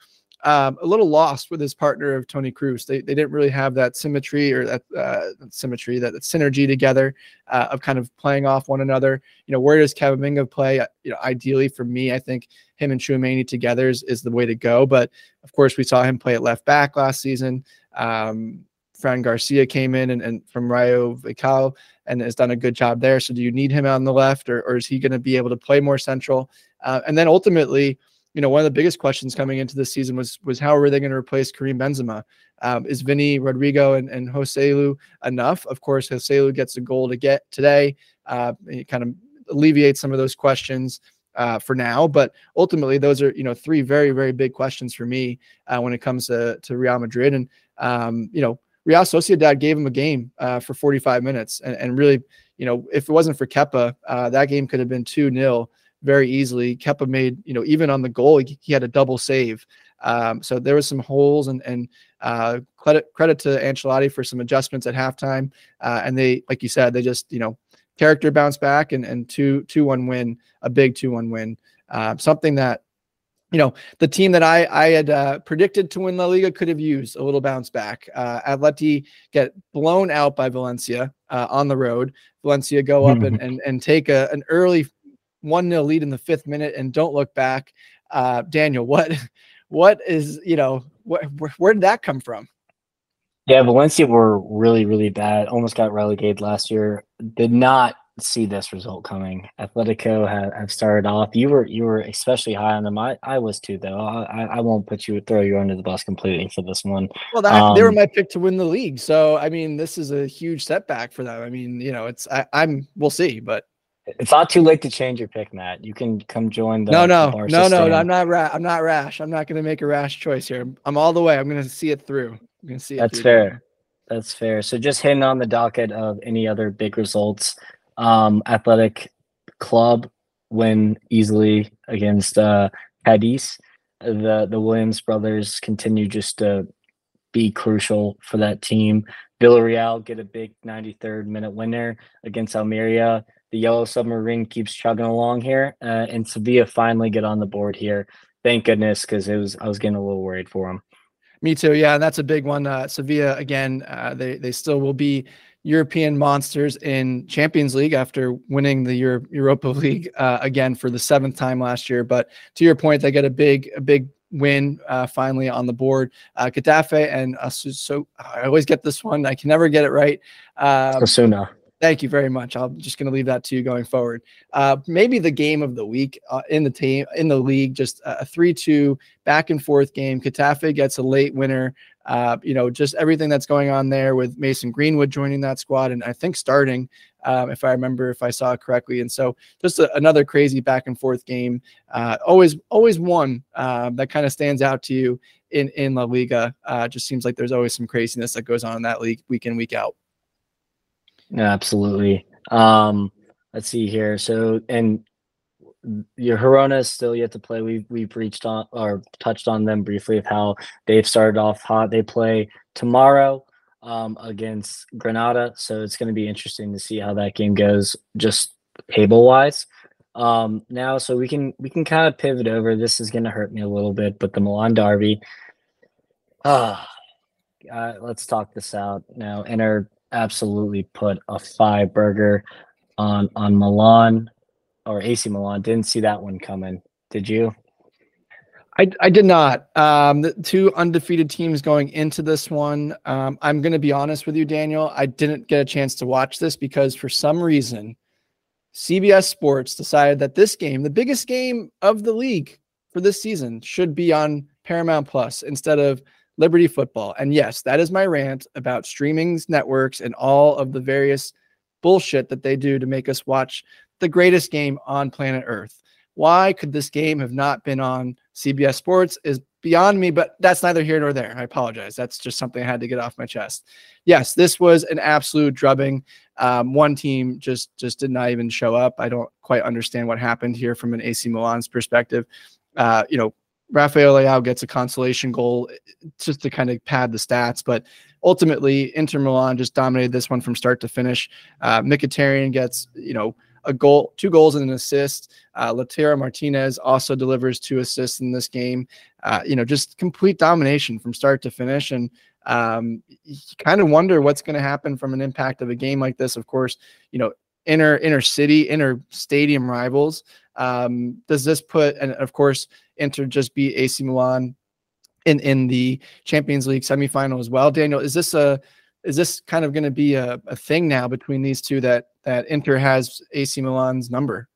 um, 0.43 0.77
a 0.81 0.85
little 0.85 1.09
lost 1.09 1.49
with 1.49 1.59
his 1.59 1.73
partner 1.73 2.13
of 2.13 2.27
Toni 2.27 2.51
Kroos. 2.51 2.85
They, 2.85 3.01
they 3.01 3.15
didn't 3.15 3.31
really 3.31 3.49
have 3.49 3.73
that 3.73 3.97
symmetry 3.97 4.53
or 4.53 4.65
that 4.65 4.83
uh, 4.95 5.21
symmetry, 5.49 5.99
that, 5.99 6.13
that 6.13 6.21
synergy 6.21 6.67
together 6.67 7.15
uh, 7.47 7.67
of 7.71 7.81
kind 7.81 7.97
of 7.97 8.15
playing 8.17 8.45
off 8.45 8.67
one 8.67 8.81
another. 8.81 9.21
You 9.47 9.53
know, 9.53 9.59
where 9.59 9.79
does 9.79 9.93
Camavinga 9.93 10.49
play? 10.49 10.75
You 11.03 11.11
know, 11.11 11.17
ideally 11.23 11.67
for 11.67 11.83
me, 11.83 12.13
I 12.13 12.19
think 12.19 12.49
him 12.75 12.91
and 12.91 13.01
Tchouameni 13.01 13.47
together 13.47 13.89
is, 13.89 14.03
is 14.03 14.21
the 14.21 14.31
way 14.31 14.45
to 14.45 14.55
go. 14.55 14.85
But 14.85 15.09
of 15.43 15.51
course, 15.53 15.75
we 15.75 15.83
saw 15.83 16.03
him 16.03 16.19
play 16.19 16.35
at 16.35 16.43
left 16.43 16.65
back 16.65 16.95
last 16.95 17.21
season. 17.21 17.65
Um, 17.95 18.63
Fran 18.93 19.21
Garcia 19.21 19.65
came 19.65 19.95
in 19.95 20.09
and, 20.09 20.21
and 20.21 20.47
from 20.49 20.71
Rayo 20.71 21.15
Vallecano 21.15 21.75
and 22.07 22.21
has 22.21 22.35
done 22.35 22.51
a 22.51 22.55
good 22.55 22.73
job 22.73 22.99
there. 22.99 23.19
So 23.19 23.33
do 23.33 23.41
you 23.41 23.51
need 23.51 23.71
him 23.71 23.85
on 23.85 24.03
the 24.03 24.13
left 24.13 24.49
or, 24.49 24.61
or 24.63 24.75
is 24.75 24.87
he 24.87 24.97
going 24.97 25.11
to 25.11 25.19
be 25.19 25.37
able 25.37 25.49
to 25.49 25.57
play 25.57 25.79
more 25.79 25.97
central? 25.97 26.49
Uh, 26.83 27.01
and 27.07 27.17
then 27.17 27.27
ultimately, 27.27 27.99
you 28.37 28.41
know, 28.41 28.49
one 28.49 28.59
of 28.59 28.65
the 28.65 28.71
biggest 28.71 28.99
questions 28.99 29.33
coming 29.33 29.57
into 29.57 29.75
this 29.75 29.91
season 29.91 30.15
was 30.15 30.37
was 30.43 30.59
how 30.59 30.75
are 30.75 30.91
they 30.91 30.99
going 30.99 31.09
to 31.09 31.17
replace 31.17 31.51
Karim 31.51 31.79
Benzema? 31.79 32.21
Um, 32.61 32.85
is 32.85 33.01
Vinny 33.01 33.39
Rodrygo 33.39 33.97
and, 33.97 34.09
and 34.09 34.29
Joselu 34.29 34.95
enough? 35.25 35.65
Of 35.65 35.81
course, 35.81 36.09
Joselu 36.09 36.53
gets 36.53 36.77
a 36.77 36.81
goal 36.81 37.09
to 37.09 37.17
get 37.17 37.49
today. 37.49 37.95
Uh, 38.27 38.53
it 38.67 38.87
kind 38.87 39.01
of 39.01 39.15
alleviates 39.49 39.99
some 39.99 40.11
of 40.11 40.19
those 40.19 40.35
questions 40.35 41.01
uh, 41.33 41.57
for 41.57 41.73
now, 41.73 42.07
but 42.07 42.31
ultimately, 42.55 42.99
those 42.99 43.23
are 43.23 43.31
you 43.31 43.43
know 43.43 43.55
three 43.55 43.81
very 43.81 44.11
very 44.11 44.31
big 44.31 44.53
questions 44.53 44.93
for 44.93 45.07
me 45.07 45.39
uh, 45.65 45.79
when 45.79 45.91
it 45.91 45.97
comes 45.97 46.27
to 46.27 46.59
to 46.61 46.77
Real 46.77 46.99
Madrid. 46.99 47.33
And 47.33 47.49
um, 47.79 48.29
you 48.31 48.41
know, 48.41 48.59
Real 48.85 49.01
Sociedad 49.01 49.57
gave 49.57 49.77
him 49.77 49.87
a 49.87 49.91
game 49.91 50.31
uh, 50.37 50.59
for 50.59 50.75
45 50.75 51.23
minutes, 51.23 51.59
and, 51.61 51.75
and 51.77 51.97
really, 51.97 52.21
you 52.57 52.67
know, 52.67 52.85
if 52.93 53.09
it 53.09 53.11
wasn't 53.11 53.35
for 53.35 53.47
Kepa, 53.47 53.95
uh, 54.07 54.29
that 54.29 54.47
game 54.47 54.67
could 54.67 54.79
have 54.79 54.89
been 54.89 55.03
two 55.03 55.31
0 55.31 55.67
very 56.03 56.29
easily. 56.29 56.75
Kepa 56.75 57.07
made, 57.07 57.37
you 57.45 57.53
know, 57.53 57.63
even 57.65 57.89
on 57.89 58.01
the 58.01 58.09
goal, 58.09 58.37
he, 58.37 58.57
he 58.61 58.73
had 58.73 58.83
a 58.83 58.87
double 58.87 59.17
save. 59.17 59.65
Um, 60.01 60.43
so 60.43 60.59
there 60.59 60.75
was 60.75 60.87
some 60.87 60.99
holes 60.99 61.47
and 61.47 61.61
and 61.63 61.89
uh, 62.21 62.59
credit 62.75 63.11
credit 63.13 63.39
to 63.39 63.49
Ancelotti 63.49 64.11
for 64.11 64.23
some 64.23 64.39
adjustments 64.39 64.87
at 64.87 64.95
halftime. 64.95 65.51
Uh, 65.81 66.01
and 66.03 66.17
they, 66.17 66.43
like 66.49 66.63
you 66.63 66.69
said, 66.69 66.93
they 66.93 67.01
just 67.01 67.31
you 67.31 67.39
know 67.39 67.57
character 67.97 68.31
bounce 68.31 68.57
back 68.57 68.91
and 68.91 69.05
and 69.05 69.27
two 69.29 69.63
two 69.63 69.85
one 69.85 70.07
win, 70.07 70.37
a 70.61 70.69
big 70.69 70.95
two 70.95 71.11
one 71.11 71.29
win. 71.29 71.57
Uh, 71.89 72.15
something 72.17 72.55
that 72.55 72.83
you 73.51 73.57
know 73.57 73.73
the 73.99 74.07
team 74.07 74.31
that 74.33 74.43
I 74.43 74.67
I 74.69 74.89
had 74.89 75.09
uh, 75.09 75.39
predicted 75.39 75.89
to 75.91 76.01
win 76.01 76.17
La 76.17 76.25
Liga 76.25 76.51
could 76.51 76.67
have 76.67 76.79
used 76.79 77.15
a 77.15 77.23
little 77.23 77.41
bounce 77.41 77.69
back. 77.69 78.07
Uh, 78.13 78.41
Atleti 78.41 79.05
get 79.31 79.53
blown 79.73 80.11
out 80.11 80.35
by 80.35 80.49
Valencia 80.49 81.13
uh, 81.29 81.47
on 81.49 81.67
the 81.67 81.77
road. 81.77 82.13
Valencia 82.43 82.83
go 82.83 83.07
up 83.07 83.23
and 83.23 83.41
and, 83.41 83.61
and 83.65 83.81
take 83.81 84.09
a, 84.09 84.29
an 84.31 84.43
early 84.49 84.85
1 85.47 85.69
0 85.69 85.83
lead 85.83 86.03
in 86.03 86.09
the 86.09 86.17
fifth 86.17 86.47
minute 86.47 86.75
and 86.75 86.93
don't 86.93 87.13
look 87.13 87.33
back. 87.33 87.73
Uh, 88.11 88.41
Daniel, 88.43 88.85
what 88.85 89.11
what 89.69 89.99
is, 90.07 90.39
you 90.45 90.55
know, 90.55 90.83
wh- 91.09 91.25
where 91.57 91.73
did 91.73 91.83
that 91.83 92.03
come 92.03 92.19
from? 92.19 92.47
Yeah, 93.47 93.63
Valencia 93.63 94.05
were 94.05 94.39
really, 94.39 94.85
really 94.85 95.09
bad. 95.09 95.47
Almost 95.47 95.75
got 95.75 95.93
relegated 95.93 96.41
last 96.41 96.69
year. 96.69 97.05
Did 97.35 97.51
not 97.51 97.95
see 98.19 98.45
this 98.45 98.73
result 98.73 99.03
coming. 99.03 99.47
Atletico 99.59 100.27
have, 100.27 100.53
have 100.53 100.71
started 100.71 101.07
off. 101.07 101.29
You 101.33 101.49
were 101.49 101.65
you 101.65 101.83
were 101.83 102.01
especially 102.01 102.53
high 102.53 102.73
on 102.73 102.83
them. 102.83 102.97
I, 102.97 103.17
I 103.23 103.39
was 103.39 103.59
too 103.59 103.77
though. 103.77 103.99
I, 103.99 104.43
I 104.43 104.59
won't 104.59 104.87
put 104.87 105.07
you 105.07 105.21
throw 105.21 105.41
you 105.41 105.57
under 105.59 105.75
the 105.75 105.83
bus 105.83 106.03
completely 106.03 106.49
for 106.53 106.61
this 106.61 106.83
one. 106.83 107.09
Well, 107.33 107.41
that, 107.43 107.53
um, 107.53 107.75
they 107.75 107.83
were 107.83 107.89
um, 107.89 107.95
my 107.95 108.05
pick 108.07 108.29
to 108.31 108.39
win 108.39 108.57
the 108.57 108.65
league. 108.65 108.99
So 108.99 109.37
I 109.37 109.49
mean, 109.49 109.77
this 109.77 109.97
is 109.97 110.11
a 110.11 110.27
huge 110.27 110.65
setback 110.65 111.13
for 111.13 111.23
them. 111.23 111.41
I 111.41 111.49
mean, 111.49 111.79
you 111.79 111.91
know, 111.91 112.07
it's 112.07 112.27
I, 112.29 112.45
I'm 112.53 112.87
we'll 112.95 113.09
see, 113.09 113.39
but 113.39 113.65
it's 114.07 114.31
not 114.31 114.49
too 114.49 114.61
late 114.61 114.81
to 114.83 114.89
change 114.89 115.19
your 115.19 115.27
pick, 115.27 115.53
Matt. 115.53 115.83
You 115.83 115.93
can 115.93 116.21
come 116.21 116.49
join 116.49 116.85
the. 116.85 116.91
No, 116.91 117.05
no, 117.05 117.31
the 117.31 117.47
no, 117.47 117.67
no. 117.67 117.93
I'm 117.93 118.07
not. 118.07 118.27
Ra- 118.27 118.49
I'm 118.53 118.63
not 118.63 118.81
rash. 118.81 119.19
I'm 119.19 119.29
not 119.29 119.47
going 119.47 119.57
to 119.57 119.67
make 119.67 119.81
a 119.81 119.85
rash 119.85 120.19
choice 120.19 120.47
here. 120.47 120.65
I'm 120.85 120.97
all 120.97 121.13
the 121.13 121.21
way. 121.21 121.37
I'm 121.37 121.49
going 121.49 121.61
to 121.61 121.69
see 121.69 121.91
it 121.91 122.07
through. 122.07 122.31
I'm 122.31 122.67
going 122.67 122.79
to 122.79 122.85
see 122.85 122.95
it. 122.95 122.99
That's 122.99 123.19
fair. 123.19 123.63
That's 124.07 124.33
fair. 124.33 124.61
So 124.61 124.77
just 124.77 125.01
hitting 125.01 125.23
on 125.23 125.37
the 125.37 125.45
docket 125.45 125.91
of 125.91 126.19
any 126.23 126.47
other 126.47 126.69
big 126.69 126.97
results. 126.97 127.55
Um, 127.97 128.41
athletic 128.45 129.11
club 129.59 130.09
win 130.49 130.97
easily 131.09 131.71
against 131.87 132.37
uh, 132.37 132.69
Cadiz. 133.05 133.57
The 133.99 134.47
the 134.49 134.59
Williams 134.59 135.01
brothers 135.01 135.59
continue 135.59 136.07
just 136.07 136.37
to 136.37 136.67
be 137.33 137.51
crucial 137.51 138.17
for 138.21 138.37
that 138.37 138.61
team. 138.61 139.05
Villarreal 139.41 140.03
get 140.03 140.19
a 140.19 140.23
big 140.23 140.53
93rd 140.65 141.25
minute 141.25 141.51
winner 141.51 141.97
against 142.23 142.55
Almeria. 142.55 143.25
The 143.51 143.59
Yellow 143.59 143.85
Submarine 143.85 144.45
keeps 144.45 144.73
chugging 144.73 145.05
along 145.05 145.41
here, 145.41 145.75
uh, 145.81 146.07
and 146.09 146.27
Sevilla 146.27 146.65
finally 146.65 147.09
get 147.09 147.23
on 147.23 147.39
the 147.39 147.45
board 147.45 147.75
here. 147.75 148.07
Thank 148.43 148.65
goodness, 148.65 149.01
because 149.01 149.27
it 149.27 149.37
was 149.37 149.55
I 149.57 149.67
was 149.67 149.79
getting 149.79 149.95
a 149.95 150.05
little 150.05 150.21
worried 150.21 150.49
for 150.49 150.67
them. 150.67 150.83
Me 151.41 151.53
too. 151.55 151.73
Yeah, 151.73 151.95
and 151.95 152.03
that's 152.03 152.17
a 152.17 152.23
big 152.23 152.45
one. 152.45 152.65
Uh, 152.65 152.87
Sevilla 152.87 153.35
again. 153.37 153.83
Uh, 153.87 154.13
they 154.13 154.37
they 154.37 154.51
still 154.51 154.81
will 154.81 154.93
be 154.93 155.25
European 155.63 156.17
monsters 156.17 156.77
in 156.77 157.27
Champions 157.27 157.75
League 157.75 157.93
after 157.93 158.33
winning 158.49 158.83
the 158.83 158.95
Euro- 158.95 159.25
Europa 159.29 159.67
League 159.83 160.09
uh, 160.17 160.39
again 160.41 160.75
for 160.75 160.89
the 160.89 160.99
seventh 160.99 161.35
time 161.35 161.59
last 161.59 161.89
year. 161.89 162.03
But 162.03 162.29
to 162.55 162.63
your 162.63 162.75
point, 162.75 163.01
they 163.01 163.11
get 163.11 163.25
a 163.25 163.29
big 163.29 163.69
a 163.75 163.81
big 163.81 164.07
win 164.31 164.79
uh, 164.87 165.07
finally 165.07 165.49
on 165.49 165.65
the 165.65 165.73
board. 165.73 166.11
Uh, 166.35 166.45
Getafe 166.53 167.11
and 167.13 167.37
uh, 167.39 167.49
so 167.49 168.07
I 168.17 168.43
always 168.43 168.65
get 168.65 168.83
this 168.83 169.03
one. 169.03 169.25
I 169.25 169.35
can 169.35 169.49
never 169.49 169.69
get 169.69 169.85
it 169.85 169.91
right. 169.91 170.19
Osasuna. 170.59 171.49
Thank 171.79 172.01
you 172.01 172.09
very 172.09 172.29
much. 172.29 172.55
I'm 172.55 172.79
just 172.79 172.97
going 172.97 173.05
to 173.05 173.11
leave 173.11 173.27
that 173.27 173.43
to 173.45 173.55
you 173.55 173.61
going 173.61 173.83
forward. 173.83 174.23
Uh, 174.51 174.77
maybe 174.87 175.19
the 175.19 175.29
game 175.29 175.61
of 175.61 175.75
the 175.75 175.85
week 175.85 176.19
uh, 176.27 176.41
in 176.49 176.63
the 176.63 176.71
team 176.71 177.05
in 177.15 177.27
the 177.27 177.37
league, 177.39 177.75
just 177.75 178.01
a 178.03 178.25
three-two 178.25 178.97
back 179.25 179.51
and 179.51 179.63
forth 179.63 179.93
game. 179.93 180.19
Getafe 180.19 180.73
gets 180.73 180.97
a 180.97 181.03
late 181.03 181.35
winner. 181.35 181.75
Uh, 182.07 182.37
you 182.41 182.55
know, 182.55 182.71
just 182.71 182.95
everything 182.95 183.29
that's 183.29 183.45
going 183.45 183.69
on 183.69 183.89
there 183.89 184.15
with 184.15 184.39
Mason 184.39 184.71
Greenwood 184.71 185.11
joining 185.11 185.41
that 185.41 185.59
squad, 185.59 185.91
and 185.91 186.03
I 186.03 186.13
think 186.13 186.35
starting, 186.35 186.89
um, 187.25 187.51
if 187.51 187.63
I 187.63 187.71
remember, 187.73 188.09
if 188.09 188.23
I 188.23 188.31
saw 188.31 188.53
it 188.53 188.61
correctly. 188.61 189.01
And 189.01 189.11
so, 189.11 189.35
just 189.61 189.77
a, 189.77 189.93
another 189.95 190.23
crazy 190.25 190.61
back 190.61 190.87
and 190.87 190.99
forth 190.99 191.25
game. 191.25 191.61
Uh, 191.93 192.17
always, 192.25 192.55
always 192.69 192.99
one 192.99 193.43
uh, 193.53 193.91
that 193.95 194.09
kind 194.09 194.25
of 194.25 194.31
stands 194.31 194.63
out 194.63 194.81
to 194.83 194.95
you 194.95 195.19
in 195.51 195.69
in 195.69 195.93
La 195.93 196.05
Liga. 196.05 196.55
Uh, 196.65 196.87
just 196.87 197.05
seems 197.07 197.23
like 197.23 197.35
there's 197.35 197.51
always 197.51 197.75
some 197.75 197.85
craziness 197.85 198.33
that 198.33 198.43
goes 198.43 198.63
on 198.63 198.77
in 198.77 198.81
that 198.81 198.99
league 198.99 199.21
week 199.27 199.45
in 199.45 199.55
week 199.57 199.73
out. 199.73 199.95
Absolutely. 201.35 202.25
Um, 202.51 203.11
let's 203.53 203.67
see 203.67 203.87
here. 203.87 204.17
So, 204.17 204.61
and 204.69 205.05
your 206.15 206.37
Girona 206.37 206.79
is 206.79 206.91
still 206.91 207.15
yet 207.15 207.31
to 207.33 207.39
play. 207.39 207.61
We've 207.61 207.85
we've 207.89 208.15
reached 208.15 208.45
on 208.45 208.67
or 208.71 209.01
touched 209.19 209.47
on 209.47 209.65
them 209.65 209.83
briefly 209.83 210.17
of 210.17 210.25
how 210.25 210.55
they've 210.85 211.07
started 211.07 211.39
off 211.39 211.61
hot. 211.61 211.91
They 211.91 212.01
play 212.01 212.49
tomorrow 212.75 213.45
um, 213.83 214.17
against 214.21 214.85
Granada, 214.97 215.53
so 215.55 215.81
it's 215.81 215.97
going 215.97 216.07
to 216.07 216.13
be 216.13 216.27
interesting 216.27 216.73
to 216.73 216.79
see 216.79 216.99
how 216.99 217.13
that 217.15 217.35
game 217.35 217.53
goes, 217.53 217.95
just 218.15 218.53
table 218.91 219.25
wise. 219.25 219.65
Um, 220.15 220.63
now, 220.69 220.97
so 220.97 221.15
we 221.15 221.27
can 221.27 221.53
we 221.59 221.69
can 221.69 221.85
kind 221.85 222.07
of 222.07 222.17
pivot 222.17 222.47
over. 222.47 222.75
This 222.75 222.99
is 222.99 223.11
going 223.11 223.25
to 223.25 223.29
hurt 223.29 223.53
me 223.53 223.61
a 223.61 223.67
little 223.67 223.93
bit, 223.93 224.19
but 224.19 224.33
the 224.33 224.41
Milan 224.41 224.73
Derby. 224.73 225.21
Ah, 226.43 226.87
uh, 227.71 227.93
let's 228.01 228.25
talk 228.25 228.53
this 228.53 228.73
out 228.73 229.03
now. 229.15 229.43
Inter 229.43 229.89
absolutely 230.11 230.83
put 230.93 231.19
a 231.27 231.39
five 231.39 231.93
burger 231.93 232.43
on 232.97 233.29
on 233.35 233.57
Milan 233.57 234.29
or 234.85 235.01
AC 235.01 235.29
Milan. 235.29 235.61
Didn't 235.61 235.87
see 235.87 235.99
that 236.01 236.21
one 236.21 236.39
coming. 236.39 236.81
Did 237.09 237.27
you? 237.27 237.55
I, 238.79 238.87
I 239.01 239.09
did 239.09 239.25
not. 239.25 239.75
Um, 239.75 240.21
the 240.21 240.33
two 240.33 240.73
undefeated 240.75 241.29
teams 241.29 241.61
going 241.61 241.89
into 241.89 242.21
this 242.21 242.51
one. 242.51 242.95
Um, 243.05 243.39
I'm 243.41 243.61
going 243.61 243.73
to 243.73 243.79
be 243.79 243.91
honest 243.91 244.27
with 244.27 244.35
you, 244.35 244.45
Daniel. 244.45 244.91
I 244.95 245.07
didn't 245.07 245.47
get 245.47 245.61
a 245.61 245.65
chance 245.65 245.95
to 245.95 246.05
watch 246.05 246.37
this 246.37 246.55
because 246.55 246.93
for 246.93 247.09
some 247.09 247.41
reason, 247.41 247.95
CBS 248.75 249.25
Sports 249.25 249.73
decided 249.73 250.19
that 250.19 250.35
this 250.35 250.55
game, 250.55 250.83
the 250.83 250.89
biggest 250.91 251.27
game 251.27 251.71
of 251.81 252.03
the 252.03 252.13
league 252.13 252.59
for 252.93 253.01
this 253.01 253.19
season, 253.21 253.61
should 253.61 253.95
be 253.95 254.13
on 254.13 254.47
Paramount 254.63 255.07
Plus 255.07 255.41
instead 255.41 255.79
of 255.79 256.03
Liberty 256.37 256.67
Football. 256.67 257.15
And 257.19 257.33
yes, 257.33 257.61
that 257.63 257.79
is 257.79 257.91
my 257.91 258.05
rant 258.05 258.47
about 258.55 258.85
streamings, 258.85 259.49
networks, 259.49 260.01
and 260.01 260.13
all 260.15 260.55
of 260.57 260.71
the 260.71 260.79
various 260.79 261.33
bullshit 261.81 262.29
that 262.29 262.43
they 262.43 262.55
do 262.55 262.79
to 262.79 262.85
make 262.85 263.09
us 263.09 263.25
watch 263.25 263.63
the 263.99 264.09
greatest 264.09 264.51
game 264.51 264.79
on 264.85 265.09
planet 265.09 265.43
Earth. 265.47 265.81
Why 266.13 266.53
could 266.53 266.73
this 266.73 266.89
game 266.89 267.19
have 267.19 267.31
not 267.31 267.63
been 267.63 267.79
on 267.79 268.17
CBS 268.35 268.75
Sports 268.75 269.17
is 269.23 269.39
beyond 269.61 269.99
me, 269.99 270.11
but 270.11 270.35
that's 270.39 270.63
neither 270.63 270.83
here 270.83 270.99
nor 270.99 271.13
there. 271.13 271.33
I 271.37 271.43
apologize. 271.43 271.95
That's 271.95 272.17
just 272.17 272.37
something 272.37 272.63
I 272.63 272.65
had 272.65 272.79
to 272.79 272.87
get 272.87 272.99
off 272.99 273.17
my 273.17 273.25
chest. 273.25 273.65
Yes, 274.05 274.33
this 274.33 274.59
was 274.59 274.83
an 274.85 274.99
absolute 274.99 275.53
drubbing. 275.53 276.03
Um, 276.37 276.73
one 276.73 276.95
team 276.95 277.39
just 277.39 277.75
just 277.77 277.99
did 277.99 278.11
not 278.11 278.29
even 278.29 278.49
show 278.49 278.75
up. 278.75 278.95
I 278.97 279.09
don't 279.09 279.29
quite 279.41 279.63
understand 279.63 280.07
what 280.07 280.19
happened 280.19 280.55
here 280.55 280.73
from 280.73 280.93
an 280.93 281.01
AC 281.01 281.29
Milan's 281.29 281.67
perspective. 281.67 282.25
Uh, 282.75 283.03
you 283.09 283.17
know, 283.17 283.33
Rafael 283.71 284.15
Leao 284.15 284.43
gets 284.43 284.63
a 284.63 284.67
consolation 284.67 285.31
goal 285.31 285.69
eh, 285.71 286.07
just 286.19 286.41
to 286.41 286.49
kind 286.49 286.69
of 286.69 286.83
pad 286.85 287.11
the 287.11 287.17
stats, 287.17 287.63
but 287.63 287.83
ultimately 288.23 288.95
Inter 288.95 289.19
Milan 289.19 289.57
just 289.57 289.73
dominated 289.73 290.11
this 290.11 290.29
one 290.29 290.41
from 290.41 290.55
start 290.55 290.79
to 290.81 290.87
finish. 290.87 291.29
Uh, 291.61 291.81
Mkhitaryan 291.81 292.51
gets, 292.51 292.87
you 292.93 293.13
know, 293.13 293.35
a 293.65 293.73
goal, 293.73 294.13
two 294.17 294.29
goals 294.29 294.55
and 294.55 294.69
an 294.69 294.75
assist. 294.75 295.33
Uh, 295.55 295.73
Lautaro 295.73 296.17
Martinez 296.17 296.77
also 296.77 297.15
delivers 297.15 297.59
two 297.59 297.79
assists 297.79 298.21
in 298.21 298.31
this 298.31 298.47
game. 298.47 298.87
Uh, 299.23 299.41
you 299.45 299.55
know, 299.55 299.65
just 299.65 299.97
complete 299.97 300.37
domination 300.39 300.97
from 300.97 301.13
start 301.13 301.41
to 301.41 301.51
finish. 301.51 301.91
And 301.91 302.09
um, 302.45 303.03
you 303.23 303.35
kind 303.57 303.81
of 303.81 303.89
wonder 303.89 304.21
what's 304.21 304.41
going 304.41 304.55
to 304.55 304.61
happen 304.61 304.97
from 304.97 305.13
an 305.13 305.21
impact 305.21 305.61
of 305.61 305.69
a 305.69 305.75
game 305.75 305.99
like 305.99 306.17
this. 306.17 306.37
Of 306.37 306.47
course, 306.47 306.77
you 307.11 307.19
know, 307.19 307.33
inner 307.65 307.97
inner 307.97 308.21
city, 308.21 308.61
inner 308.61 309.01
stadium 309.09 309.69
rivals. 309.69 310.23
Um, 310.55 311.21
does 311.27 311.43
this 311.43 311.61
put, 311.61 311.97
and 311.97 312.13
of 312.13 312.33
course, 312.33 312.67
Inter 312.99 313.25
just 313.25 313.53
beat 313.55 313.75
AC 313.75 314.03
Milan 314.03 314.55
in 315.25 315.39
in 315.41 315.67
the 315.67 315.99
Champions 316.23 316.67
League 316.67 316.83
semifinal 316.83 317.39
as 317.39 317.49
well. 317.49 317.71
Daniel, 317.71 317.99
is 317.99 318.13
this 318.13 318.33
a 318.33 318.59
is 319.03 319.15
this 319.15 319.39
kind 319.41 319.63
of 319.63 319.73
going 319.73 319.83
to 319.83 319.91
be 319.91 320.15
a, 320.15 320.41
a 320.47 320.55
thing 320.55 320.87
now 320.87 321.07
between 321.07 321.41
these 321.41 321.61
two 321.61 321.79
that 321.81 322.09
that 322.23 322.47
Inter 322.47 322.77
has 322.77 323.21
AC 323.31 323.61
Milan's 323.61 324.09
number? 324.09 324.49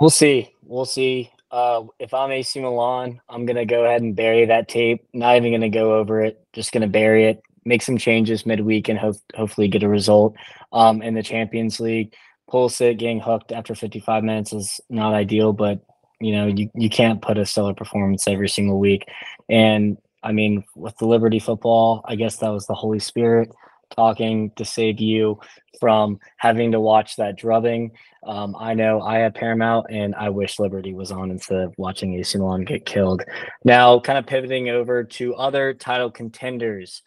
We'll 0.00 0.10
see. 0.10 0.54
We'll 0.62 0.84
see. 0.84 1.30
Uh, 1.50 1.84
if 1.98 2.12
I'm 2.12 2.30
AC 2.30 2.60
Milan, 2.60 3.20
I'm 3.28 3.46
gonna 3.46 3.64
go 3.64 3.84
ahead 3.84 4.02
and 4.02 4.14
bury 4.14 4.44
that 4.46 4.68
tape. 4.68 5.06
Not 5.12 5.36
even 5.36 5.52
gonna 5.52 5.70
go 5.70 5.96
over 5.96 6.22
it. 6.22 6.44
Just 6.52 6.72
gonna 6.72 6.86
bury 6.86 7.24
it. 7.24 7.42
Make 7.64 7.82
some 7.82 7.98
changes 7.98 8.46
midweek 8.46 8.88
and 8.88 8.98
hope 8.98 9.16
hopefully 9.34 9.68
get 9.68 9.82
a 9.82 9.88
result. 9.88 10.36
Um, 10.72 11.00
in 11.02 11.14
the 11.14 11.22
Champions 11.22 11.80
League, 11.80 12.14
Pulisic 12.50 12.98
getting 12.98 13.20
hooked 13.20 13.52
after 13.52 13.74
55 13.74 14.24
minutes 14.24 14.52
is 14.52 14.80
not 14.90 15.14
ideal, 15.14 15.52
but 15.52 15.80
you 16.20 16.32
know 16.32 16.46
you 16.46 16.70
you 16.74 16.90
can't 16.90 17.22
put 17.22 17.38
a 17.38 17.46
stellar 17.46 17.74
performance 17.74 18.26
every 18.26 18.48
single 18.48 18.78
week. 18.78 19.06
And 19.48 19.98
I 20.22 20.32
mean, 20.32 20.64
with 20.74 20.96
the 20.98 21.06
Liberty 21.06 21.38
football, 21.38 22.02
I 22.04 22.16
guess 22.16 22.36
that 22.36 22.48
was 22.48 22.66
the 22.66 22.74
Holy 22.74 22.98
Spirit 22.98 23.50
talking 23.94 24.50
to 24.56 24.64
save 24.64 25.00
you 25.00 25.40
from 25.80 26.18
having 26.36 26.72
to 26.72 26.80
watch 26.80 27.16
that 27.16 27.36
drubbing. 27.36 27.92
Um, 28.26 28.56
I 28.58 28.74
know 28.74 29.00
I 29.00 29.18
have 29.18 29.34
Paramount 29.34 29.86
and 29.90 30.14
I 30.14 30.28
wish 30.28 30.58
Liberty 30.58 30.92
was 30.92 31.10
on 31.10 31.30
instead 31.30 31.60
of 31.60 31.74
watching 31.78 32.14
AC 32.14 32.36
Milan 32.36 32.64
get 32.64 32.84
killed. 32.84 33.22
Now, 33.64 33.98
kind 34.00 34.18
of 34.18 34.26
pivoting 34.26 34.68
over 34.68 35.04
to 35.04 35.34
other 35.36 35.72
title 35.72 36.10
contenders, 36.10 37.02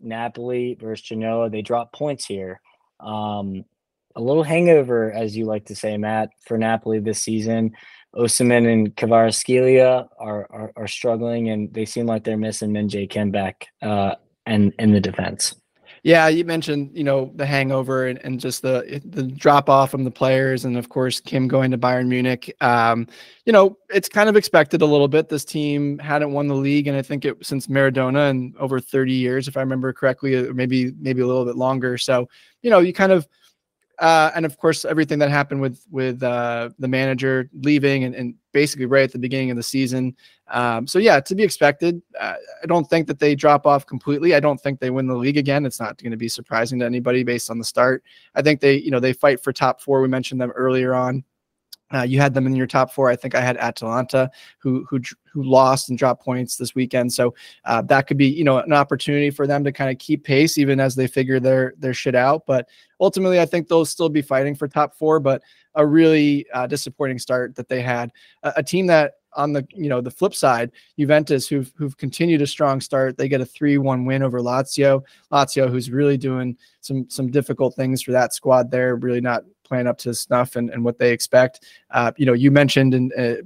Napoli 0.00 0.76
versus 0.78 1.06
Genoa, 1.06 1.48
they 1.48 1.62
drop 1.62 1.92
points 1.92 2.26
here. 2.26 2.60
Um, 3.00 3.64
a 4.14 4.20
little 4.20 4.42
hangover, 4.42 5.12
as 5.12 5.36
you 5.36 5.44
like 5.44 5.66
to 5.66 5.76
say, 5.76 5.96
Matt, 5.96 6.30
for 6.46 6.56
Napoli 6.56 6.98
this 6.98 7.20
season. 7.20 7.72
Osimhen 8.16 8.72
and 8.72 8.96
Kvaratskhelia 8.96 10.08
are, 10.18 10.46
are, 10.50 10.72
are 10.76 10.88
struggling, 10.88 11.50
and 11.50 11.72
they 11.72 11.84
seem 11.84 12.06
like 12.06 12.24
they're 12.24 12.36
missing 12.36 12.72
Min-Jae 12.72 13.08
Kim 13.10 13.30
back 13.30 13.66
uh, 13.82 14.14
and 14.46 14.72
in 14.78 14.92
the 14.92 15.00
defense. 15.00 15.54
Yeah, 16.06 16.28
you 16.28 16.44
mentioned 16.44 16.92
you 16.94 17.02
know 17.02 17.32
the 17.34 17.44
hangover 17.44 18.06
and, 18.06 18.20
and 18.24 18.38
just 18.38 18.62
the 18.62 19.02
the 19.06 19.24
drop 19.24 19.68
off 19.68 19.90
from 19.90 20.04
the 20.04 20.10
players, 20.10 20.64
and 20.64 20.76
of 20.76 20.88
course 20.88 21.18
Kim 21.18 21.48
going 21.48 21.72
to 21.72 21.78
Bayern 21.78 22.06
Munich. 22.06 22.54
Um, 22.60 23.08
you 23.44 23.52
know 23.52 23.76
it's 23.90 24.08
kind 24.08 24.28
of 24.28 24.36
expected 24.36 24.82
a 24.82 24.86
little 24.86 25.08
bit. 25.08 25.28
This 25.28 25.44
team 25.44 25.98
hadn't 25.98 26.32
won 26.32 26.46
the 26.46 26.54
league, 26.54 26.86
and 26.86 26.96
I 26.96 27.02
think 27.02 27.24
it 27.24 27.44
since 27.44 27.66
Maradona 27.66 28.30
in 28.30 28.54
over 28.60 28.78
30 28.78 29.12
years, 29.14 29.48
if 29.48 29.56
I 29.56 29.60
remember 29.60 29.92
correctly, 29.92 30.36
or 30.36 30.54
maybe 30.54 30.92
maybe 31.00 31.22
a 31.22 31.26
little 31.26 31.44
bit 31.44 31.56
longer. 31.56 31.98
So 31.98 32.28
you 32.62 32.70
know 32.70 32.78
you 32.78 32.92
kind 32.92 33.10
of 33.10 33.26
uh, 33.98 34.30
and 34.34 34.44
of 34.44 34.58
course 34.58 34.84
everything 34.84 35.18
that 35.18 35.30
happened 35.30 35.60
with 35.60 35.84
with 35.90 36.22
uh, 36.22 36.70
the 36.78 36.88
manager 36.88 37.48
leaving 37.62 38.04
and, 38.04 38.14
and, 38.14 38.34
basically 38.52 38.86
right 38.86 39.04
at 39.04 39.12
the 39.12 39.18
beginning 39.18 39.50
of 39.50 39.56
the 39.58 39.62
season. 39.62 40.16
Um, 40.48 40.86
so 40.86 40.98
yeah, 40.98 41.20
to 41.20 41.34
be 41.34 41.42
expected. 41.42 42.00
Uh, 42.18 42.36
I 42.62 42.66
don't 42.66 42.88
think 42.88 43.06
that 43.06 43.18
they 43.18 43.34
drop 43.34 43.66
off 43.66 43.84
completely. 43.84 44.34
I 44.34 44.40
don't 44.40 44.58
think 44.58 44.80
they 44.80 44.88
win 44.88 45.06
the 45.06 45.14
league 45.14 45.36
again. 45.36 45.66
It's 45.66 45.78
not 45.78 46.02
going 46.02 46.12
to 46.12 46.16
be 46.16 46.28
surprising 46.28 46.78
to 46.78 46.86
anybody 46.86 47.22
based 47.22 47.50
on 47.50 47.58
the 47.58 47.64
start. 47.64 48.02
I 48.34 48.40
think 48.40 48.60
they 48.60 48.76
you 48.76 48.90
know 48.90 49.00
they 49.00 49.12
fight 49.12 49.42
for 49.42 49.52
top 49.52 49.82
four. 49.82 50.00
We 50.00 50.08
mentioned 50.08 50.40
them 50.40 50.52
earlier 50.52 50.94
on. 50.94 51.22
Uh, 51.94 52.02
you 52.02 52.20
had 52.20 52.34
them 52.34 52.46
in 52.46 52.56
your 52.56 52.66
top 52.66 52.92
four. 52.92 53.08
I 53.08 53.16
think 53.16 53.34
I 53.34 53.40
had 53.40 53.56
Atalanta, 53.58 54.30
who 54.58 54.84
who 54.90 55.00
who 55.32 55.44
lost 55.44 55.88
and 55.88 55.96
dropped 55.96 56.24
points 56.24 56.56
this 56.56 56.74
weekend. 56.74 57.12
So 57.12 57.34
uh, 57.64 57.82
that 57.82 58.08
could 58.08 58.16
be 58.16 58.26
you 58.26 58.42
know 58.42 58.58
an 58.58 58.72
opportunity 58.72 59.30
for 59.30 59.46
them 59.46 59.62
to 59.64 59.72
kind 59.72 59.90
of 59.90 59.98
keep 59.98 60.24
pace 60.24 60.58
even 60.58 60.80
as 60.80 60.96
they 60.96 61.06
figure 61.06 61.38
their 61.38 61.74
their 61.78 61.94
shit 61.94 62.16
out. 62.16 62.44
But 62.46 62.68
ultimately, 63.00 63.40
I 63.40 63.46
think 63.46 63.68
they'll 63.68 63.84
still 63.84 64.08
be 64.08 64.22
fighting 64.22 64.56
for 64.56 64.66
top 64.66 64.96
four. 64.96 65.20
But 65.20 65.42
a 65.76 65.86
really 65.86 66.46
uh, 66.52 66.66
disappointing 66.66 67.18
start 67.18 67.54
that 67.54 67.68
they 67.68 67.82
had. 67.82 68.10
A, 68.42 68.54
a, 68.56 68.62
team 68.62 68.86
that 68.86 69.14
on 69.34 69.52
the 69.52 69.64
you 69.70 69.88
know 69.88 70.00
the 70.00 70.10
flip 70.10 70.34
side, 70.34 70.72
Juventus, 70.98 71.46
who've 71.46 71.72
who've 71.76 71.96
continued 71.96 72.42
a 72.42 72.46
strong 72.46 72.80
start, 72.80 73.16
they 73.16 73.28
get 73.28 73.40
a 73.40 73.46
three-one 73.46 74.06
win 74.06 74.22
over 74.22 74.40
Lazio. 74.40 75.02
Lazio, 75.30 75.70
who's 75.70 75.90
really 75.90 76.16
doing 76.16 76.56
some 76.80 77.08
some 77.08 77.30
difficult 77.30 77.74
things 77.74 78.02
for 78.02 78.12
that 78.12 78.34
squad. 78.34 78.70
There, 78.70 78.96
really 78.96 79.20
not 79.20 79.44
playing 79.66 79.86
up 79.86 79.98
to 79.98 80.14
snuff 80.14 80.56
and, 80.56 80.70
and 80.70 80.84
what 80.84 80.98
they 80.98 81.12
expect. 81.12 81.64
Uh, 81.90 82.12
you 82.16 82.26
know, 82.26 82.32
you 82.32 82.50
mentioned 82.50 82.94
in 82.94 83.12
uh, 83.18 83.42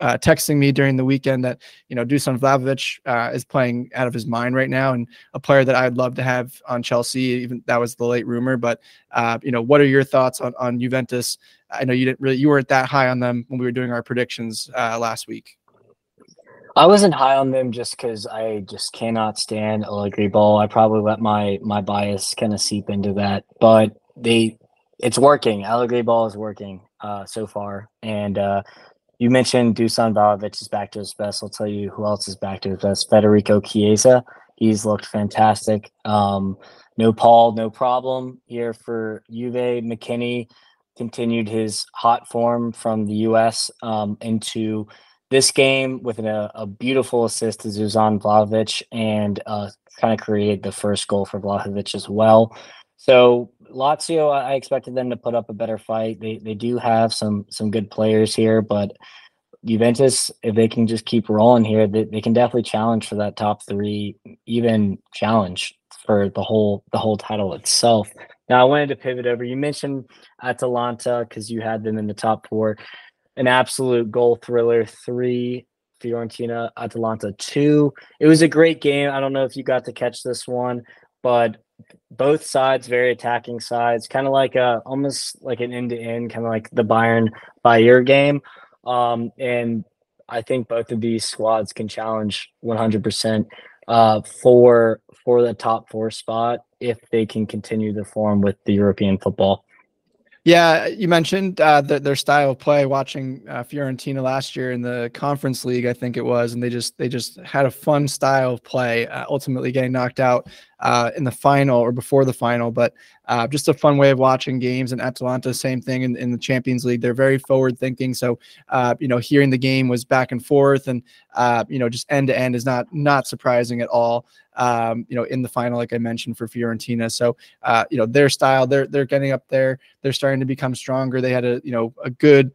uh, 0.00 0.16
texting 0.16 0.56
me 0.56 0.72
during 0.72 0.96
the 0.96 1.04
weekend 1.04 1.44
that 1.44 1.60
you 1.88 1.96
know 1.96 2.04
Dusan 2.04 2.38
Vlahovic 2.38 3.00
uh, 3.06 3.30
is 3.32 3.44
playing 3.44 3.90
out 3.94 4.06
of 4.06 4.14
his 4.14 4.26
mind 4.26 4.54
right 4.54 4.70
now, 4.70 4.92
and 4.92 5.06
a 5.34 5.40
player 5.40 5.64
that 5.64 5.74
I'd 5.74 5.96
love 5.96 6.14
to 6.16 6.22
have 6.22 6.60
on 6.66 6.82
Chelsea. 6.82 7.20
Even 7.20 7.62
that 7.66 7.78
was 7.78 7.94
the 7.94 8.06
late 8.06 8.26
rumor, 8.26 8.56
but 8.56 8.80
uh, 9.12 9.38
you 9.42 9.52
know, 9.52 9.62
what 9.62 9.80
are 9.80 9.86
your 9.86 10.04
thoughts 10.04 10.40
on 10.40 10.54
on 10.58 10.80
Juventus? 10.80 11.38
I 11.70 11.84
know 11.84 11.92
you 11.92 12.06
didn't 12.06 12.20
really 12.20 12.36
you 12.36 12.48
weren't 12.48 12.68
that 12.68 12.86
high 12.86 13.08
on 13.08 13.20
them 13.20 13.44
when 13.48 13.60
we 13.60 13.66
were 13.66 13.72
doing 13.72 13.92
our 13.92 14.02
predictions 14.02 14.70
uh, 14.76 14.98
last 14.98 15.28
week. 15.28 15.58
I 16.76 16.86
wasn't 16.86 17.14
high 17.14 17.36
on 17.36 17.50
them 17.50 17.72
just 17.72 17.96
because 17.96 18.26
I 18.26 18.60
just 18.60 18.92
cannot 18.92 19.38
stand 19.38 19.84
Allegri 19.84 20.28
ball. 20.28 20.58
I 20.58 20.66
probably 20.66 21.00
let 21.00 21.20
my 21.20 21.58
my 21.62 21.80
bias 21.80 22.34
kind 22.34 22.54
of 22.54 22.60
seep 22.60 22.88
into 22.88 23.14
that, 23.14 23.44
but 23.60 23.96
they 24.16 24.56
it's 25.02 25.18
working. 25.18 25.64
Allegri 25.64 26.02
ball 26.02 26.26
is 26.26 26.36
working 26.36 26.80
uh, 27.00 27.24
so 27.24 27.46
far, 27.46 27.88
and 28.02 28.38
uh, 28.38 28.62
you 29.18 29.30
mentioned 29.30 29.76
Dusan 29.76 30.14
Vlahovic 30.14 30.60
is 30.60 30.68
back 30.68 30.92
to 30.92 30.98
his 31.00 31.14
best. 31.14 31.42
I'll 31.42 31.50
tell 31.50 31.66
you 31.66 31.90
who 31.90 32.04
else 32.04 32.26
is 32.28 32.36
back 32.36 32.60
to 32.62 32.70
his 32.70 32.80
best. 32.80 33.10
Federico 33.10 33.60
Chiesa. 33.60 34.24
He's 34.56 34.84
looked 34.84 35.06
fantastic. 35.06 35.90
Um, 36.04 36.56
no 36.96 37.12
Paul, 37.12 37.52
no 37.52 37.70
problem 37.70 38.40
here 38.46 38.74
for 38.74 39.22
Juve. 39.30 39.82
McKennie 39.82 40.48
continued 40.96 41.48
his 41.48 41.86
hot 41.94 42.28
form 42.28 42.72
from 42.72 43.06
the 43.06 43.14
U.S. 43.28 43.70
Um, 43.82 44.18
into 44.20 44.86
this 45.30 45.50
game 45.50 46.02
with 46.02 46.18
a, 46.18 46.50
a 46.54 46.66
beautiful 46.66 47.24
assist 47.24 47.60
to 47.60 47.68
Dusan 47.68 48.20
Vlahovic 48.20 48.82
and 48.92 49.40
uh, 49.46 49.70
kind 50.00 50.12
of 50.12 50.24
created 50.24 50.62
the 50.62 50.72
first 50.72 51.06
goal 51.08 51.24
for 51.24 51.40
Vlahovic 51.40 51.94
as 51.94 52.08
well. 52.08 52.56
So 52.96 53.50
Lazio, 53.70 54.32
I 54.32 54.54
expected 54.54 54.94
them 54.94 55.10
to 55.10 55.16
put 55.16 55.34
up 55.34 55.48
a 55.48 55.54
better 55.54 55.78
fight. 55.78 56.20
They 56.20 56.38
they 56.38 56.54
do 56.54 56.78
have 56.78 57.12
some 57.14 57.46
some 57.50 57.70
good 57.70 57.90
players 57.90 58.34
here, 58.34 58.62
but 58.62 58.96
Juventus, 59.64 60.30
if 60.42 60.54
they 60.54 60.68
can 60.68 60.86
just 60.86 61.04
keep 61.04 61.28
rolling 61.28 61.64
here, 61.64 61.86
they, 61.86 62.04
they 62.04 62.20
can 62.20 62.32
definitely 62.32 62.62
challenge 62.62 63.06
for 63.08 63.16
that 63.16 63.36
top 63.36 63.66
three, 63.66 64.16
even 64.46 64.98
challenge 65.12 65.74
for 66.06 66.30
the 66.30 66.42
whole 66.42 66.82
the 66.92 66.98
whole 66.98 67.16
title 67.16 67.54
itself. 67.54 68.10
Now 68.48 68.60
I 68.60 68.64
wanted 68.64 68.88
to 68.88 68.96
pivot 68.96 69.26
over. 69.26 69.44
You 69.44 69.56
mentioned 69.56 70.06
Atalanta 70.42 71.26
because 71.28 71.50
you 71.50 71.60
had 71.60 71.84
them 71.84 71.98
in 71.98 72.06
the 72.06 72.14
top 72.14 72.48
four. 72.48 72.76
An 73.36 73.46
absolute 73.46 74.10
goal 74.10 74.36
thriller. 74.42 74.84
Three 74.84 75.66
Fiorentina, 76.02 76.70
Atalanta 76.76 77.32
two. 77.32 77.92
It 78.18 78.26
was 78.26 78.42
a 78.42 78.48
great 78.48 78.80
game. 78.80 79.10
I 79.10 79.20
don't 79.20 79.32
know 79.32 79.44
if 79.44 79.56
you 79.56 79.62
got 79.62 79.84
to 79.84 79.92
catch 79.92 80.22
this 80.22 80.48
one, 80.48 80.82
but 81.22 81.58
both 82.10 82.44
sides 82.44 82.86
very 82.86 83.12
attacking 83.12 83.60
sides, 83.60 84.08
kind 84.08 84.26
of 84.26 84.32
like 84.32 84.56
a 84.56 84.82
almost 84.86 85.42
like 85.42 85.60
an 85.60 85.72
end 85.72 85.90
to 85.90 85.98
end, 85.98 86.30
kind 86.30 86.44
of 86.44 86.50
like 86.50 86.70
the 86.70 86.84
Bayern 86.84 87.28
Bayern 87.64 88.06
game. 88.06 88.42
Um, 88.84 89.32
and 89.38 89.84
I 90.28 90.42
think 90.42 90.68
both 90.68 90.92
of 90.92 91.00
these 91.00 91.24
squads 91.24 91.72
can 91.72 91.88
challenge 91.88 92.50
100% 92.64 93.46
uh, 93.88 94.22
for 94.42 95.00
for 95.24 95.42
the 95.42 95.54
top 95.54 95.90
four 95.90 96.10
spot 96.10 96.60
if 96.80 96.98
they 97.10 97.26
can 97.26 97.46
continue 97.46 97.92
the 97.92 98.04
form 98.04 98.40
with 98.40 98.56
the 98.64 98.72
European 98.72 99.18
football. 99.18 99.64
Yeah, 100.44 100.86
you 100.86 101.06
mentioned 101.06 101.60
uh, 101.60 101.82
the, 101.82 102.00
their 102.00 102.16
style 102.16 102.52
of 102.52 102.58
play. 102.58 102.86
Watching 102.86 103.44
uh, 103.46 103.62
Fiorentina 103.62 104.22
last 104.22 104.56
year 104.56 104.72
in 104.72 104.80
the 104.80 105.10
Conference 105.12 105.66
League, 105.66 105.84
I 105.84 105.92
think 105.92 106.16
it 106.16 106.24
was, 106.24 106.54
and 106.54 106.62
they 106.62 106.70
just 106.70 106.96
they 106.96 107.10
just 107.10 107.38
had 107.40 107.66
a 107.66 107.70
fun 107.70 108.08
style 108.08 108.54
of 108.54 108.64
play. 108.64 109.06
Uh, 109.06 109.26
ultimately, 109.28 109.70
getting 109.70 109.92
knocked 109.92 110.18
out 110.18 110.48
uh, 110.78 111.10
in 111.14 111.24
the 111.24 111.30
final 111.30 111.78
or 111.78 111.92
before 111.92 112.24
the 112.24 112.32
final, 112.32 112.70
but 112.70 112.94
uh, 113.26 113.46
just 113.48 113.68
a 113.68 113.74
fun 113.74 113.98
way 113.98 114.08
of 114.08 114.18
watching 114.18 114.58
games. 114.58 114.92
And 114.92 115.02
Atalanta, 115.02 115.52
same 115.52 115.82
thing 115.82 116.02
in, 116.02 116.16
in 116.16 116.30
the 116.32 116.38
Champions 116.38 116.86
League. 116.86 117.02
They're 117.02 117.12
very 117.12 117.36
forward 117.36 117.78
thinking. 117.78 118.14
So, 118.14 118.38
uh, 118.70 118.94
you 118.98 119.08
know, 119.08 119.18
hearing 119.18 119.50
the 119.50 119.58
game 119.58 119.88
was 119.88 120.06
back 120.06 120.32
and 120.32 120.44
forth, 120.44 120.88
and 120.88 121.02
you 121.68 121.78
know, 121.78 121.90
just 121.90 122.10
end 122.10 122.28
to 122.28 122.38
end 122.38 122.56
is 122.56 122.64
not 122.64 122.86
not 122.94 123.26
surprising 123.26 123.82
at 123.82 123.88
all 123.88 124.24
um, 124.60 125.06
you 125.08 125.16
know, 125.16 125.24
in 125.24 125.40
the 125.40 125.48
final, 125.48 125.78
like 125.78 125.94
I 125.94 125.98
mentioned 125.98 126.36
for 126.36 126.46
Fiorentina. 126.46 127.10
So, 127.10 127.36
uh, 127.62 127.86
you 127.90 127.96
know, 127.96 128.06
their 128.06 128.28
style, 128.28 128.66
they're 128.66 128.86
they're 128.86 129.06
getting 129.06 129.32
up 129.32 129.48
there. 129.48 129.78
They're 130.02 130.12
starting 130.12 130.38
to 130.40 130.46
become 130.46 130.74
stronger. 130.74 131.20
They 131.20 131.32
had 131.32 131.46
a 131.46 131.60
you 131.64 131.72
know 131.72 131.94
a 132.04 132.10
good 132.10 132.52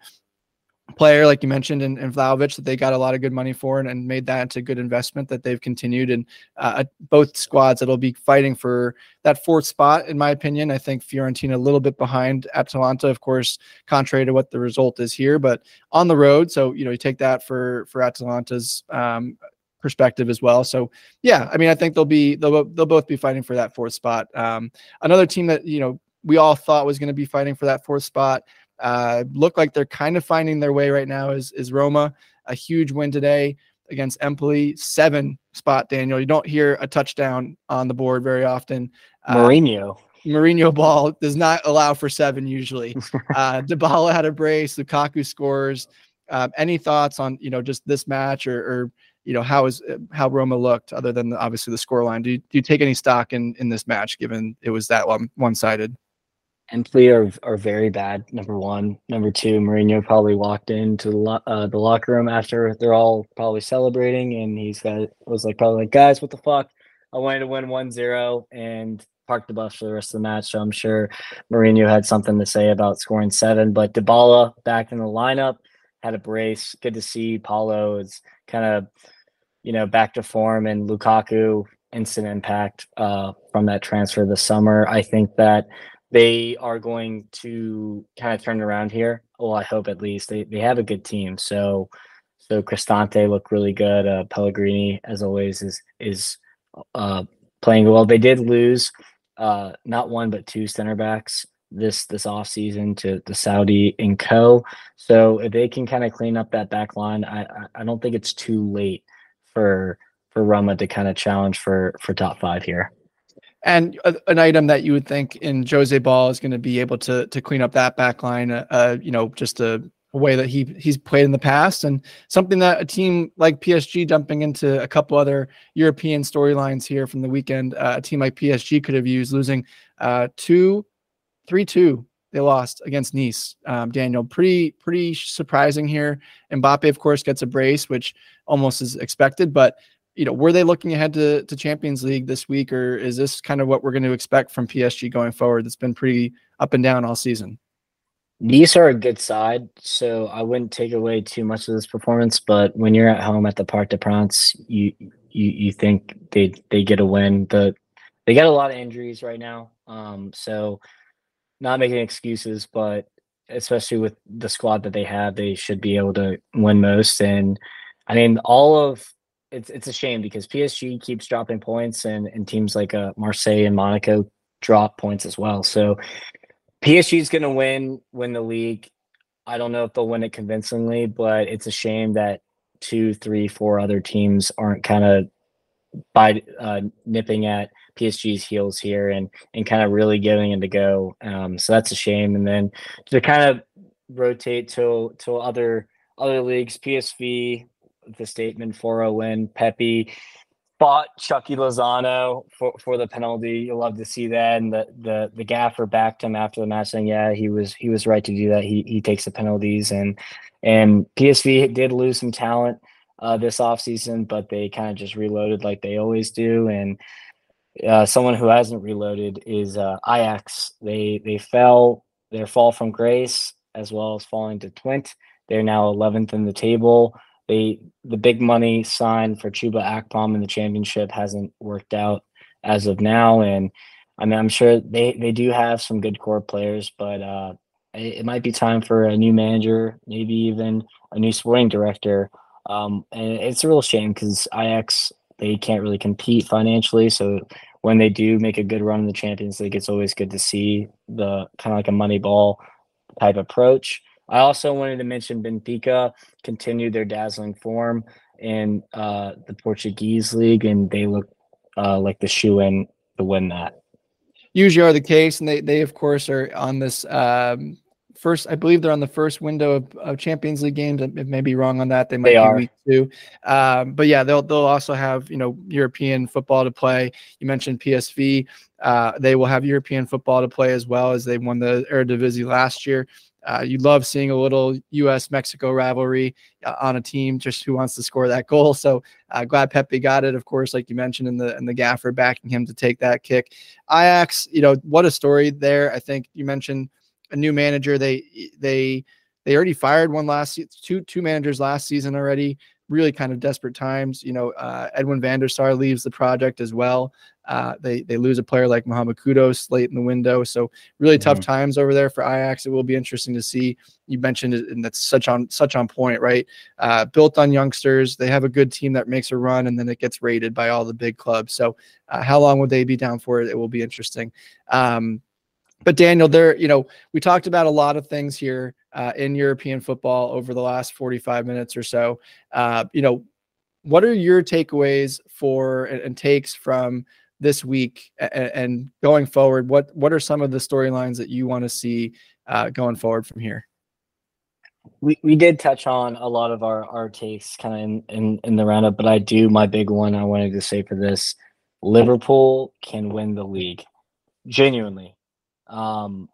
player, 0.98 1.26
like 1.26 1.42
you 1.42 1.50
mentioned, 1.50 1.82
in, 1.82 1.98
in 1.98 2.14
Vlahovic, 2.14 2.56
that 2.56 2.64
they 2.64 2.76
got 2.76 2.94
a 2.94 2.98
lot 2.98 3.16
of 3.16 3.22
good 3.22 3.34
money 3.34 3.54
for 3.54 3.80
and, 3.80 3.90
and 3.90 4.08
made 4.08 4.28
that 4.28 4.44
into 4.44 4.60
a 4.60 4.62
good 4.62 4.78
investment 4.78 5.28
that 5.30 5.42
they've 5.42 5.60
continued. 5.60 6.12
And 6.12 6.28
uh, 6.58 6.84
both 7.10 7.36
squads 7.36 7.80
that'll 7.80 7.98
be 7.98 8.14
fighting 8.14 8.54
for 8.54 8.96
that 9.24 9.44
fourth 9.44 9.66
spot, 9.66 10.08
in 10.08 10.16
my 10.16 10.30
opinion. 10.30 10.70
I 10.70 10.78
think 10.78 11.04
Fiorentina 11.04 11.56
a 11.56 11.58
little 11.58 11.80
bit 11.80 11.98
behind 11.98 12.48
Atalanta, 12.54 13.08
of 13.08 13.20
course, 13.20 13.58
contrary 13.88 14.26
to 14.26 14.34
what 14.34 14.52
the 14.52 14.60
result 14.60 15.00
is 15.00 15.12
here, 15.12 15.40
but 15.40 15.64
on 15.92 16.08
the 16.08 16.16
road. 16.16 16.52
So, 16.52 16.74
you 16.74 16.86
know, 16.86 16.92
you 16.92 16.98
take 16.98 17.18
that 17.18 17.48
for 17.48 17.88
for 17.90 18.04
Atalanta's 18.04 18.84
um, 18.90 19.40
perspective 19.86 20.32
as 20.32 20.42
well. 20.42 20.64
So 20.64 20.90
yeah, 21.22 21.48
I 21.54 21.58
mean, 21.58 21.70
I 21.70 21.76
think 21.76 21.94
they'll 21.94 22.06
be 22.06 22.34
they'll 22.34 22.66
they'll 22.66 22.88
both 22.88 23.06
be 23.06 23.18
fighting 23.18 23.44
for 23.44 23.54
that 23.54 23.76
fourth 23.76 23.94
spot. 23.94 24.26
Um, 24.34 24.72
another 25.04 25.28
team 25.28 25.46
that 25.46 25.64
you 25.64 25.80
know 25.80 26.00
we 26.24 26.38
all 26.38 26.56
thought 26.56 26.88
was 26.88 26.98
going 26.98 27.10
to 27.10 27.14
be 27.14 27.26
fighting 27.26 27.54
for 27.54 27.66
that 27.66 27.86
fourth 27.86 28.04
spot. 28.04 28.42
Uh, 28.80 29.26
look 29.32 29.60
like 29.60 29.76
they're 29.76 29.86
kind 29.86 30.18
of 30.18 30.26
finding 30.26 30.60
their 30.60 30.74
way 30.74 30.90
right 30.90 31.08
now. 31.08 31.30
Is 31.30 31.52
is 31.52 31.72
Roma 31.72 32.16
a 32.48 32.56
huge 32.56 32.92
win 32.92 33.12
today 33.12 33.58
against 33.92 34.18
Empoli? 34.22 34.76
Seven 34.76 35.38
spot, 35.54 35.88
Daniel. 35.88 36.20
You 36.20 36.26
don't 36.26 36.48
hear 36.48 36.80
a 36.82 36.88
touchdown 36.88 37.56
on 37.70 37.88
the 37.88 37.94
board 37.94 38.24
very 38.24 38.44
often. 38.44 38.90
Uh, 39.24 39.36
Mourinho. 39.36 40.00
Mourinho 40.26 40.74
ball 40.74 41.12
does 41.22 41.36
not 41.36 41.62
allow 41.66 41.94
for 41.94 42.10
seven 42.10 42.48
usually. 42.48 42.96
uh, 43.36 43.62
Dybala 43.62 44.14
had 44.14 44.26
a 44.26 44.32
brace. 44.32 44.78
Lukaku 44.78 45.24
scores. 45.24 45.88
Um, 46.32 46.52
any 46.58 46.80
thoughts 46.80 47.20
on 47.20 47.38
you 47.40 47.52
know 47.52 47.62
just 47.62 47.88
this 47.88 48.08
match 48.08 48.48
or, 48.48 48.60
or 48.60 48.92
you 49.26 49.34
know 49.34 49.44
how 49.44 49.66
is 49.66 49.82
how 50.12 50.30
Roma 50.30 50.56
looked 50.56 50.94
other 50.94 51.12
than 51.12 51.34
obviously 51.34 51.72
the 51.72 51.78
scoreline. 51.78 52.24
Do 52.24 52.32
you, 52.32 52.38
do 52.38 52.46
you 52.52 52.62
take 52.62 52.82
any 52.82 52.94
stock 52.94 53.34
in 53.34 53.56
in 53.60 53.70
this 53.70 53.88
match 53.88 54.18
given 54.18 54.56
it 54.62 54.70
was 54.70 54.88
that 54.88 55.08
one 55.08 55.30
one 55.36 55.56
sided? 55.56 55.96
Empoli 56.72 57.10
are 57.10 57.32
are 57.44 57.58
very 57.58 57.90
bad. 57.90 58.32
Number 58.32 58.58
one, 58.58 58.98
number 59.10 59.32
two. 59.32 59.60
Mourinho 59.60 60.04
probably 60.04 60.36
walked 60.36 60.70
into 60.70 61.12
the, 61.12 61.42
uh, 61.46 61.68
the 61.68 61.78
locker 61.78 62.14
room 62.14 62.30
after 62.30 62.76
they're 62.80 62.94
all 62.94 63.26
probably 63.36 63.62
celebrating, 63.62 64.42
and 64.42 64.58
he's 64.58 64.80
got 64.80 65.10
was 65.26 65.44
like 65.44 65.58
probably 65.58 65.84
like 65.84 65.92
guys, 65.92 66.22
what 66.22 66.32
the 66.32 66.38
fuck? 66.38 66.70
I 67.14 67.18
wanted 67.18 67.40
to 67.40 67.48
win 67.48 67.68
1-0 67.68 68.44
and 68.52 69.06
park 69.26 69.48
the 69.48 69.54
bus 69.54 69.76
for 69.76 69.86
the 69.86 69.94
rest 69.94 70.14
of 70.14 70.20
the 70.20 70.28
match. 70.28 70.52
So 70.52 70.60
I'm 70.60 70.72
sure 70.72 71.10
Mourinho 71.52 71.88
had 71.88 72.06
something 72.06 72.38
to 72.40 72.46
say 72.46 72.70
about 72.72 73.00
scoring 73.00 73.32
seven. 73.32 73.72
But 73.72 73.94
Dybala 73.94 74.54
back 74.66 74.92
in 74.92 74.98
the 74.98 75.06
lineup 75.06 75.58
had 76.04 76.14
a 76.14 76.20
brace. 76.20 76.76
Good 76.82 76.96
to 76.96 77.02
see 77.02 77.40
Paulo 77.40 78.00
is 78.00 78.22
kind 78.48 78.66
of 78.66 78.88
you 79.66 79.74
know, 79.74 79.88
back 79.88 80.14
to 80.14 80.22
form 80.22 80.68
and 80.68 80.88
Lukaku 80.88 81.66
instant 81.92 82.28
impact 82.28 82.86
uh, 82.98 83.34
from 83.52 83.66
that 83.66 83.82
transfer 83.82 84.24
this 84.24 84.42
summer. 84.42 84.88
I 84.88 85.02
think 85.02 85.36
that 85.38 85.66
they 86.12 86.56
are 86.58 86.78
going 86.78 87.28
to 87.32 88.06
kind 88.20 88.36
of 88.36 88.44
turn 88.44 88.62
around 88.62 88.92
here. 88.92 89.24
Well, 89.40 89.56
I 89.56 89.64
hope 89.64 89.88
at 89.88 90.04
least 90.04 90.30
they, 90.30 90.44
they 90.44 90.60
have 90.60 90.78
a 90.78 90.84
good 90.84 91.04
team. 91.04 91.40
So, 91.40 91.90
so 92.38 92.62
Cristante 92.62 93.28
looked 93.28 93.52
really 93.52 93.74
good. 93.74 94.08
Uh, 94.08 94.26
Pellegrini, 94.26 95.02
as 95.04 95.24
always, 95.24 95.64
is 95.64 95.82
is 96.00 96.38
uh, 96.94 97.24
playing 97.64 97.90
well. 97.90 98.06
They 98.06 98.20
did 98.20 98.40
lose 98.40 98.92
uh, 99.38 99.72
not 99.84 100.10
one 100.12 100.30
but 100.30 100.46
two 100.46 100.68
center 100.68 100.96
backs 100.96 101.44
this 101.72 102.06
this 102.06 102.28
off 102.28 102.48
season 102.48 102.94
to 102.96 103.20
the 103.26 103.34
Saudi 103.34 103.96
and 103.98 104.20
Co. 104.20 104.64
So 104.96 105.40
if 105.40 105.52
they 105.52 105.68
can 105.68 105.88
kind 105.88 106.04
of 106.04 106.14
clean 106.14 106.38
up 106.38 106.52
that 106.52 106.70
back 106.70 106.96
line, 106.96 107.26
I 107.26 107.48
I 107.74 107.84
don't 107.84 108.00
think 108.00 108.14
it's 108.14 108.34
too 108.34 108.72
late 108.72 109.04
for 109.56 109.98
for 110.30 110.44
Roma 110.44 110.76
to 110.76 110.86
kind 110.86 111.08
of 111.08 111.16
challenge 111.16 111.58
for 111.58 111.96
for 112.00 112.14
top 112.14 112.40
five 112.40 112.62
here. 112.62 112.92
And 113.64 114.00
a, 114.06 114.16
an 114.28 114.38
item 114.38 114.68
that 114.68 114.84
you 114.84 114.94
would 114.94 115.08
think 115.08 115.38
in 115.38 115.66
Jose 115.66 115.98
Ball 115.98 116.30
is 116.30 116.40
going 116.40 116.52
to 116.52 116.60
be 116.60 116.80
able 116.80 117.00
to 117.00 117.26
to 117.26 117.42
clean 117.42 117.62
up 117.62 117.72
that 117.72 117.98
back 117.98 118.22
line, 118.22 118.52
uh, 118.52 118.68
uh, 118.70 118.98
you 119.02 119.10
know, 119.10 119.30
just 119.30 119.60
a, 119.60 119.82
a, 120.14 120.18
way 120.18 120.36
that 120.36 120.48
he 120.48 120.66
he's 120.78 120.98
played 120.98 121.26
in 121.26 121.32
the 121.32 121.40
past, 121.40 121.84
and 121.84 122.06
something 122.28 122.60
that 122.60 122.80
a 122.80 122.86
team 122.86 123.32
like 123.38 123.62
PSG 123.62 124.08
jumping 124.08 124.44
into 124.44 124.84
a 124.84 124.88
couple 124.88 125.18
other 125.18 125.48
European 125.74 126.22
storylines 126.22 126.86
here 126.86 127.08
from 127.08 127.22
the 127.22 127.30
weekend, 127.30 127.74
uh, 127.74 127.96
a 127.98 128.02
team 128.02 128.20
like 128.20 128.36
PSG 128.36 128.84
could 128.84 128.94
have 128.94 129.08
used 129.08 129.34
losing 129.34 129.66
uh, 130.00 130.28
two, 130.38 130.86
three 131.48 131.66
two 131.66 132.06
they 132.36 132.42
lost 132.42 132.82
against 132.86 133.14
Nice. 133.14 133.56
Um, 133.66 133.92
Daniel, 133.92 134.22
pretty 134.22 134.72
pretty 134.72 135.14
surprising 135.14 135.88
here. 135.88 136.20
Mbappe, 136.52 136.90
of 136.90 137.00
course, 137.00 137.24
gets 137.24 137.42
a 137.44 137.46
brace, 137.46 137.88
which 137.88 138.14
almost 138.46 138.82
is 138.82 138.98
expected. 138.98 139.54
But 139.54 139.78
you 140.16 140.26
know, 140.26 140.34
were 140.34 140.52
they 140.52 140.66
looking 140.66 140.94
ahead 140.94 141.14
to 141.14 141.46
to 141.46 141.56
Champions 141.56 142.04
League 142.04 142.28
this 142.28 142.50
week, 142.50 142.74
or 142.74 142.98
is 142.98 143.16
this 143.16 143.40
kind 143.40 143.62
of 143.62 143.70
what 143.70 143.86
we're 143.86 143.94
going 143.94 144.04
to 144.04 144.12
expect 144.12 144.52
from 144.52 144.68
PSG 144.68 145.10
going 145.14 145.32
forward? 145.32 145.64
That's 145.64 145.78
been 145.78 145.94
pretty 145.94 146.34
up 146.60 146.74
and 146.74 146.84
down 146.84 147.06
all 147.06 147.16
season. 147.16 147.58
Nice 148.42 148.76
are 148.76 148.90
a 148.90 148.94
good 148.94 149.18
side, 149.18 149.70
so 149.80 150.28
I 150.28 150.42
wouldn't 150.42 150.74
take 150.74 150.92
away 150.92 151.22
too 151.22 151.46
much 151.46 151.70
of 151.70 151.76
this 151.76 151.88
performance. 151.88 152.42
But 152.42 152.76
when 152.76 152.94
you're 152.94 153.08
at 153.08 153.24
home 153.24 153.46
at 153.46 153.56
the 153.56 153.64
Parc 153.64 153.90
des 153.90 153.98
Princes, 153.98 154.58
you 154.68 154.92
you 155.30 155.52
you 155.52 155.72
think 155.72 156.18
they 156.32 156.54
they 156.70 156.84
get 156.84 157.00
a 157.00 157.06
win. 157.06 157.48
The 157.50 157.76
they 158.26 158.34
got 158.34 158.46
a 158.46 158.52
lot 158.52 158.72
of 158.72 158.78
injuries 158.78 159.24
right 159.24 159.40
now, 159.40 159.72
um, 159.88 160.32
so 160.34 160.82
not 161.66 161.80
making 161.80 161.98
excuses, 161.98 162.68
but 162.72 163.08
especially 163.50 163.98
with 163.98 164.16
the 164.30 164.48
squad 164.48 164.84
that 164.84 164.94
they 164.94 165.04
have, 165.04 165.36
they 165.36 165.56
should 165.56 165.82
be 165.82 165.98
able 165.98 166.14
to 166.14 166.38
win 166.54 166.80
most. 166.80 167.20
And 167.20 167.60
I 168.08 168.14
mean, 168.14 168.38
all 168.46 168.78
of 168.78 169.04
it's 169.52 169.70
it's 169.72 169.88
a 169.88 169.94
shame 169.94 170.22
because 170.22 170.48
PSG 170.48 171.02
keeps 171.02 171.26
dropping 171.26 171.60
points, 171.60 172.06
and 172.06 172.28
and 172.28 172.48
teams 172.48 172.76
like 172.76 172.94
uh, 172.94 173.14
Marseille 173.18 173.66
and 173.66 173.76
Monaco 173.76 174.30
drop 174.62 174.98
points 174.98 175.26
as 175.26 175.38
well. 175.38 175.64
So 175.64 175.98
PSG 176.84 177.20
is 177.20 177.30
going 177.30 177.42
to 177.42 177.50
win 177.50 178.00
win 178.14 178.34
the 178.34 178.42
league. 178.42 178.88
I 179.48 179.58
don't 179.58 179.72
know 179.72 179.84
if 179.86 179.94
they'll 179.94 180.08
win 180.08 180.24
it 180.24 180.34
convincingly, 180.34 181.08
but 181.08 181.48
it's 181.48 181.68
a 181.68 181.72
shame 181.72 182.14
that 182.14 182.42
two, 182.80 183.14
three, 183.16 183.48
four 183.48 183.80
other 183.80 184.00
teams 184.00 184.52
aren't 184.58 184.84
kind 184.84 185.04
of 185.04 185.30
by 186.14 186.44
uh, 186.60 186.82
nipping 187.06 187.46
at 187.48 187.72
PSG's 187.96 188.46
heels 188.46 188.80
here 188.80 189.10
and 189.10 189.30
and 189.54 189.66
kind 189.66 189.84
of 189.84 189.92
really 189.92 190.20
giving 190.20 190.52
it 190.52 190.64
a 190.64 190.68
go. 190.68 191.16
Um, 191.22 191.58
so 191.58 191.74
that's 191.74 191.92
a 191.92 191.96
shame. 191.96 192.36
And 192.36 192.48
then 192.48 192.72
to 193.08 193.22
kind 193.22 193.44
of 193.44 193.62
rotate 194.10 194.70
to 194.70 195.16
to 195.20 195.38
other 195.38 195.88
other 196.18 196.42
leagues, 196.42 196.78
PSV 196.78 197.68
the 198.18 198.26
statement 198.26 198.76
4-0 198.76 199.14
win. 199.14 199.48
Pepi 199.48 200.12
fought 200.80 201.08
Chucky 201.18 201.56
Lozano 201.56 202.46
for, 202.58 202.74
for 202.80 202.98
the 202.98 203.08
penalty. 203.08 203.60
You 203.60 203.76
love 203.76 203.98
to 203.98 204.06
see 204.06 204.28
that. 204.28 204.58
And 204.58 204.74
the, 204.74 204.88
the 205.00 205.32
the 205.34 205.44
gaffer 205.44 205.86
backed 205.86 206.24
him 206.24 206.36
after 206.36 206.62
the 206.62 206.68
match 206.68 206.90
saying, 206.90 207.08
Yeah, 207.08 207.34
he 207.34 207.50
was 207.50 207.74
he 207.74 207.90
was 207.90 208.08
right 208.08 208.24
to 208.24 208.36
do 208.36 208.50
that. 208.50 208.64
He 208.64 208.84
he 208.86 209.02
takes 209.02 209.26
the 209.26 209.32
penalties 209.32 209.92
and 209.92 210.20
and 210.64 211.06
PSV 211.16 211.74
did 211.74 211.92
lose 211.92 212.20
some 212.20 212.32
talent 212.32 212.80
uh, 213.20 213.38
this 213.38 213.58
offseason, 213.58 214.28
but 214.28 214.50
they 214.50 214.70
kind 214.70 214.90
of 214.90 214.96
just 214.96 215.16
reloaded 215.16 215.64
like 215.64 215.82
they 215.82 215.98
always 215.98 216.32
do. 216.32 216.68
And 216.68 217.00
uh, 217.88 218.06
someone 218.06 218.36
who 218.36 218.48
hasn't 218.48 218.84
reloaded 218.84 219.44
is 219.46 219.78
uh, 219.78 219.98
Ajax. 220.08 220.74
They 220.82 221.22
they 221.24 221.38
fell 221.38 222.06
their 222.32 222.48
fall 222.48 222.72
from 222.72 222.92
grace 222.92 223.54
as 223.74 223.92
well 223.92 224.16
as 224.16 224.26
falling 224.26 224.60
to 224.60 224.70
Twente. 224.70 225.14
They're 225.50 225.64
now 225.64 225.84
11th 225.94 226.34
in 226.34 226.46
the 226.46 226.54
table 226.54 227.16
they 227.48 227.80
the 228.04 228.18
big 228.18 228.42
money 228.42 228.84
sign 228.84 229.36
for 229.36 229.52
Chuba 229.52 229.84
Akpom 229.84 230.36
in 230.36 230.42
the 230.42 230.48
championship 230.48 231.12
hasn't 231.12 231.54
worked 231.60 231.94
out 231.94 232.24
as 232.64 232.88
of 232.88 233.00
now, 233.00 233.42
and 233.42 233.72
I 234.18 234.26
mean 234.26 234.40
I'm 234.40 234.50
sure 234.50 234.80
they 234.80 235.14
they 235.14 235.32
do 235.32 235.52
have 235.52 235.82
some 235.82 236.02
good 236.02 236.20
core 236.20 236.42
players, 236.42 236.92
but 236.98 237.22
uh, 237.22 237.54
it, 237.94 238.20
it 238.20 238.26
might 238.26 238.44
be 238.44 238.52
time 238.52 238.82
for 238.82 239.04
a 239.04 239.18
new 239.18 239.34
manager, 239.34 240.00
maybe 240.08 240.34
even 240.34 240.84
a 241.12 241.20
new 241.20 241.32
sporting 241.32 241.70
director. 241.70 242.30
Um, 242.68 243.06
and 243.12 243.34
it's 243.34 243.64
a 243.64 243.68
real 243.68 243.84
shame 243.84 244.14
because 244.14 244.48
Ajax 244.54 245.12
they 245.38 245.58
can't 245.58 245.82
really 245.82 245.98
compete 245.98 246.48
financially, 246.48 247.10
so 247.10 247.48
when 247.82 248.00
they 248.00 248.10
do 248.10 248.40
make 248.40 248.58
a 248.58 248.64
good 248.64 248.82
run 248.82 249.02
in 249.02 249.06
the 249.06 249.14
Champions 249.14 249.60
League, 249.60 249.76
it's 249.76 249.90
always 249.90 250.16
good 250.16 250.32
to 250.32 250.40
see 250.40 250.88
the 251.08 251.46
kind 251.60 251.74
of 251.74 251.78
like 251.78 251.88
a 251.88 251.92
money 251.92 252.18
ball 252.18 252.60
type 253.20 253.38
approach. 253.38 254.02
I 254.28 254.40
also 254.40 254.74
wanted 254.74 254.98
to 254.98 255.04
mention 255.04 255.44
Benfica 255.44 256.12
continued 256.44 256.94
their 256.94 257.06
dazzling 257.06 257.54
form 257.54 258.04
in 258.40 258.82
uh, 258.94 259.34
the 259.48 259.54
Portuguese 259.54 260.34
league, 260.34 260.66
and 260.66 260.90
they 260.90 261.06
look 261.06 261.30
uh, 261.78 262.00
like 262.00 262.20
the 262.20 262.28
shoe 262.28 262.60
in 262.60 262.88
to 263.18 263.24
win 263.24 263.50
that. 263.50 263.82
Usually 264.54 264.88
are 264.88 264.94
the 264.94 265.02
case, 265.02 265.40
and 265.40 265.48
they 265.48 265.62
they 265.62 265.82
of 265.82 265.94
course 265.94 266.28
are 266.28 266.52
on 266.56 266.80
this 266.80 267.06
um, 267.06 267.78
first. 268.18 268.48
I 268.50 268.56
believe 268.56 268.82
they're 268.82 268.92
on 268.92 269.00
the 269.00 269.08
first 269.08 269.42
window 269.42 269.74
of, 269.74 269.96
of 269.98 270.18
Champions 270.18 270.64
League 270.64 270.76
games. 270.76 271.02
I 271.02 271.08
may 271.08 271.42
be 271.42 271.56
wrong 271.56 271.82
on 271.82 271.88
that. 271.90 272.10
They 272.10 272.18
might 272.18 272.30
they 272.30 272.34
be 272.34 272.38
are. 272.38 272.56
week 272.56 272.70
two, 272.88 273.10
um, 273.44 273.94
but 273.94 274.08
yeah, 274.08 274.24
they'll 274.24 274.42
they'll 274.42 274.58
also 274.58 274.94
have 274.94 275.30
you 275.30 275.38
know 275.38 275.58
European 275.68 276.28
football 276.28 276.64
to 276.64 276.72
play. 276.72 277.12
You 277.40 277.48
mentioned 277.48 277.80
PSV. 277.80 278.48
Uh, 278.82 279.14
they 279.20 279.36
will 279.36 279.46
have 279.46 279.66
European 279.66 280.06
football 280.06 280.42
to 280.42 280.50
play 280.50 280.74
as 280.74 280.88
well 280.88 281.12
as 281.12 281.26
they 281.26 281.38
won 281.38 281.60
the 281.60 281.86
Eredivisie 281.92 282.46
last 282.46 282.86
year. 282.86 283.08
Uh, 283.46 283.62
you 283.62 283.78
love 283.78 284.08
seeing 284.08 284.32
a 284.32 284.36
little 284.36 284.76
U.S. 284.92 285.30
Mexico 285.30 285.72
rivalry 285.72 286.36
uh, 286.66 286.74
on 286.82 286.96
a 286.96 287.02
team 287.02 287.38
just 287.38 287.64
who 287.64 287.74
wants 287.74 287.94
to 287.94 288.02
score 288.02 288.28
that 288.28 288.48
goal. 288.48 288.74
So 288.74 289.04
uh, 289.30 289.46
glad 289.46 289.70
Pepi 289.70 290.00
got 290.00 290.24
it, 290.24 290.34
of 290.34 290.46
course, 290.46 290.74
like 290.74 290.90
you 290.90 290.96
mentioned 290.96 291.28
in 291.28 291.38
the 291.38 291.56
in 291.56 291.66
the 291.66 291.74
gaffer 291.74 292.12
backing 292.12 292.50
him 292.50 292.66
to 292.66 292.74
take 292.74 293.00
that 293.00 293.22
kick. 293.22 293.54
Ajax, 293.92 294.48
you 294.52 294.62
know 294.62 294.76
what 294.82 295.06
a 295.06 295.12
story 295.12 295.52
there. 295.52 295.94
I 295.94 296.00
think 296.00 296.28
you 296.34 296.44
mentioned 296.44 296.90
a 297.32 297.36
new 297.36 297.54
manager. 297.54 297.98
They 297.98 298.24
they 298.60 299.06
they 299.44 299.56
already 299.56 299.74
fired 299.74 300.12
one 300.12 300.26
last 300.26 300.60
two 300.82 301.02
two 301.02 301.22
managers 301.22 301.60
last 301.60 301.88
season 301.88 302.16
already 302.16 302.58
really 302.90 303.12
kind 303.12 303.32
of 303.32 303.40
desperate 303.40 303.74
times. 303.74 304.24
You 304.24 304.34
know, 304.34 304.52
uh, 304.52 304.90
Edwin 304.94 305.22
van 305.22 305.40
der 305.40 305.48
Sar 305.48 305.74
leaves 305.76 306.04
the 306.04 306.12
project 306.12 306.62
as 306.62 306.74
well. 306.74 307.14
Uh, 307.48 307.76
they 307.80 308.02
they 308.02 308.18
lose 308.18 308.40
a 308.40 308.44
player 308.44 308.68
like 308.68 308.88
Mohamed 308.88 309.18
Kudus 309.18 309.70
late 309.70 309.90
in 309.90 309.96
the 309.96 310.02
window, 310.02 310.44
so 310.44 310.72
really 310.98 311.18
mm-hmm. 311.18 311.24
tough 311.24 311.40
times 311.40 311.78
over 311.78 311.94
there 311.94 312.10
for 312.10 312.24
Ajax. 312.24 312.66
It 312.66 312.72
will 312.72 312.84
be 312.84 312.96
interesting 312.96 313.36
to 313.36 313.42
see. 313.42 313.78
You 314.08 314.20
mentioned 314.20 314.56
it, 314.56 314.68
and 314.70 314.84
that's 314.84 315.00
such 315.00 315.28
on 315.28 315.50
such 315.50 315.76
on 315.76 315.88
point, 315.88 316.22
right? 316.22 316.48
Uh, 316.80 317.06
built 317.06 317.38
on 317.38 317.52
youngsters, 317.52 318.16
they 318.16 318.28
have 318.28 318.44
a 318.44 318.50
good 318.50 318.72
team 318.72 318.94
that 318.94 319.08
makes 319.08 319.32
a 319.32 319.38
run, 319.38 319.68
and 319.68 319.78
then 319.78 319.90
it 319.90 320.00
gets 320.00 320.24
raided 320.24 320.54
by 320.54 320.70
all 320.70 320.86
the 320.86 320.94
big 320.94 321.18
clubs. 321.18 321.54
So, 321.54 321.76
uh, 322.10 322.24
how 322.24 322.40
long 322.40 322.60
would 322.60 322.72
they 322.72 322.84
be 322.84 322.98
down 322.98 323.20
for 323.20 323.42
it? 323.42 323.48
It 323.48 323.58
will 323.58 323.70
be 323.70 323.84
interesting. 323.84 324.32
Um, 324.70 325.22
but 325.84 325.96
Daniel, 325.96 326.28
there, 326.28 326.56
you 326.56 326.68
know, 326.68 326.88
we 327.14 327.20
talked 327.20 327.48
about 327.48 327.66
a 327.66 327.70
lot 327.70 327.98
of 327.98 328.08
things 328.08 328.38
here 328.38 328.74
uh, 328.94 329.12
in 329.18 329.36
European 329.36 329.82
football 329.82 330.32
over 330.32 330.54
the 330.54 330.62
last 330.62 330.94
45 330.94 331.46
minutes 331.46 331.76
or 331.76 331.84
so. 331.84 332.20
Uh, 332.52 332.86
you 332.94 333.02
know, 333.02 333.24
what 333.84 334.04
are 334.04 334.14
your 334.14 334.42
takeaways 334.44 335.20
for 335.30 335.86
and, 335.86 336.02
and 336.02 336.18
takes 336.18 336.56
from 336.56 337.06
this 337.40 337.64
week 337.64 338.12
and, 338.18 338.32
and, 338.34 338.92
going 339.04 339.26
forward? 339.26 339.70
What 339.70 339.96
what 339.96 340.12
are 340.12 340.20
some 340.20 340.42
of 340.42 340.50
the 340.50 340.58
storylines 340.58 341.18
that 341.18 341.30
you 341.30 341.46
want 341.46 341.64
to 341.64 341.70
see 341.70 342.14
uh, 342.48 342.70
going 342.70 342.96
forward 342.96 343.28
from 343.28 343.42
here? 343.42 343.68
We, 345.02 345.20
we 345.24 345.36
did 345.36 345.60
touch 345.60 345.88
on 345.88 346.16
a 346.16 346.28
lot 346.28 346.52
of 346.52 346.64
our, 346.64 346.86
our 346.86 347.10
takes 347.10 347.56
kind 347.58 347.74
of 347.74 347.82
in, 347.82 348.04
in, 348.10 348.40
in 348.44 348.56
the 348.56 348.66
roundup, 348.66 348.98
but 348.98 349.08
I 349.08 349.20
do 349.20 349.50
my 349.50 349.66
big 349.68 349.90
one 349.90 350.16
I 350.16 350.24
wanted 350.24 350.54
to 350.54 350.62
say 350.62 350.84
for 350.84 350.96
this 350.96 351.36
Liverpool 351.82 352.74
can 352.82 353.10
win 353.10 353.36
the 353.36 353.44
league. 353.44 353.84
Genuinely. 354.48 355.16
Um, 355.68 356.30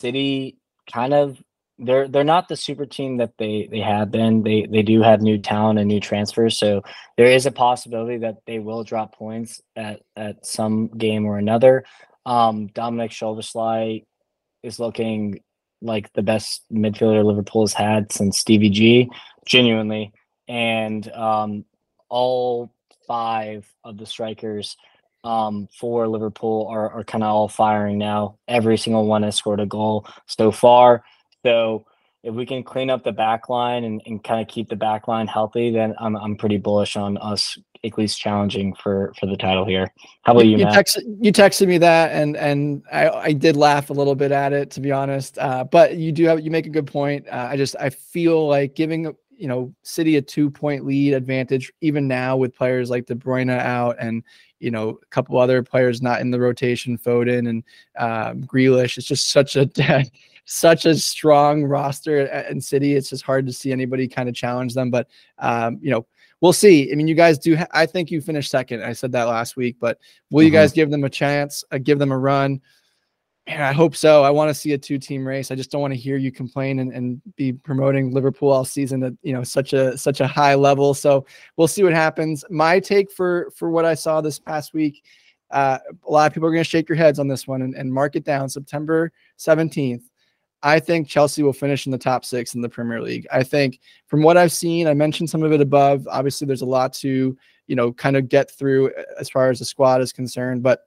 City 0.00 0.56
kind 0.90 1.12
of 1.14 1.38
they're 1.78 2.08
they're 2.08 2.24
not 2.24 2.48
the 2.48 2.56
super 2.56 2.86
team 2.86 3.16
that 3.18 3.32
they 3.38 3.68
they 3.70 3.80
have 3.80 4.10
been. 4.10 4.42
They 4.42 4.66
they 4.70 4.82
do 4.82 5.02
have 5.02 5.22
new 5.22 5.38
talent 5.38 5.78
and 5.78 5.88
new 5.88 6.00
transfers, 6.00 6.58
so 6.58 6.82
there 7.16 7.26
is 7.26 7.46
a 7.46 7.50
possibility 7.50 8.18
that 8.18 8.36
they 8.46 8.58
will 8.58 8.84
drop 8.84 9.14
points 9.14 9.60
at 9.76 10.02
at 10.16 10.44
some 10.44 10.88
game 10.88 11.24
or 11.24 11.38
another. 11.38 11.84
Um, 12.26 12.66
Dominic 12.68 13.12
Szoboszlai 13.12 14.04
is 14.62 14.78
looking 14.78 15.40
like 15.80 16.12
the 16.12 16.22
best 16.22 16.62
midfielder 16.70 17.24
Liverpool 17.24 17.62
has 17.62 17.72
had 17.72 18.12
since 18.12 18.38
Stevie 18.38 18.68
G, 18.68 19.10
genuinely, 19.46 20.12
and 20.48 21.10
um, 21.12 21.64
all 22.10 22.70
five 23.06 23.66
of 23.84 23.96
the 23.96 24.06
strikers 24.06 24.76
um, 25.24 25.68
for 25.78 26.08
Liverpool 26.08 26.66
are, 26.70 26.90
are 26.90 27.04
kind 27.04 27.24
of 27.24 27.30
all 27.30 27.48
firing 27.48 27.98
now. 27.98 28.38
Every 28.48 28.78
single 28.78 29.06
one 29.06 29.22
has 29.22 29.36
scored 29.36 29.60
a 29.60 29.66
goal 29.66 30.06
so 30.26 30.50
far. 30.50 31.04
So 31.44 31.84
if 32.22 32.34
we 32.34 32.44
can 32.46 32.62
clean 32.62 32.90
up 32.90 33.02
the 33.04 33.12
back 33.12 33.48
line 33.48 33.84
and, 33.84 34.02
and 34.06 34.22
kind 34.22 34.40
of 34.40 34.48
keep 34.48 34.68
the 34.68 34.76
back 34.76 35.08
line 35.08 35.26
healthy, 35.26 35.70
then 35.70 35.94
I'm 35.98 36.16
I'm 36.16 36.36
pretty 36.36 36.58
bullish 36.58 36.96
on 36.96 37.16
us 37.18 37.58
at 37.82 37.96
least 37.96 38.20
challenging 38.20 38.74
for 38.74 39.12
for 39.18 39.26
the 39.26 39.36
title 39.36 39.64
here. 39.64 39.90
How 40.22 40.32
about 40.32 40.44
you, 40.44 40.58
you 40.58 40.64
Matt? 40.64 40.74
Texted, 40.74 41.02
you 41.20 41.32
texted 41.32 41.66
me 41.66 41.78
that, 41.78 42.12
and 42.12 42.36
and 42.36 42.82
I, 42.92 43.08
I 43.08 43.32
did 43.32 43.56
laugh 43.56 43.88
a 43.90 43.94
little 43.94 44.14
bit 44.14 44.32
at 44.32 44.52
it 44.52 44.70
to 44.72 44.80
be 44.80 44.92
honest. 44.92 45.38
Uh, 45.38 45.64
but 45.64 45.96
you 45.96 46.12
do 46.12 46.26
have 46.26 46.40
you 46.40 46.50
make 46.50 46.66
a 46.66 46.70
good 46.70 46.86
point. 46.86 47.26
Uh, 47.28 47.48
I 47.50 47.56
just 47.56 47.74
I 47.80 47.90
feel 47.90 48.46
like 48.46 48.74
giving 48.74 49.14
you 49.40 49.48
know 49.48 49.74
City 49.82 50.16
a 50.16 50.22
two 50.22 50.50
point 50.50 50.84
lead 50.84 51.14
advantage 51.14 51.72
even 51.80 52.06
now 52.06 52.36
with 52.36 52.54
players 52.54 52.90
like 52.90 53.06
De 53.06 53.14
Bruyne 53.14 53.50
out 53.50 53.96
and 53.98 54.22
you 54.58 54.70
know 54.70 54.98
a 55.02 55.06
couple 55.06 55.38
other 55.38 55.62
players 55.62 56.02
not 56.02 56.20
in 56.20 56.30
the 56.30 56.38
rotation, 56.38 56.98
Foden 56.98 57.48
and 57.48 57.64
um, 57.98 58.42
Grealish. 58.44 58.98
It's 58.98 59.06
just 59.06 59.30
such 59.30 59.56
a 59.56 59.68
such 60.44 60.84
a 60.84 60.94
strong 60.94 61.64
roster 61.64 62.26
in 62.26 62.60
City. 62.60 62.94
It's 62.94 63.10
just 63.10 63.24
hard 63.24 63.46
to 63.46 63.52
see 63.52 63.72
anybody 63.72 64.06
kind 64.06 64.28
of 64.28 64.34
challenge 64.34 64.74
them. 64.74 64.90
But 64.90 65.08
um, 65.38 65.78
you 65.80 65.90
know, 65.90 66.06
we'll 66.40 66.52
see. 66.52 66.92
I 66.92 66.94
mean, 66.94 67.08
you 67.08 67.14
guys 67.14 67.38
do. 67.38 67.56
Ha- 67.56 67.66
I 67.72 67.86
think 67.86 68.10
you 68.10 68.20
finished 68.20 68.50
second. 68.50 68.84
I 68.84 68.92
said 68.92 69.12
that 69.12 69.24
last 69.24 69.56
week, 69.56 69.76
but 69.80 69.98
will 70.30 70.42
you 70.42 70.50
mm-hmm. 70.50 70.56
guys 70.56 70.72
give 70.72 70.90
them 70.90 71.04
a 71.04 71.10
chance? 71.10 71.64
Uh, 71.72 71.78
give 71.78 71.98
them 71.98 72.12
a 72.12 72.18
run? 72.18 72.60
Man, 73.46 73.62
I 73.62 73.72
hope 73.72 73.96
so. 73.96 74.22
I 74.22 74.30
want 74.30 74.48
to 74.48 74.54
see 74.54 74.72
a 74.74 74.78
two-team 74.78 75.26
race. 75.26 75.50
I 75.50 75.54
just 75.54 75.70
don't 75.70 75.80
want 75.80 75.92
to 75.92 75.98
hear 75.98 76.16
you 76.16 76.30
complain 76.30 76.78
and, 76.78 76.92
and 76.92 77.20
be 77.36 77.52
promoting 77.52 78.12
Liverpool 78.12 78.50
all 78.50 78.64
season 78.64 79.02
at 79.02 79.12
you 79.22 79.32
know 79.32 79.42
such 79.42 79.72
a 79.72 79.96
such 79.98 80.20
a 80.20 80.26
high 80.26 80.54
level. 80.54 80.94
So 80.94 81.26
we'll 81.56 81.68
see 81.68 81.82
what 81.82 81.92
happens. 81.92 82.44
My 82.50 82.78
take 82.78 83.10
for 83.10 83.50
for 83.56 83.70
what 83.70 83.84
I 83.84 83.94
saw 83.94 84.20
this 84.20 84.38
past 84.38 84.72
week, 84.74 85.02
uh, 85.50 85.78
a 86.06 86.10
lot 86.10 86.26
of 86.26 86.34
people 86.34 86.48
are 86.48 86.52
going 86.52 86.62
to 86.62 86.68
shake 86.68 86.88
your 86.88 86.96
heads 86.96 87.18
on 87.18 87.28
this 87.28 87.48
one 87.48 87.62
and, 87.62 87.74
and 87.74 87.92
mark 87.92 88.14
it 88.14 88.24
down. 88.24 88.48
September 88.48 89.10
17th. 89.38 90.02
I 90.62 90.78
think 90.78 91.08
Chelsea 91.08 91.42
will 91.42 91.54
finish 91.54 91.86
in 91.86 91.92
the 91.92 91.98
top 91.98 92.24
six 92.24 92.54
in 92.54 92.60
the 92.60 92.68
Premier 92.68 93.00
League. 93.00 93.26
I 93.32 93.42
think 93.42 93.80
from 94.06 94.22
what 94.22 94.36
I've 94.36 94.52
seen, 94.52 94.86
I 94.86 94.94
mentioned 94.94 95.30
some 95.30 95.42
of 95.42 95.52
it 95.52 95.60
above. 95.60 96.06
Obviously, 96.08 96.46
there's 96.46 96.60
a 96.60 96.66
lot 96.66 96.92
to 96.94 97.36
you 97.66 97.76
know 97.76 97.92
kind 97.92 98.16
of 98.16 98.28
get 98.28 98.50
through 98.50 98.92
as 99.18 99.28
far 99.28 99.50
as 99.50 99.58
the 99.58 99.64
squad 99.64 100.02
is 100.02 100.12
concerned, 100.12 100.62
but 100.62 100.82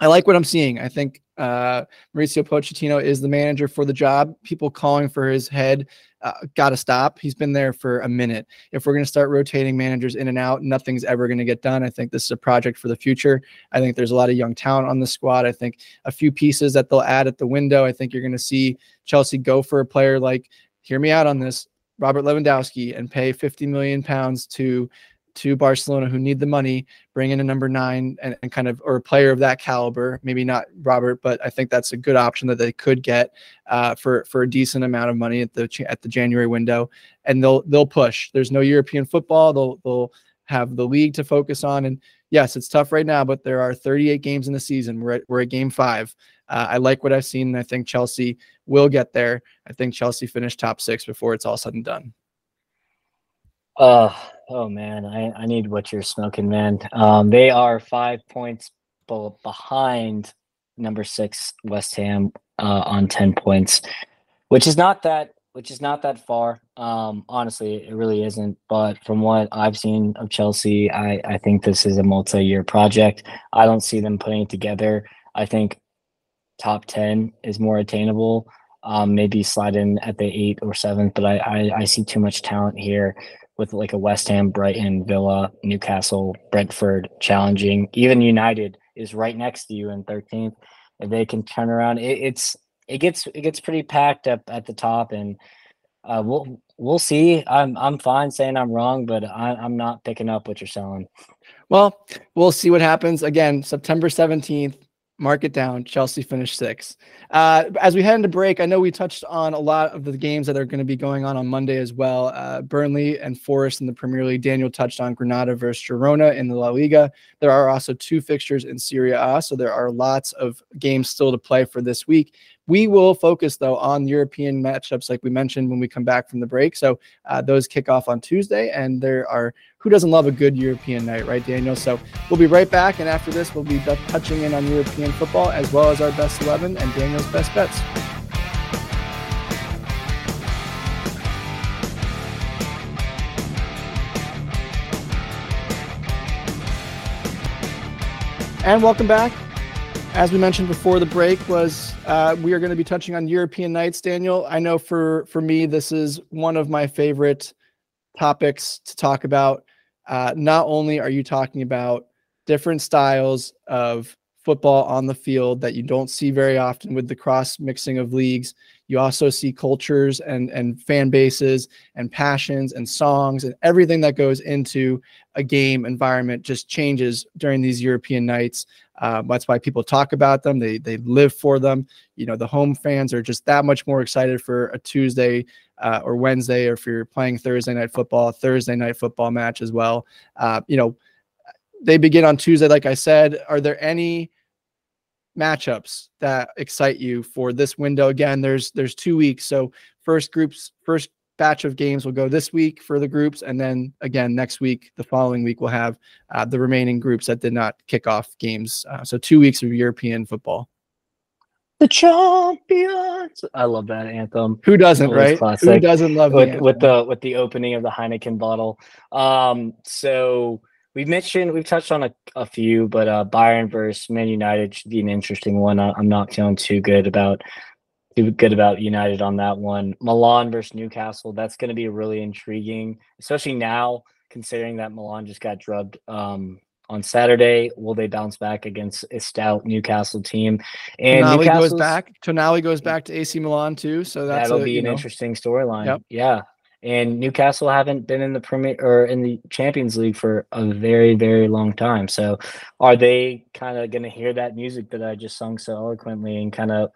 I 0.00 0.06
like 0.06 0.26
what 0.26 0.34
I'm 0.34 0.42
seeing. 0.42 0.80
I 0.80 0.88
think 0.88 1.21
uh, 1.38 1.84
Mauricio 2.14 2.46
Pochettino 2.46 3.02
is 3.02 3.20
the 3.20 3.28
manager 3.28 3.66
for 3.66 3.84
the 3.84 3.92
job. 3.92 4.34
People 4.42 4.70
calling 4.70 5.08
for 5.08 5.28
his 5.28 5.48
head 5.48 5.86
uh, 6.20 6.32
got 6.54 6.70
to 6.70 6.76
stop. 6.76 7.18
He's 7.18 7.34
been 7.34 7.52
there 7.52 7.72
for 7.72 8.00
a 8.00 8.08
minute. 8.08 8.46
If 8.70 8.86
we're 8.86 8.92
going 8.92 9.04
to 9.04 9.08
start 9.08 9.30
rotating 9.30 9.76
managers 9.76 10.14
in 10.14 10.28
and 10.28 10.38
out, 10.38 10.62
nothing's 10.62 11.04
ever 11.04 11.26
going 11.26 11.38
to 11.38 11.44
get 11.44 11.62
done. 11.62 11.82
I 11.82 11.90
think 11.90 12.12
this 12.12 12.24
is 12.24 12.30
a 12.30 12.36
project 12.36 12.78
for 12.78 12.88
the 12.88 12.96
future. 12.96 13.42
I 13.72 13.80
think 13.80 13.96
there's 13.96 14.10
a 14.10 14.14
lot 14.16 14.30
of 14.30 14.36
young 14.36 14.54
talent 14.54 14.88
on 14.88 15.00
the 15.00 15.06
squad. 15.06 15.46
I 15.46 15.52
think 15.52 15.78
a 16.04 16.12
few 16.12 16.30
pieces 16.30 16.72
that 16.74 16.90
they'll 16.90 17.00
add 17.00 17.26
at 17.26 17.38
the 17.38 17.46
window. 17.46 17.84
I 17.84 17.92
think 17.92 18.12
you're 18.12 18.22
going 18.22 18.32
to 18.32 18.38
see 18.38 18.76
Chelsea 19.04 19.38
go 19.38 19.62
for 19.62 19.80
a 19.80 19.86
player 19.86 20.20
like, 20.20 20.48
hear 20.80 20.98
me 20.98 21.10
out 21.10 21.26
on 21.26 21.38
this, 21.38 21.66
Robert 21.98 22.24
Lewandowski, 22.24 22.96
and 22.96 23.10
pay 23.10 23.32
50 23.32 23.66
million 23.66 24.02
pounds 24.02 24.46
to 24.48 24.88
to 25.34 25.56
Barcelona 25.56 26.08
who 26.08 26.18
need 26.18 26.38
the 26.38 26.46
money, 26.46 26.86
bring 27.14 27.30
in 27.30 27.40
a 27.40 27.44
number 27.44 27.68
nine 27.68 28.16
and, 28.22 28.36
and, 28.42 28.52
kind 28.52 28.68
of 28.68 28.80
or 28.84 28.96
a 28.96 29.00
player 29.00 29.30
of 29.30 29.38
that 29.38 29.60
caliber. 29.60 30.20
Maybe 30.22 30.44
not 30.44 30.66
Robert, 30.82 31.22
but 31.22 31.40
I 31.44 31.50
think 31.50 31.70
that's 31.70 31.92
a 31.92 31.96
good 31.96 32.16
option 32.16 32.48
that 32.48 32.58
they 32.58 32.72
could 32.72 33.02
get 33.02 33.34
uh, 33.66 33.94
for 33.94 34.24
for 34.24 34.42
a 34.42 34.50
decent 34.50 34.84
amount 34.84 35.10
of 35.10 35.16
money 35.16 35.40
at 35.40 35.52
the 35.54 35.68
at 35.88 36.02
the 36.02 36.08
January 36.08 36.46
window, 36.46 36.90
and 37.24 37.42
they'll 37.42 37.62
they'll 37.62 37.86
push. 37.86 38.30
There's 38.32 38.52
no 38.52 38.60
European 38.60 39.04
football. 39.04 39.52
They'll 39.52 39.76
they'll 39.84 40.12
have 40.46 40.76
the 40.76 40.86
league 40.86 41.14
to 41.14 41.24
focus 41.24 41.64
on. 41.64 41.86
And 41.86 42.00
yes, 42.30 42.56
it's 42.56 42.68
tough 42.68 42.92
right 42.92 43.06
now, 43.06 43.24
but 43.24 43.42
there 43.42 43.60
are 43.60 43.74
38 43.74 44.22
games 44.22 44.46
in 44.46 44.52
the 44.52 44.60
season. 44.60 45.00
We're 45.00 45.12
at, 45.12 45.22
we're 45.28 45.42
at 45.42 45.48
game 45.48 45.70
five. 45.70 46.14
Uh, 46.48 46.66
I 46.70 46.76
like 46.76 47.02
what 47.02 47.12
I've 47.12 47.24
seen, 47.24 47.48
and 47.48 47.56
I 47.56 47.62
think 47.62 47.86
Chelsea 47.86 48.38
will 48.66 48.88
get 48.88 49.12
there. 49.12 49.42
I 49.66 49.72
think 49.72 49.94
Chelsea 49.94 50.26
finished 50.26 50.60
top 50.60 50.80
six 50.80 51.04
before 51.04 51.34
it's 51.34 51.46
all 51.46 51.56
said 51.56 51.74
and 51.74 51.84
done. 51.84 52.12
Uh, 53.76 54.14
oh 54.48 54.68
man, 54.68 55.04
I, 55.04 55.32
I 55.32 55.46
need 55.46 55.68
what 55.68 55.92
you're 55.92 56.02
smoking, 56.02 56.48
man. 56.48 56.78
Um, 56.92 57.30
they 57.30 57.50
are 57.50 57.80
five 57.80 58.20
points 58.28 58.70
behind 59.42 60.32
number 60.76 61.04
six 61.04 61.52
West 61.64 61.94
Ham 61.96 62.32
uh, 62.58 62.82
on 62.86 63.08
ten 63.08 63.34
points, 63.34 63.82
which 64.48 64.66
is 64.66 64.76
not 64.76 65.02
that 65.02 65.32
which 65.52 65.70
is 65.70 65.82
not 65.82 66.00
that 66.00 66.24
far. 66.26 66.62
Um, 66.78 67.24
honestly, 67.28 67.86
it 67.86 67.94
really 67.94 68.24
isn't. 68.24 68.56
But 68.70 69.04
from 69.04 69.20
what 69.20 69.48
I've 69.52 69.76
seen 69.76 70.14
of 70.16 70.30
Chelsea, 70.30 70.90
I, 70.90 71.20
I 71.26 71.36
think 71.36 71.62
this 71.62 71.84
is 71.84 71.98
a 71.98 72.02
multi-year 72.02 72.64
project. 72.64 73.24
I 73.52 73.66
don't 73.66 73.82
see 73.82 74.00
them 74.00 74.18
putting 74.18 74.42
it 74.42 74.48
together. 74.48 75.04
I 75.34 75.44
think 75.44 75.78
top 76.58 76.86
ten 76.86 77.32
is 77.44 77.60
more 77.60 77.78
attainable. 77.78 78.48
Um, 78.84 79.14
maybe 79.14 79.42
slide 79.42 79.76
in 79.76 79.98
at 79.98 80.18
the 80.18 80.24
eight 80.24 80.58
or 80.60 80.74
seventh, 80.74 81.14
but 81.14 81.24
I, 81.24 81.36
I, 81.36 81.70
I 81.80 81.84
see 81.84 82.02
too 82.02 82.18
much 82.18 82.42
talent 82.42 82.78
here 82.78 83.14
with 83.62 83.72
like 83.72 83.92
a 83.92 83.98
West 83.98 84.26
Ham, 84.26 84.50
Brighton, 84.50 85.06
Villa, 85.06 85.52
Newcastle, 85.62 86.34
Brentford 86.50 87.08
challenging. 87.20 87.88
Even 87.92 88.20
United 88.20 88.76
is 88.96 89.14
right 89.14 89.36
next 89.36 89.66
to 89.66 89.74
you 89.74 89.90
in 89.90 90.02
13th. 90.02 90.54
If 90.98 91.10
they 91.10 91.24
can 91.24 91.44
turn 91.44 91.70
around, 91.70 91.98
it, 91.98 92.18
it's 92.18 92.56
it 92.88 92.98
gets 92.98 93.28
it 93.28 93.42
gets 93.42 93.60
pretty 93.60 93.84
packed 93.84 94.26
up 94.26 94.40
at 94.48 94.66
the 94.66 94.72
top, 94.72 95.12
and 95.12 95.36
uh, 96.02 96.24
we'll 96.26 96.60
we'll 96.76 96.98
see. 96.98 97.44
I'm 97.46 97.78
I'm 97.78 98.00
fine 98.00 98.32
saying 98.32 98.56
I'm 98.56 98.72
wrong, 98.72 99.06
but 99.06 99.22
I, 99.22 99.54
I'm 99.54 99.76
not 99.76 100.02
picking 100.02 100.28
up 100.28 100.48
what 100.48 100.60
you're 100.60 100.66
selling. 100.66 101.06
Well, 101.68 102.04
we'll 102.34 102.50
see 102.50 102.70
what 102.70 102.80
happens. 102.80 103.22
Again, 103.22 103.62
September 103.62 104.08
17th, 104.08 104.76
mark 105.22 105.44
it 105.44 105.52
down. 105.52 105.84
Chelsea 105.84 106.20
finished 106.20 106.58
six. 106.58 106.96
Uh, 107.30 107.64
as 107.80 107.94
we 107.94 108.02
head 108.02 108.16
into 108.16 108.28
break, 108.28 108.60
I 108.60 108.66
know 108.66 108.80
we 108.80 108.90
touched 108.90 109.24
on 109.24 109.54
a 109.54 109.58
lot 109.58 109.92
of 109.92 110.04
the 110.04 110.16
games 110.16 110.46
that 110.48 110.56
are 110.56 110.64
going 110.64 110.80
to 110.80 110.84
be 110.84 110.96
going 110.96 111.24
on 111.24 111.36
on 111.36 111.46
Monday 111.46 111.78
as 111.78 111.92
well. 111.92 112.28
Uh, 112.28 112.60
Burnley 112.60 113.20
and 113.20 113.40
Forest 113.40 113.80
in 113.80 113.86
the 113.86 113.92
Premier 113.92 114.24
League. 114.24 114.42
Daniel 114.42 114.68
touched 114.68 115.00
on 115.00 115.14
Granada 115.14 115.54
versus 115.54 115.84
Girona 115.84 116.36
in 116.36 116.48
the 116.48 116.56
La 116.56 116.70
Liga. 116.70 117.12
There 117.38 117.52
are 117.52 117.68
also 117.68 117.94
two 117.94 118.20
fixtures 118.20 118.64
in 118.64 118.78
Serie 118.78 119.12
A, 119.12 119.40
so 119.40 119.54
there 119.54 119.72
are 119.72 119.90
lots 119.90 120.32
of 120.32 120.60
games 120.78 121.08
still 121.08 121.30
to 121.30 121.38
play 121.38 121.64
for 121.64 121.80
this 121.80 122.08
week. 122.08 122.34
We 122.68 122.86
will 122.86 123.12
focus 123.12 123.56
though 123.56 123.76
on 123.76 124.06
European 124.06 124.62
matchups, 124.62 125.10
like 125.10 125.20
we 125.24 125.30
mentioned 125.30 125.68
when 125.68 125.80
we 125.80 125.88
come 125.88 126.04
back 126.04 126.30
from 126.30 126.38
the 126.38 126.46
break. 126.46 126.76
So 126.76 127.00
uh, 127.24 127.42
those 127.42 127.66
kick 127.66 127.88
off 127.88 128.08
on 128.08 128.20
Tuesday, 128.20 128.70
and 128.70 129.02
there 129.02 129.28
are 129.28 129.52
who 129.78 129.90
doesn't 129.90 130.12
love 130.12 130.28
a 130.28 130.30
good 130.30 130.56
European 130.56 131.04
night, 131.04 131.26
right, 131.26 131.44
Daniel? 131.44 131.74
So 131.74 131.98
we'll 132.30 132.38
be 132.38 132.46
right 132.46 132.70
back, 132.70 133.00
and 133.00 133.08
after 133.08 133.32
this, 133.32 133.52
we'll 133.52 133.64
be 133.64 133.80
touching 134.06 134.42
in 134.42 134.54
on 134.54 134.64
European 134.68 135.10
football 135.12 135.50
as 135.50 135.72
well 135.72 135.90
as 135.90 136.00
our 136.00 136.12
best 136.12 136.40
eleven 136.42 136.76
and 136.76 136.94
Daniel's 136.94 137.26
best 137.32 137.52
bets. 137.52 137.80
And 148.64 148.80
welcome 148.80 149.08
back 149.08 149.32
as 150.14 150.30
we 150.30 150.38
mentioned 150.38 150.68
before 150.68 150.98
the 150.98 151.06
break 151.06 151.38
was 151.48 151.94
uh, 152.06 152.36
we 152.42 152.52
are 152.52 152.58
going 152.58 152.70
to 152.70 152.76
be 152.76 152.84
touching 152.84 153.14
on 153.14 153.26
european 153.26 153.72
nights 153.72 154.00
daniel. 154.00 154.44
I 154.48 154.58
know 154.58 154.76
for 154.76 155.24
for 155.26 155.40
me 155.40 155.64
this 155.64 155.90
is 155.90 156.20
one 156.28 156.56
of 156.56 156.68
my 156.68 156.86
favorite 156.86 157.54
topics 158.18 158.80
to 158.84 158.94
talk 158.94 159.24
about. 159.24 159.64
Uh, 160.06 160.34
not 160.36 160.66
only 160.66 161.00
are 161.00 161.08
you 161.08 161.22
talking 161.22 161.62
about 161.62 162.06
different 162.44 162.82
styles 162.82 163.54
of 163.68 164.14
football 164.44 164.84
on 164.84 165.06
the 165.06 165.14
field 165.14 165.60
that 165.60 165.74
you 165.74 165.82
don't 165.82 166.10
see 166.10 166.30
very 166.30 166.58
often 166.58 166.94
with 166.94 167.08
the 167.08 167.14
cross 167.14 167.58
mixing 167.58 167.98
of 167.98 168.12
leagues 168.12 168.54
you 168.88 168.98
also 168.98 169.30
see 169.30 169.52
cultures 169.52 170.20
and 170.20 170.50
and 170.50 170.82
fan 170.82 171.08
bases 171.08 171.68
and 171.94 172.10
passions 172.12 172.72
and 172.72 172.86
songs 172.86 173.44
and 173.44 173.54
everything 173.62 174.00
that 174.00 174.16
goes 174.16 174.40
into 174.40 175.00
a 175.36 175.42
game 175.42 175.86
environment 175.86 176.42
just 176.42 176.68
changes 176.68 177.24
during 177.38 177.62
these 177.62 177.80
european 177.80 178.26
nights 178.26 178.66
uh, 179.02 179.20
that's 179.22 179.48
why 179.48 179.58
people 179.58 179.82
talk 179.82 180.12
about 180.12 180.44
them. 180.44 180.60
They 180.60 180.78
they 180.78 180.96
live 180.98 181.34
for 181.34 181.58
them. 181.58 181.88
You 182.14 182.24
know, 182.24 182.36
the 182.36 182.46
home 182.46 182.74
fans 182.74 183.12
are 183.12 183.20
just 183.20 183.44
that 183.46 183.64
much 183.64 183.84
more 183.84 184.00
excited 184.00 184.40
for 184.40 184.68
a 184.68 184.78
Tuesday 184.78 185.44
uh, 185.78 186.00
or 186.04 186.14
Wednesday, 186.14 186.68
or 186.68 186.74
if 186.74 186.86
you're 186.86 187.04
playing 187.04 187.38
Thursday 187.38 187.74
night 187.74 187.92
football, 187.92 188.30
Thursday 188.30 188.76
night 188.76 188.96
football 188.96 189.32
match 189.32 189.60
as 189.60 189.72
well. 189.72 190.06
Uh, 190.36 190.60
you 190.68 190.76
know, 190.76 190.96
they 191.82 191.98
begin 191.98 192.24
on 192.24 192.36
Tuesday, 192.36 192.68
like 192.68 192.86
I 192.86 192.94
said. 192.94 193.42
Are 193.48 193.60
there 193.60 193.82
any 193.82 194.30
matchups 195.36 196.10
that 196.20 196.50
excite 196.56 196.98
you 196.98 197.24
for 197.24 197.52
this 197.52 197.76
window? 197.76 198.06
Again, 198.06 198.40
there's 198.40 198.70
there's 198.70 198.94
two 198.94 199.16
weeks, 199.16 199.44
so 199.44 199.72
first 200.02 200.30
groups 200.30 200.70
first 200.84 201.10
batch 201.38 201.64
of 201.64 201.76
games 201.76 202.04
will 202.04 202.12
go 202.12 202.28
this 202.28 202.52
week 202.52 202.82
for 202.82 202.98
the 202.98 203.08
groups, 203.08 203.42
and 203.42 203.60
then 203.60 203.92
again 204.00 204.34
next 204.34 204.60
week, 204.60 204.92
the 204.96 205.04
following 205.04 205.42
week, 205.42 205.60
we'll 205.60 205.70
have 205.70 205.98
uh, 206.34 206.44
the 206.44 206.60
remaining 206.60 207.00
groups 207.00 207.26
that 207.26 207.40
did 207.40 207.52
not 207.52 207.76
kick 207.86 208.06
off 208.06 208.36
games. 208.38 208.84
Uh, 208.90 209.04
so 209.04 209.18
two 209.18 209.40
weeks 209.40 209.62
of 209.62 209.72
European 209.72 210.26
football. 210.26 210.68
The 211.80 211.88
champions! 211.88 213.44
I 213.54 213.64
love 213.64 213.88
that 213.88 214.06
anthem. 214.06 214.60
Who 214.64 214.76
doesn't, 214.76 215.10
right? 215.10 215.36
Classic. 215.36 215.68
Who 215.68 215.80
doesn't 215.80 216.14
love 216.14 216.32
with, 216.32 216.60
with 216.60 216.78
the 216.78 217.04
with 217.08 217.20
the 217.22 217.34
opening 217.34 217.74
of 217.74 217.82
the 217.82 217.90
Heineken 217.90 218.38
bottle? 218.38 218.78
Um, 219.10 219.74
so 219.82 220.60
we've 220.94 221.08
mentioned 221.08 221.52
we've 221.52 221.64
touched 221.64 221.90
on 221.90 222.04
a, 222.04 222.14
a 222.36 222.46
few, 222.46 222.86
but 222.86 223.08
uh, 223.08 223.24
Bayern 223.24 223.68
versus 223.68 224.08
Man 224.10 224.28
United 224.28 224.76
should 224.76 224.92
be 224.92 225.00
an 225.00 225.08
interesting 225.08 225.58
one. 225.58 225.80
I, 225.80 225.92
I'm 225.96 226.08
not 226.08 226.32
feeling 226.32 226.54
too 226.54 226.80
good 226.80 227.08
about 227.08 227.42
good 228.14 228.52
about 228.52 228.80
United 228.80 229.22
on 229.22 229.36
that 229.36 229.58
one. 229.58 229.94
Milan 230.00 230.50
versus 230.50 230.74
Newcastle, 230.74 231.32
that's 231.32 231.56
going 231.56 231.68
to 231.68 231.74
be 231.74 231.88
really 231.88 232.22
intriguing, 232.22 232.98
especially 233.20 233.54
now 233.54 234.02
considering 234.30 234.76
that 234.76 234.92
Milan 234.92 235.26
just 235.26 235.40
got 235.40 235.58
drubbed 235.58 235.98
um, 236.08 236.60
on 236.88 237.02
Saturday. 237.02 237.70
Will 237.76 237.94
they 237.94 238.06
bounce 238.06 238.36
back 238.36 238.66
against 238.66 239.04
a 239.10 239.20
stout 239.20 239.64
Newcastle 239.64 240.22
team? 240.22 240.60
And 240.98 241.24
Tonali 241.24 241.52
goes 241.52 241.74
back. 241.74 242.12
Tonali 242.24 242.62
goes 242.62 242.80
back 242.80 243.04
to 243.04 243.12
AC 243.12 243.38
Milan 243.38 243.76
too, 243.76 244.04
so 244.04 244.26
that'll 244.26 244.62
a, 244.62 244.64
be 244.64 244.78
an 244.78 244.84
know. 244.84 244.92
interesting 244.92 245.34
storyline. 245.34 245.86
Yep. 245.86 246.02
Yeah. 246.08 246.42
And 246.84 247.20
Newcastle 247.20 247.68
haven't 247.68 248.08
been 248.08 248.22
in 248.22 248.32
the 248.32 248.40
Premier 248.40 248.74
or 248.80 249.04
in 249.04 249.22
the 249.22 249.40
Champions 249.50 249.96
League 249.96 250.16
for 250.16 250.48
a 250.50 250.66
very, 250.66 251.14
very 251.14 251.46
long 251.46 251.74
time. 251.74 252.08
So, 252.08 252.40
are 252.80 252.96
they 252.96 253.44
kind 253.54 253.78
of 253.78 253.92
going 253.92 254.02
to 254.02 254.08
hear 254.08 254.32
that 254.32 254.56
music 254.56 254.90
that 254.90 255.00
I 255.00 255.14
just 255.14 255.38
sung 255.38 255.58
so 255.58 255.76
eloquently 255.76 256.42
and 256.42 256.52
kind 256.52 256.72
of 256.72 256.90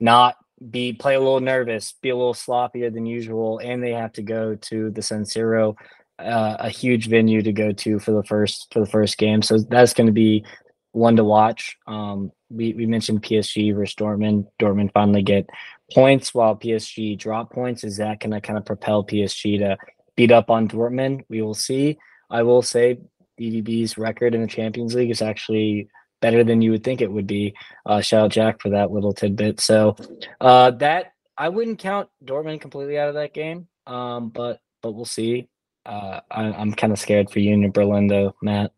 not 0.00 0.36
be 0.70 0.92
play 0.92 1.14
a 1.14 1.20
little 1.20 1.40
nervous, 1.40 1.94
be 2.02 2.10
a 2.10 2.16
little 2.16 2.34
sloppier 2.34 2.92
than 2.92 3.06
usual, 3.06 3.58
and 3.58 3.82
they 3.82 3.92
have 3.92 4.12
to 4.14 4.22
go 4.22 4.54
to 4.54 4.90
the 4.90 5.02
San 5.02 5.22
Siro, 5.22 5.76
uh, 6.18 6.56
a 6.58 6.68
huge 6.68 7.08
venue 7.08 7.42
to 7.42 7.52
go 7.52 7.72
to 7.72 7.98
for 7.98 8.12
the 8.12 8.24
first 8.24 8.68
for 8.72 8.80
the 8.80 8.90
first 8.90 9.18
game. 9.18 9.42
So 9.42 9.58
that's 9.58 9.92
going 9.92 10.06
to 10.06 10.12
be 10.12 10.44
one 10.92 11.16
to 11.16 11.24
watch. 11.24 11.76
Um, 11.86 12.32
we, 12.48 12.72
we 12.72 12.86
mentioned 12.86 13.22
PSG 13.22 13.74
versus 13.74 13.94
Dortmund. 13.96 14.46
Dortmund 14.60 14.92
finally 14.92 15.22
get 15.22 15.48
points 15.92 16.32
while 16.32 16.56
PSG 16.56 17.18
drop 17.18 17.52
points. 17.52 17.84
Is 17.84 17.98
that 17.98 18.20
going 18.20 18.30
to 18.30 18.40
kind 18.40 18.58
of 18.58 18.64
propel 18.64 19.04
PSG 19.04 19.58
to 19.58 19.76
beat 20.16 20.32
up 20.32 20.50
on 20.50 20.68
Dortmund? 20.68 21.24
We 21.28 21.42
will 21.42 21.54
see. 21.54 21.98
I 22.30 22.42
will 22.42 22.62
say 22.62 22.98
BVB's 23.38 23.98
record 23.98 24.34
in 24.34 24.40
the 24.40 24.48
Champions 24.48 24.94
League 24.94 25.10
is 25.10 25.22
actually 25.22 25.88
better 26.26 26.42
than 26.42 26.60
you 26.60 26.72
would 26.72 26.82
think 26.82 27.00
it 27.00 27.12
would 27.12 27.28
be. 27.28 27.54
Uh, 27.84 28.00
shout 28.00 28.24
out 28.24 28.30
Jack 28.32 28.60
for 28.60 28.70
that 28.70 28.90
little 28.90 29.12
tidbit. 29.12 29.60
So 29.60 29.94
uh, 30.40 30.72
that 30.72 31.12
I 31.38 31.48
wouldn't 31.50 31.78
count 31.78 32.08
Dortmund 32.24 32.60
completely 32.60 32.98
out 32.98 33.08
of 33.08 33.14
that 33.14 33.32
game, 33.32 33.68
um, 33.86 34.30
but 34.30 34.60
but 34.82 34.90
we'll 34.90 35.04
see. 35.04 35.46
Uh, 35.84 36.18
I, 36.28 36.46
I'm 36.46 36.72
kind 36.72 36.92
of 36.92 36.98
scared 36.98 37.30
for 37.30 37.38
Union 37.38 37.70
Berlin 37.70 38.08
though, 38.08 38.34
Matt. 38.42 38.72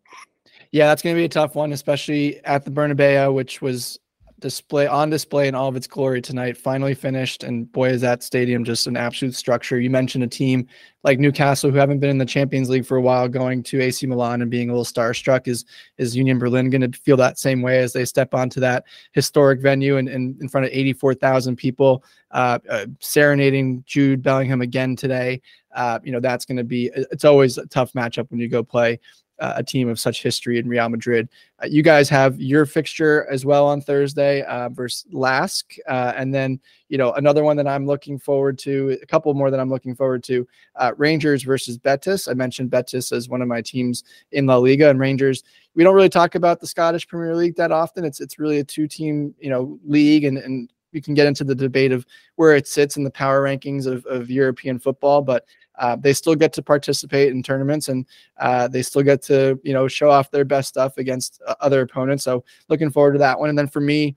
Yeah, 0.73 0.89
that's 0.89 1.01
going 1.01 1.17
to 1.17 1.21
be 1.21 1.25
a 1.25 1.31
tough 1.31 1.55
one, 1.55 1.73
especially 1.73 2.45
at 2.45 2.67
the 2.67 2.71
Bernabeu, 2.71 3.33
which 3.33 3.63
was 3.63 3.99
display 4.39 4.87
on 4.87 5.11
display 5.11 5.49
in 5.49 5.55
all 5.55 5.69
of 5.69 5.77
its 5.77 5.87
glory 5.87 6.23
tonight. 6.23 6.57
Finally 6.57 6.95
finished, 6.95 7.43
and 7.43 7.71
boy, 7.73 7.91
is 7.91 8.01
that 8.01 8.23
stadium 8.23 8.65
just 8.65 8.87
an 8.87 8.97
absolute 8.97 9.35
structure. 9.35 9.81
You 9.81 9.91
mentioned 9.91 10.25
a 10.25 10.29
team 10.29 10.67
like 11.05 11.19
Newcastle 11.19 11.71
who 11.71 11.77
haven't 11.77 11.99
been 11.99 12.11
in 12.11 12.19
the 12.19 12.27
Champions 12.27 12.69
League 12.69 12.87
for 12.87 12.97
a 12.97 13.01
while, 13.01 13.29
going 13.29 13.63
to 13.65 13.81
AC 13.81 14.07
Milan 14.07 14.43
and 14.43 14.51
being 14.51 14.71
a 14.71 14.73
little 14.73 14.85
starstruck. 14.85 15.49
Is 15.49 15.65
is 15.97 16.17
Union 16.17 16.39
Berlin 16.39 16.71
going 16.71 16.91
to 16.91 16.99
feel 16.99 17.17
that 17.17 17.39
same 17.39 17.63
way 17.63 17.79
as 17.81 17.93
they 17.93 18.05
step 18.05 18.35
onto 18.35 18.61
that 18.61 18.85
historic 19.13 19.61
venue 19.61 19.97
and, 19.97 20.09
in 20.09 20.49
front 20.49 20.67
of 20.67 20.73
eighty 20.73 20.93
four 20.93 21.15
thousand 21.15 21.57
people, 21.57 22.05
uh, 22.31 22.59
uh, 22.71 22.87
serenading 23.01 23.83
Jude 23.87 24.23
Bellingham 24.23 24.61
again 24.61 24.97
today? 24.97 25.41
Uh, 25.75 25.99
you 26.03 26.13
know 26.13 26.21
that's 26.21 26.45
going 26.45 26.57
to 26.57 26.65
be. 26.65 26.91
It's 26.95 27.25
always 27.25 27.59
a 27.59 27.67
tough 27.67 27.93
matchup 27.93 28.31
when 28.31 28.41
you 28.41 28.49
go 28.49 28.63
play 28.63 29.01
uh, 29.41 29.55
a 29.57 29.63
team 29.63 29.89
of 29.89 29.99
such 29.99 30.23
history 30.23 30.59
in 30.59 30.69
Real 30.69 30.89
Madrid. 30.89 31.29
Uh, 31.63 31.67
you 31.67 31.83
guys 31.83 32.09
have 32.09 32.41
your 32.41 32.67
fixture 32.67 33.27
as 33.31 33.45
well 33.45 33.67
on 33.67 33.81
Thursday 33.81 34.43
uh, 34.43 34.69
versus 34.69 35.07
Lask, 35.13 35.75
uh, 35.89 36.13
and 36.17 36.35
then 36.35 36.61
you 36.89 36.99
know 36.99 37.13
another 37.15 37.45
one 37.45 37.57
that 37.57 37.67
I'm 37.67 37.87
looking 37.87 38.19
forward 38.19 38.59
to. 38.61 38.99
A 39.03 39.07
couple 39.07 39.33
more 39.35 39.51
that 39.51 39.61
I'm 39.61 39.71
looking 39.71 39.95
forward 39.95 40.23
to. 40.25 40.47
Uh, 40.77 40.93
Rangers 40.97 41.43
versus 41.43 41.79
Betis. 41.79 42.29
I 42.29 42.35
mentioned 42.35 42.71
Betis 42.71 43.13
as 43.13 43.29
one 43.29 43.43
of 43.43 43.49
my 43.49 43.63
teams 43.63 44.05
in 44.33 44.47
La 44.47 44.57
Liga, 44.57 44.91
and 44.91 44.99
Rangers. 44.99 45.43
We 45.75 45.85
don't 45.85 45.95
really 45.95 46.09
talk 46.09 46.35
about 46.35 46.61
the 46.61 46.67
Scottish 46.67 47.07
Premier 47.07 47.35
League 47.35 47.57
that 47.57 47.73
often. 47.73 48.05
It's 48.05 48.21
it's 48.21 48.39
really 48.39 48.59
a 48.59 48.65
two 48.65 48.89
team 48.89 49.35
you 49.39 49.51
know 49.51 49.79
league, 49.85 50.25
and 50.25 50.39
and 50.39 50.73
you 50.93 51.03
can 51.03 51.15
get 51.15 51.27
into 51.27 51.45
the 51.45 51.55
debate 51.55 51.93
of 51.93 52.07
where 52.37 52.57
it 52.57 52.67
sits 52.67 52.97
in 52.97 53.05
the 53.05 53.11
power 53.11 53.43
rankings 53.43 53.87
of, 53.87 54.05
of 54.07 54.31
European 54.31 54.79
football, 54.79 55.23
but 55.23 55.45
uh, 55.79 55.97
they 55.97 56.13
still 56.13 56.35
get 56.35 56.53
to 56.53 56.63
participate 56.63 57.33
in 57.33 57.43
tournaments 57.43 57.89
and 57.89 58.07
uh, 58.39 58.69
they 58.69 58.83
still 58.83 59.03
get 59.03 59.23
to 59.23 59.59
you 59.63 59.73
know 59.73 59.89
show 59.89 60.11
off 60.11 60.31
their 60.31 60.45
best 60.45 60.69
stuff 60.69 60.99
against 60.99 61.41
uh, 61.47 61.55
other 61.61 61.81
opponents. 61.81 62.25
So 62.25 62.45
looking 62.69 62.91
forward 62.91 63.13
to 63.13 63.19
that 63.19 63.39
one. 63.39 63.49
And 63.49 63.59
then 63.59 63.69
for 63.69 63.81
me, 63.81 64.17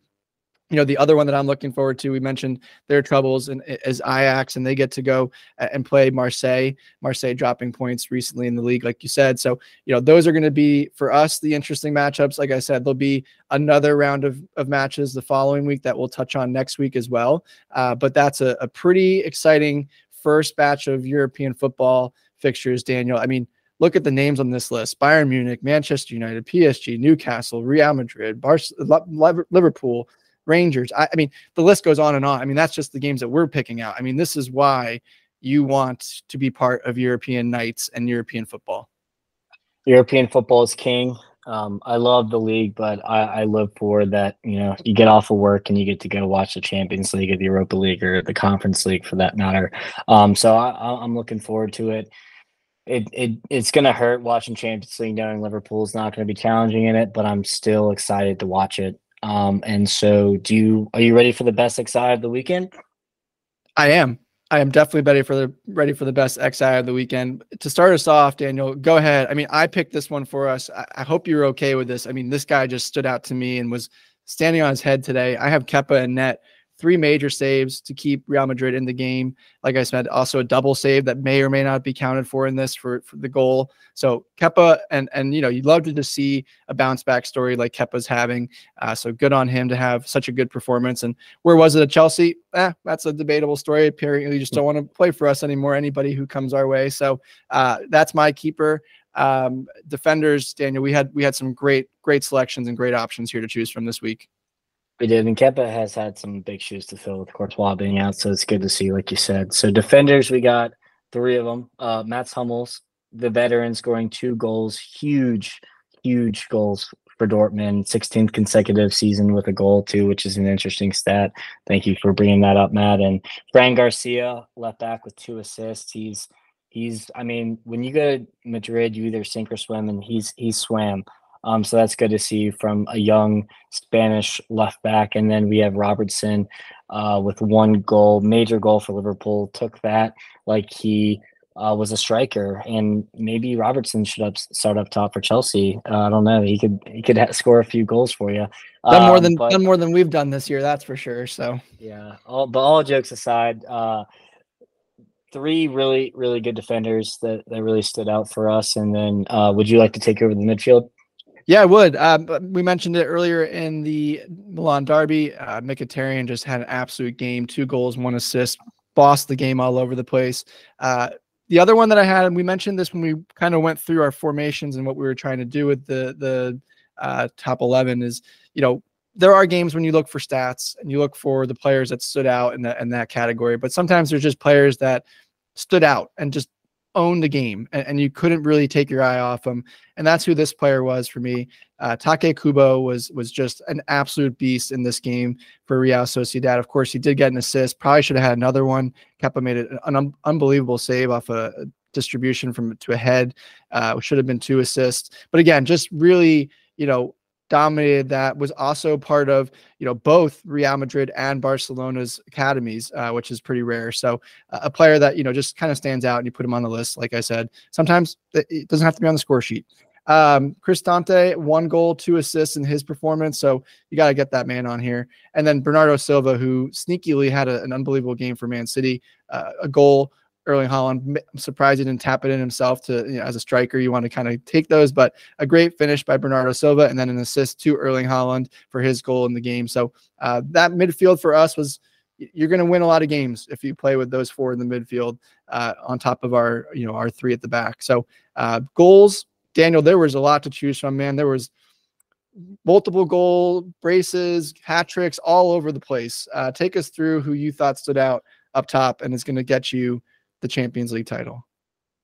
you 0.72 0.78
know 0.78 0.86
the 0.86 0.98
other 0.98 1.18
one 1.18 1.28
that 1.28 1.36
I'm 1.36 1.46
looking 1.46 1.74
forward 1.74 2.00
to. 2.00 2.12
We 2.12 2.22
mentioned 2.22 2.62
their 2.88 3.02
troubles 3.02 3.50
and 3.50 3.62
as 3.86 4.00
Ajax, 4.06 4.56
and 4.56 4.66
they 4.66 4.74
get 4.74 4.90
to 4.92 5.02
go 5.02 5.30
and 5.58 5.86
play 5.86 6.10
Marseille. 6.10 6.72
Marseille 7.02 7.34
dropping 7.34 7.74
points 7.74 8.10
recently 8.10 8.48
in 8.48 8.56
the 8.56 8.62
league, 8.62 8.86
like 8.86 9.04
you 9.04 9.10
said. 9.10 9.38
So 9.38 9.60
you 9.86 9.94
know 9.94 10.00
those 10.00 10.28
are 10.28 10.32
going 10.32 10.44
to 10.44 10.50
be 10.50 10.90
for 10.96 11.12
us 11.12 11.40
the 11.40 11.54
interesting 11.54 11.94
matchups. 11.94 12.40
Like 12.40 12.52
I 12.52 12.60
said, 12.60 12.86
there'll 12.86 12.94
be 12.94 13.26
another 13.52 13.98
round 13.98 14.24
of, 14.24 14.42
of 14.56 14.70
matches 14.70 15.14
the 15.14 15.22
following 15.22 15.66
week 15.66 15.84
that 15.84 15.98
we'll 15.98 16.08
touch 16.08 16.38
on 16.38 16.54
next 16.54 16.78
week 16.78 16.96
as 16.96 17.10
well. 17.10 17.44
Uh, 17.72 17.94
but 17.94 18.14
that's 18.14 18.40
a, 18.40 18.56
a 18.62 18.68
pretty 18.68 19.20
exciting 19.20 19.90
first 20.22 20.56
batch 20.56 20.88
of 20.88 21.06
European 21.06 21.54
football 21.54 22.14
fixtures, 22.38 22.84
Daniel. 22.84 23.18
I 23.18 23.26
mean, 23.26 23.48
look 23.80 23.96
at 23.96 24.04
the 24.04 24.12
names 24.12 24.40
on 24.40 24.50
this 24.50 24.72
list 24.72 25.00
Bayern 25.00 25.28
Munich, 25.28 25.64
Manchester 25.64 26.14
United, 26.14 26.46
PSG, 26.46 27.00
Newcastle, 27.00 27.64
Real 27.64 27.94
Madrid, 27.94 28.40
Bar- 28.40 28.60
Liverpool, 29.52 30.10
Rangers. 30.46 30.92
I, 30.96 31.04
I, 31.04 31.16
mean, 31.16 31.32
the 31.56 31.64
list 31.64 31.84
goes 31.84 32.00
on 32.00 32.16
and 32.16 32.26
on. 32.26 32.42
I 32.42 32.46
mean, 32.46 32.56
that's 32.56 32.74
just 32.74 32.94
the 32.94 33.00
games 33.00 33.20
that 33.20 33.30
we're 33.30 33.48
picking 33.48 33.82
out. 33.82 33.96
I 33.98 34.02
mean, 34.02 34.16
this 34.16 34.36
is 34.36 34.50
why 34.50 35.02
you 35.42 35.64
want 35.64 36.22
to 36.30 36.38
be 36.38 36.50
part 36.50 36.84
of 36.86 36.98
European 36.98 37.50
nights 37.50 37.90
and 37.94 38.08
European 38.08 38.46
football. 38.46 38.90
European 39.86 40.28
football 40.28 40.62
is 40.62 40.76
king. 40.76 41.18
Um, 41.48 41.82
I 41.86 41.96
love 41.96 42.30
the 42.30 42.40
league, 42.40 42.76
but 42.76 43.00
I, 43.08 43.42
I 43.42 43.44
live 43.46 43.72
for 43.76 44.06
that. 44.06 44.38
You 44.44 44.60
know, 44.60 44.76
you 44.84 44.94
get 44.94 45.08
off 45.08 45.32
of 45.32 45.38
work 45.38 45.70
and 45.70 45.78
you 45.78 45.86
get 45.86 46.00
to 46.02 46.08
go 46.08 46.28
watch 46.28 46.54
the 46.54 46.62
Champions 46.62 47.14
League 47.14 47.32
or 47.32 47.38
the 47.38 47.46
Europa 47.46 47.76
League 47.76 48.04
or 48.04 48.22
the 48.22 48.34
Conference 48.34 48.86
League 48.86 49.06
for 49.06 49.16
that 49.16 49.38
matter. 49.38 49.72
Um, 50.08 50.36
so 50.36 50.56
I, 50.56 51.04
I'm 51.04 51.16
looking 51.16 51.40
forward 51.40 51.74
to 51.74 51.92
it. 51.92 52.10
It, 52.86 53.08
it 53.14 53.38
it's 53.50 53.72
gonna 53.72 53.94
hurt 53.94 54.22
watching 54.22 54.56
Champions 54.56 55.00
League 55.00 55.16
knowing 55.16 55.42
Liverpool's 55.42 55.94
not 55.94 56.16
gonna 56.16 56.26
be 56.26 56.34
challenging 56.34 56.86
in 56.86 56.96
it, 56.96 57.14
but 57.14 57.26
I'm 57.26 57.44
still 57.44 57.92
excited 57.92 58.40
to 58.40 58.48
watch 58.48 58.80
it. 58.80 59.00
Um, 59.24 59.64
and 59.66 59.88
so, 59.88 60.38
do 60.38 60.56
you 60.56 60.90
are 60.94 61.02
you 61.02 61.16
ready 61.16 61.32
for 61.32 61.44
the 61.44 61.52
best 61.52 61.76
XI 61.78 62.00
of 62.14 62.22
the 62.22 62.30
weekend? 62.30 62.74
I 63.78 63.92
am. 63.92 64.20
I 64.52 64.60
am 64.60 64.70
definitely 64.70 65.10
ready 65.10 65.22
for 65.22 65.34
the 65.34 65.54
ready 65.68 65.94
for 65.94 66.04
the 66.04 66.12
best 66.12 66.38
XI 66.38 66.66
of 66.66 66.86
the 66.86 66.94
weekend. 66.94 67.42
To 67.62 67.70
start 67.70 67.94
us 67.94 68.06
off, 68.06 68.36
Daniel, 68.36 68.76
go 68.76 68.98
ahead. 68.98 69.28
I 69.30 69.34
mean, 69.34 69.48
I 69.50 69.66
picked 69.66 69.94
this 69.94 70.10
one 70.10 70.26
for 70.26 70.50
us. 70.50 70.70
I, 70.70 70.86
I 70.96 71.04
hope 71.04 71.26
you're 71.26 71.46
okay 71.46 71.76
with 71.76 71.88
this. 71.88 72.06
I 72.06 72.12
mean, 72.12 72.30
this 72.30 72.44
guy 72.44 72.68
just 72.68 72.86
stood 72.86 73.06
out 73.06 73.24
to 73.26 73.34
me 73.34 73.60
and 73.60 73.72
was 73.72 73.90
standing 74.26 74.62
on 74.62 74.70
his 74.70 74.82
head 74.82 75.06
today. 75.06 75.38
I 75.38 75.48
have 75.48 75.66
Kepa 75.66 76.04
and 76.04 76.16
net 76.16 76.44
three 76.82 76.98
major 76.98 77.30
saves 77.30 77.80
to 77.80 77.94
keep 77.94 78.24
Real 78.26 78.48
Madrid 78.48 78.74
in 78.74 78.86
the 78.86 78.92
game. 78.92 79.36
Like 79.64 79.76
I 79.76 79.84
said, 79.84 80.08
also 80.08 80.40
a 80.40 80.44
double 80.44 80.74
save 80.74 81.06
that 81.06 81.20
may 81.20 81.44
or 81.44 81.50
may 81.50 81.64
not 81.64 81.84
be 81.84 81.94
counted 81.94 82.28
for 82.28 82.48
in 82.48 82.56
this 82.56 82.74
for, 82.74 83.02
for 83.02 83.18
the 83.18 83.30
goal. 83.30 83.72
So 83.94 84.26
Kepa 84.38 84.80
and 84.90 85.08
and 85.14 85.34
you 85.36 85.42
know 85.42 85.50
you'd 85.50 85.68
love 85.68 85.84
to 85.84 85.94
just 85.94 86.14
see 86.14 86.44
a 86.68 86.74
bounce 86.74 87.04
back 87.04 87.28
story 87.28 87.56
like 87.56 87.72
Kepa's 87.72 88.08
having. 88.08 88.50
Uh, 88.82 88.96
so 88.96 89.14
good 89.14 89.32
on 89.32 89.48
him 89.48 89.70
to 89.70 89.76
have 89.76 90.08
such 90.08 90.28
a 90.28 90.32
good 90.32 90.50
performance. 90.50 91.04
And 91.04 91.16
where 91.44 91.56
was 91.56 91.76
it 91.76 91.84
at 91.84 91.92
Chelsea? 91.92 92.38
Eh, 92.56 92.74
that's 92.84 93.06
a 93.06 93.14
debatable 93.14 93.56
story. 93.56 93.86
Apparently, 93.86 94.34
you 94.34 94.40
just 94.40 94.54
don't 94.54 94.66
want 94.66 94.78
to 94.78 94.84
play 94.84 95.12
for 95.12 95.28
us 95.28 95.44
anymore. 95.44 95.76
Anybody 95.76 96.14
who 96.14 96.26
comes 96.26 96.54
our 96.54 96.68
way. 96.68 96.90
So 96.90 97.22
uh, 97.52 97.78
that's 97.90 98.16
my 98.16 98.32
keeper. 98.32 98.82
Um, 99.14 99.68
defenders, 99.88 100.54
Daniel. 100.54 100.82
We 100.82 100.94
had 100.94 101.14
we 101.14 101.24
had 101.24 101.36
some 101.36 101.54
great 101.54 101.88
great 102.02 102.24
selections 102.24 102.68
and 102.68 102.76
great 102.76 102.96
options 102.96 103.32
here 103.32 103.42
to 103.42 103.48
choose 103.48 103.70
from 103.70 103.86
this 103.86 104.02
week. 104.02 104.28
We 105.00 105.08
did, 105.08 105.26
and 105.26 105.36
Kepa 105.36 105.68
has 105.68 105.96
had 105.96 106.18
some 106.18 106.42
big 106.42 106.62
shoes 106.62 106.86
to 106.88 106.98
fill 106.98 107.20
with 107.20 107.34
Courtois 107.34 107.76
being 107.76 107.98
out, 107.98 108.16
so 108.16 108.30
it's 108.30 108.46
good 108.46 108.62
to 108.62 108.70
see, 108.70 108.92
like 108.92 109.10
you 109.10 109.18
said. 109.18 109.52
So 109.54 109.72
defenders, 109.72 110.30
we 110.30 110.42
got 110.42 110.74
three 111.12 111.38
of 111.38 111.46
them. 111.46 111.70
Uh, 111.80 112.04
Mats 112.06 112.34
Hummels, 112.34 112.82
the 113.12 113.30
veteran, 113.30 113.74
scoring 113.74 114.10
two 114.10 114.36
goals, 114.36 114.78
huge, 114.78 115.60
huge 116.04 116.48
goals 116.50 116.94
for 117.22 117.28
Dortmund. 117.28 117.86
16th 117.86 118.32
consecutive 118.32 118.94
season 118.94 119.34
with 119.34 119.48
a 119.48 119.52
goal 119.52 119.84
too, 119.84 120.08
which 120.08 120.26
is 120.26 120.38
an 120.38 120.48
interesting 120.48 120.92
stat. 120.92 121.32
Thank 121.68 121.86
you 121.86 121.96
for 122.02 122.14
bringing 122.14 122.42
that 122.42 122.58
up, 122.58 122.74
Matt. 122.74 123.00
And 123.00 123.24
Fran 123.52 123.76
Garcia, 123.76 124.48
left 124.56 124.80
back 124.80 125.06
with 125.06 125.16
two 125.16 125.38
assists. 125.38 125.92
He's 125.92 126.28
he's. 126.70 127.12
I 127.16 127.22
mean, 127.22 127.60
when 127.64 127.84
you 127.84 127.94
go 127.94 128.18
to 128.18 128.28
Madrid, 128.44 128.96
you 128.96 129.06
either 129.06 129.24
sink 129.24 129.52
or 129.52 129.58
swim, 129.58 129.88
and 129.88 130.04
he's 130.04 130.34
he 130.36 130.52
swam. 130.52 131.04
Um, 131.44 131.64
so 131.64 131.78
that's 131.78 131.96
good 131.96 132.12
to 132.12 132.20
see 132.20 132.52
from 132.52 132.88
a 132.90 132.98
young 132.98 133.48
Spanish 133.72 134.40
left 134.50 134.82
back. 134.84 135.16
And 135.16 135.30
then 135.30 135.50
we 135.50 135.58
have 135.60 135.74
Robertson 135.76 136.48
uh, 136.90 137.20
with 137.24 137.42
one 137.42 137.82
goal, 137.82 138.22
major 138.22 138.60
goal 138.60 138.80
for 138.80 138.94
Liverpool. 138.94 139.50
Took 139.54 139.82
that 139.82 140.14
like 140.46 140.72
he 140.72 141.22
uh, 141.56 141.76
was 141.78 141.92
a 141.92 141.98
striker, 141.98 142.64
and 142.66 143.06
maybe 143.14 143.56
Robertson 143.56 144.06
should 144.06 144.24
up, 144.24 144.38
start 144.38 144.78
up 144.78 144.90
top 144.90 145.14
for 145.14 145.20
Chelsea. 145.20 145.80
Uh, 145.90 146.00
I 146.00 146.10
don't 146.10 146.24
know. 146.24 146.42
He 146.42 146.58
could 146.58 146.80
he 146.88 147.02
could 147.02 147.18
ha- 147.18 147.32
score 147.32 147.60
a 147.60 147.66
few 147.66 147.86
goals 147.86 148.12
for 148.12 148.32
you. 148.32 148.48
Done 148.90 149.08
more 149.08 149.18
um, 149.18 149.24
than 149.24 149.36
but, 149.36 149.52
done 149.52 149.64
more 149.64 149.78
than 149.78 149.92
we've 149.92 150.10
done 150.10 150.30
this 150.30 150.50
year. 150.50 150.62
That's 150.62 150.84
for 150.84 150.96
sure. 150.96 151.28
So 151.28 151.60
yeah. 151.78 152.18
All, 152.26 152.48
but 152.48 152.60
all 152.60 152.84
jokes 152.84 153.12
aside, 153.12 153.66
uh, 153.66 154.06
three 155.34 155.68
really 155.68 156.12
really 156.16 156.40
good 156.40 156.56
defenders 156.56 157.18
that 157.22 157.44
that 157.48 157.64
really 157.64 157.82
stood 157.82 158.08
out 158.08 158.32
for 158.32 158.50
us. 158.50 158.76
And 158.76 158.96
then, 158.96 159.26
uh, 159.30 159.52
would 159.54 159.70
you 159.70 159.78
like 159.78 159.94
to 159.94 160.00
take 160.00 160.22
over 160.22 160.34
the 160.34 160.42
midfield? 160.42 160.90
Yeah, 161.52 161.64
I 161.64 161.66
would. 161.66 161.98
Um, 161.98 162.28
we 162.54 162.64
mentioned 162.64 162.96
it 162.96 163.04
earlier 163.04 163.44
in 163.44 163.84
the 163.84 164.22
Milan 164.48 164.86
Derby. 164.86 165.36
Uh, 165.36 165.60
Mkhitaryan 165.60 166.26
just 166.26 166.46
had 166.46 166.62
an 166.62 166.68
absolute 166.70 167.18
game, 167.18 167.46
two 167.46 167.66
goals, 167.66 167.98
one 167.98 168.16
assist, 168.16 168.58
bossed 168.96 169.28
the 169.28 169.36
game 169.36 169.60
all 169.60 169.78
over 169.78 169.94
the 169.94 170.02
place. 170.02 170.46
Uh, 170.80 171.10
the 171.50 171.60
other 171.60 171.76
one 171.76 171.90
that 171.90 171.98
I 171.98 172.06
had, 172.06 172.24
and 172.24 172.38
we 172.38 172.42
mentioned 172.42 172.80
this 172.80 172.94
when 172.94 173.02
we 173.02 173.16
kind 173.36 173.54
of 173.54 173.62
went 173.62 173.78
through 173.78 174.02
our 174.02 174.14
formations 174.14 174.78
and 174.78 174.86
what 174.88 174.96
we 174.96 175.04
were 175.04 175.14
trying 175.14 175.40
to 175.40 175.46
do 175.46 175.66
with 175.66 175.86
the 175.86 176.16
the 176.18 176.58
uh, 177.00 177.28
top 177.36 177.60
eleven, 177.60 178.02
is 178.02 178.22
you 178.54 178.62
know 178.62 178.82
there 179.14 179.34
are 179.34 179.46
games 179.46 179.76
when 179.76 179.84
you 179.84 179.92
look 179.92 180.08
for 180.08 180.20
stats 180.20 180.78
and 180.80 180.90
you 180.90 181.00
look 181.00 181.18
for 181.18 181.46
the 181.46 181.56
players 181.56 181.90
that 181.90 182.02
stood 182.02 182.26
out 182.28 182.54
in 182.54 182.62
that 182.62 182.80
in 182.80 182.88
that 182.92 183.10
category, 183.10 183.58
but 183.58 183.74
sometimes 183.74 184.10
there's 184.10 184.24
just 184.24 184.40
players 184.40 184.78
that 184.78 185.04
stood 185.56 185.84
out 185.84 186.12
and 186.18 186.32
just 186.32 186.48
owned 186.96 187.24
the 187.24 187.30
game 187.30 187.68
and, 187.72 187.88
and, 187.88 188.02
you 188.02 188.10
couldn't 188.10 188.44
really 188.44 188.68
take 188.68 188.90
your 188.90 189.02
eye 189.02 189.20
off 189.20 189.46
him. 189.46 189.64
And 189.98 190.06
that's 190.06 190.26
who 190.26 190.36
this 190.36 190.54
player 190.54 190.84
was 190.84 191.08
for 191.08 191.20
me. 191.20 191.48
Uh, 191.80 191.96
Take 191.96 192.40
Kubo 192.40 192.82
was 192.82 193.12
was 193.12 193.32
just 193.32 193.62
an 193.68 193.82
absolute 193.88 194.38
beast 194.38 194.72
in 194.72 194.84
this 194.84 195.00
game 195.00 195.38
for 195.66 195.80
Real 195.80 196.04
Sociedad. 196.04 196.60
Of 196.60 196.68
course, 196.68 196.92
he 196.92 197.00
did 197.00 197.18
get 197.18 197.32
an 197.32 197.38
assist. 197.38 197.80
Probably 197.80 198.02
should 198.02 198.18
have 198.18 198.26
had 198.26 198.38
another 198.38 198.66
one. 198.66 198.94
Kepa 199.22 199.42
made 199.42 199.58
an 199.58 199.96
un- 199.96 200.14
unbelievable 200.26 200.78
save 200.78 201.12
off 201.12 201.30
a, 201.30 201.52
distribution 201.94 202.54
from 202.54 202.76
to 202.78 202.94
a 202.94 202.98
head. 202.98 203.36
Uh, 203.72 204.00
should 204.00 204.18
have 204.18 204.28
been 204.28 204.40
two 204.40 204.60
assists. 204.60 205.10
But 205.32 205.40
again, 205.40 205.66
just 205.66 205.90
really, 205.92 206.50
you 206.78 206.86
know, 206.86 207.16
dominated 207.52 208.08
that. 208.10 208.36
Was 208.36 208.50
also 208.52 208.98
part 208.98 209.30
of 209.30 209.52
you 209.78 209.86
know 209.86 209.94
both 209.94 210.42
Real 210.46 210.78
Madrid 210.78 211.12
and 211.16 211.42
Barcelona's 211.42 212.20
academies, 212.26 212.92
uh, 212.96 213.12
which 213.12 213.30
is 213.30 213.42
pretty 213.42 213.62
rare. 213.62 213.92
So 213.92 214.22
uh, 214.50 214.60
a 214.64 214.72
player 214.72 214.98
that 214.98 215.18
you 215.18 215.24
know 215.24 215.34
just 215.34 215.58
kind 215.58 215.72
of 215.72 215.78
stands 215.78 216.06
out, 216.06 216.18
and 216.18 216.26
you 216.26 216.32
put 216.32 216.46
him 216.46 216.54
on 216.54 216.64
the 216.64 216.70
list. 216.70 216.98
Like 216.98 217.14
I 217.14 217.20
said, 217.20 217.50
sometimes 217.70 218.18
it 218.34 218.68
doesn't 218.70 218.86
have 218.86 218.96
to 218.96 219.02
be 219.02 219.08
on 219.08 219.14
the 219.14 219.20
score 219.20 219.42
sheet. 219.42 219.66
Um, 220.08 220.56
Cristante, 220.66 221.36
one 221.36 221.68
goal, 221.68 221.94
two 221.94 222.16
assists 222.16 222.56
in 222.56 222.64
his 222.64 222.82
performance. 222.82 223.40
So 223.40 223.64
you 223.92 223.98
got 223.98 224.08
to 224.08 224.14
get 224.16 224.32
that 224.32 224.48
man 224.48 224.66
on 224.66 224.80
here. 224.80 225.08
And 225.36 225.46
then 225.46 225.62
Bernardo 225.62 225.96
Silva, 225.96 226.38
who 226.38 226.70
sneakily 226.72 227.30
had 227.30 227.48
a, 227.48 227.62
an 227.62 227.72
unbelievable 227.72 228.16
game 228.16 228.36
for 228.36 228.48
Man 228.48 228.66
City, 228.66 229.02
uh, 229.30 229.52
a 229.62 229.68
goal. 229.68 230.12
Erling 230.52 230.70
Haaland. 230.70 231.18
I'm 231.18 231.38
surprised 231.38 231.80
he 231.80 231.86
didn't 231.86 232.02
tap 232.02 232.26
it 232.26 232.32
in 232.32 232.40
himself 232.40 232.82
to, 232.84 232.98
you 233.08 233.20
know, 233.20 233.24
as 233.24 233.36
a 233.36 233.40
striker, 233.40 233.80
you 233.80 233.92
want 233.92 234.04
to 234.04 234.10
kind 234.10 234.28
of 234.28 234.44
take 234.46 234.68
those, 234.68 234.92
but 234.92 235.14
a 235.40 235.46
great 235.46 235.78
finish 235.78 236.04
by 236.04 236.18
Bernardo 236.18 236.52
Silva 236.52 236.88
and 236.88 237.00
then 237.00 237.10
an 237.10 237.18
assist 237.18 237.60
to 237.62 237.76
Erling 237.76 238.06
Haaland 238.06 238.50
for 238.70 238.82
his 238.82 239.02
goal 239.02 239.26
in 239.26 239.34
the 239.34 239.42
game. 239.42 239.68
So 239.68 239.94
uh, 240.20 240.42
that 240.50 240.72
midfield 240.72 241.20
for 241.22 241.34
us 241.34 241.58
was, 241.58 241.80
you're 242.18 242.50
going 242.50 242.60
to 242.60 242.66
win 242.66 242.84
a 242.84 242.88
lot 242.88 243.02
of 243.02 243.10
games 243.10 243.48
if 243.50 243.64
you 243.64 243.74
play 243.74 243.96
with 243.96 244.12
those 244.12 244.30
four 244.30 244.54
in 244.54 244.60
the 244.60 244.66
midfield 244.66 245.18
uh, 245.48 245.74
on 245.84 245.98
top 245.98 246.24
of 246.24 246.36
our, 246.36 246.68
you 246.72 246.86
know, 246.86 246.94
our 246.94 247.10
three 247.10 247.34
at 247.34 247.42
the 247.42 247.48
back. 247.48 247.82
So 247.82 248.06
uh, 248.36 248.62
goals, 248.76 249.26
Daniel, 249.56 249.82
there 249.82 249.98
was 249.98 250.14
a 250.14 250.20
lot 250.20 250.44
to 250.44 250.52
choose 250.52 250.78
from, 250.78 250.96
man. 250.96 251.16
There 251.16 251.26
was 251.26 251.50
multiple 252.64 253.06
goal 253.06 253.74
braces, 253.82 254.54
hat 254.62 254.88
tricks 254.88 255.18
all 255.18 255.52
over 255.52 255.72
the 255.72 255.80
place. 255.80 256.28
Uh, 256.34 256.52
take 256.52 256.78
us 256.78 256.90
through 256.90 257.22
who 257.22 257.34
you 257.34 257.52
thought 257.52 257.80
stood 257.80 257.98
out 257.98 258.24
up 258.54 258.68
top 258.68 259.02
and 259.02 259.14
is 259.14 259.24
going 259.24 259.36
to 259.36 259.44
get 259.44 259.74
you 259.74 260.02
the 260.42 260.48
Champions 260.48 260.92
League 260.92 261.08
title. 261.08 261.46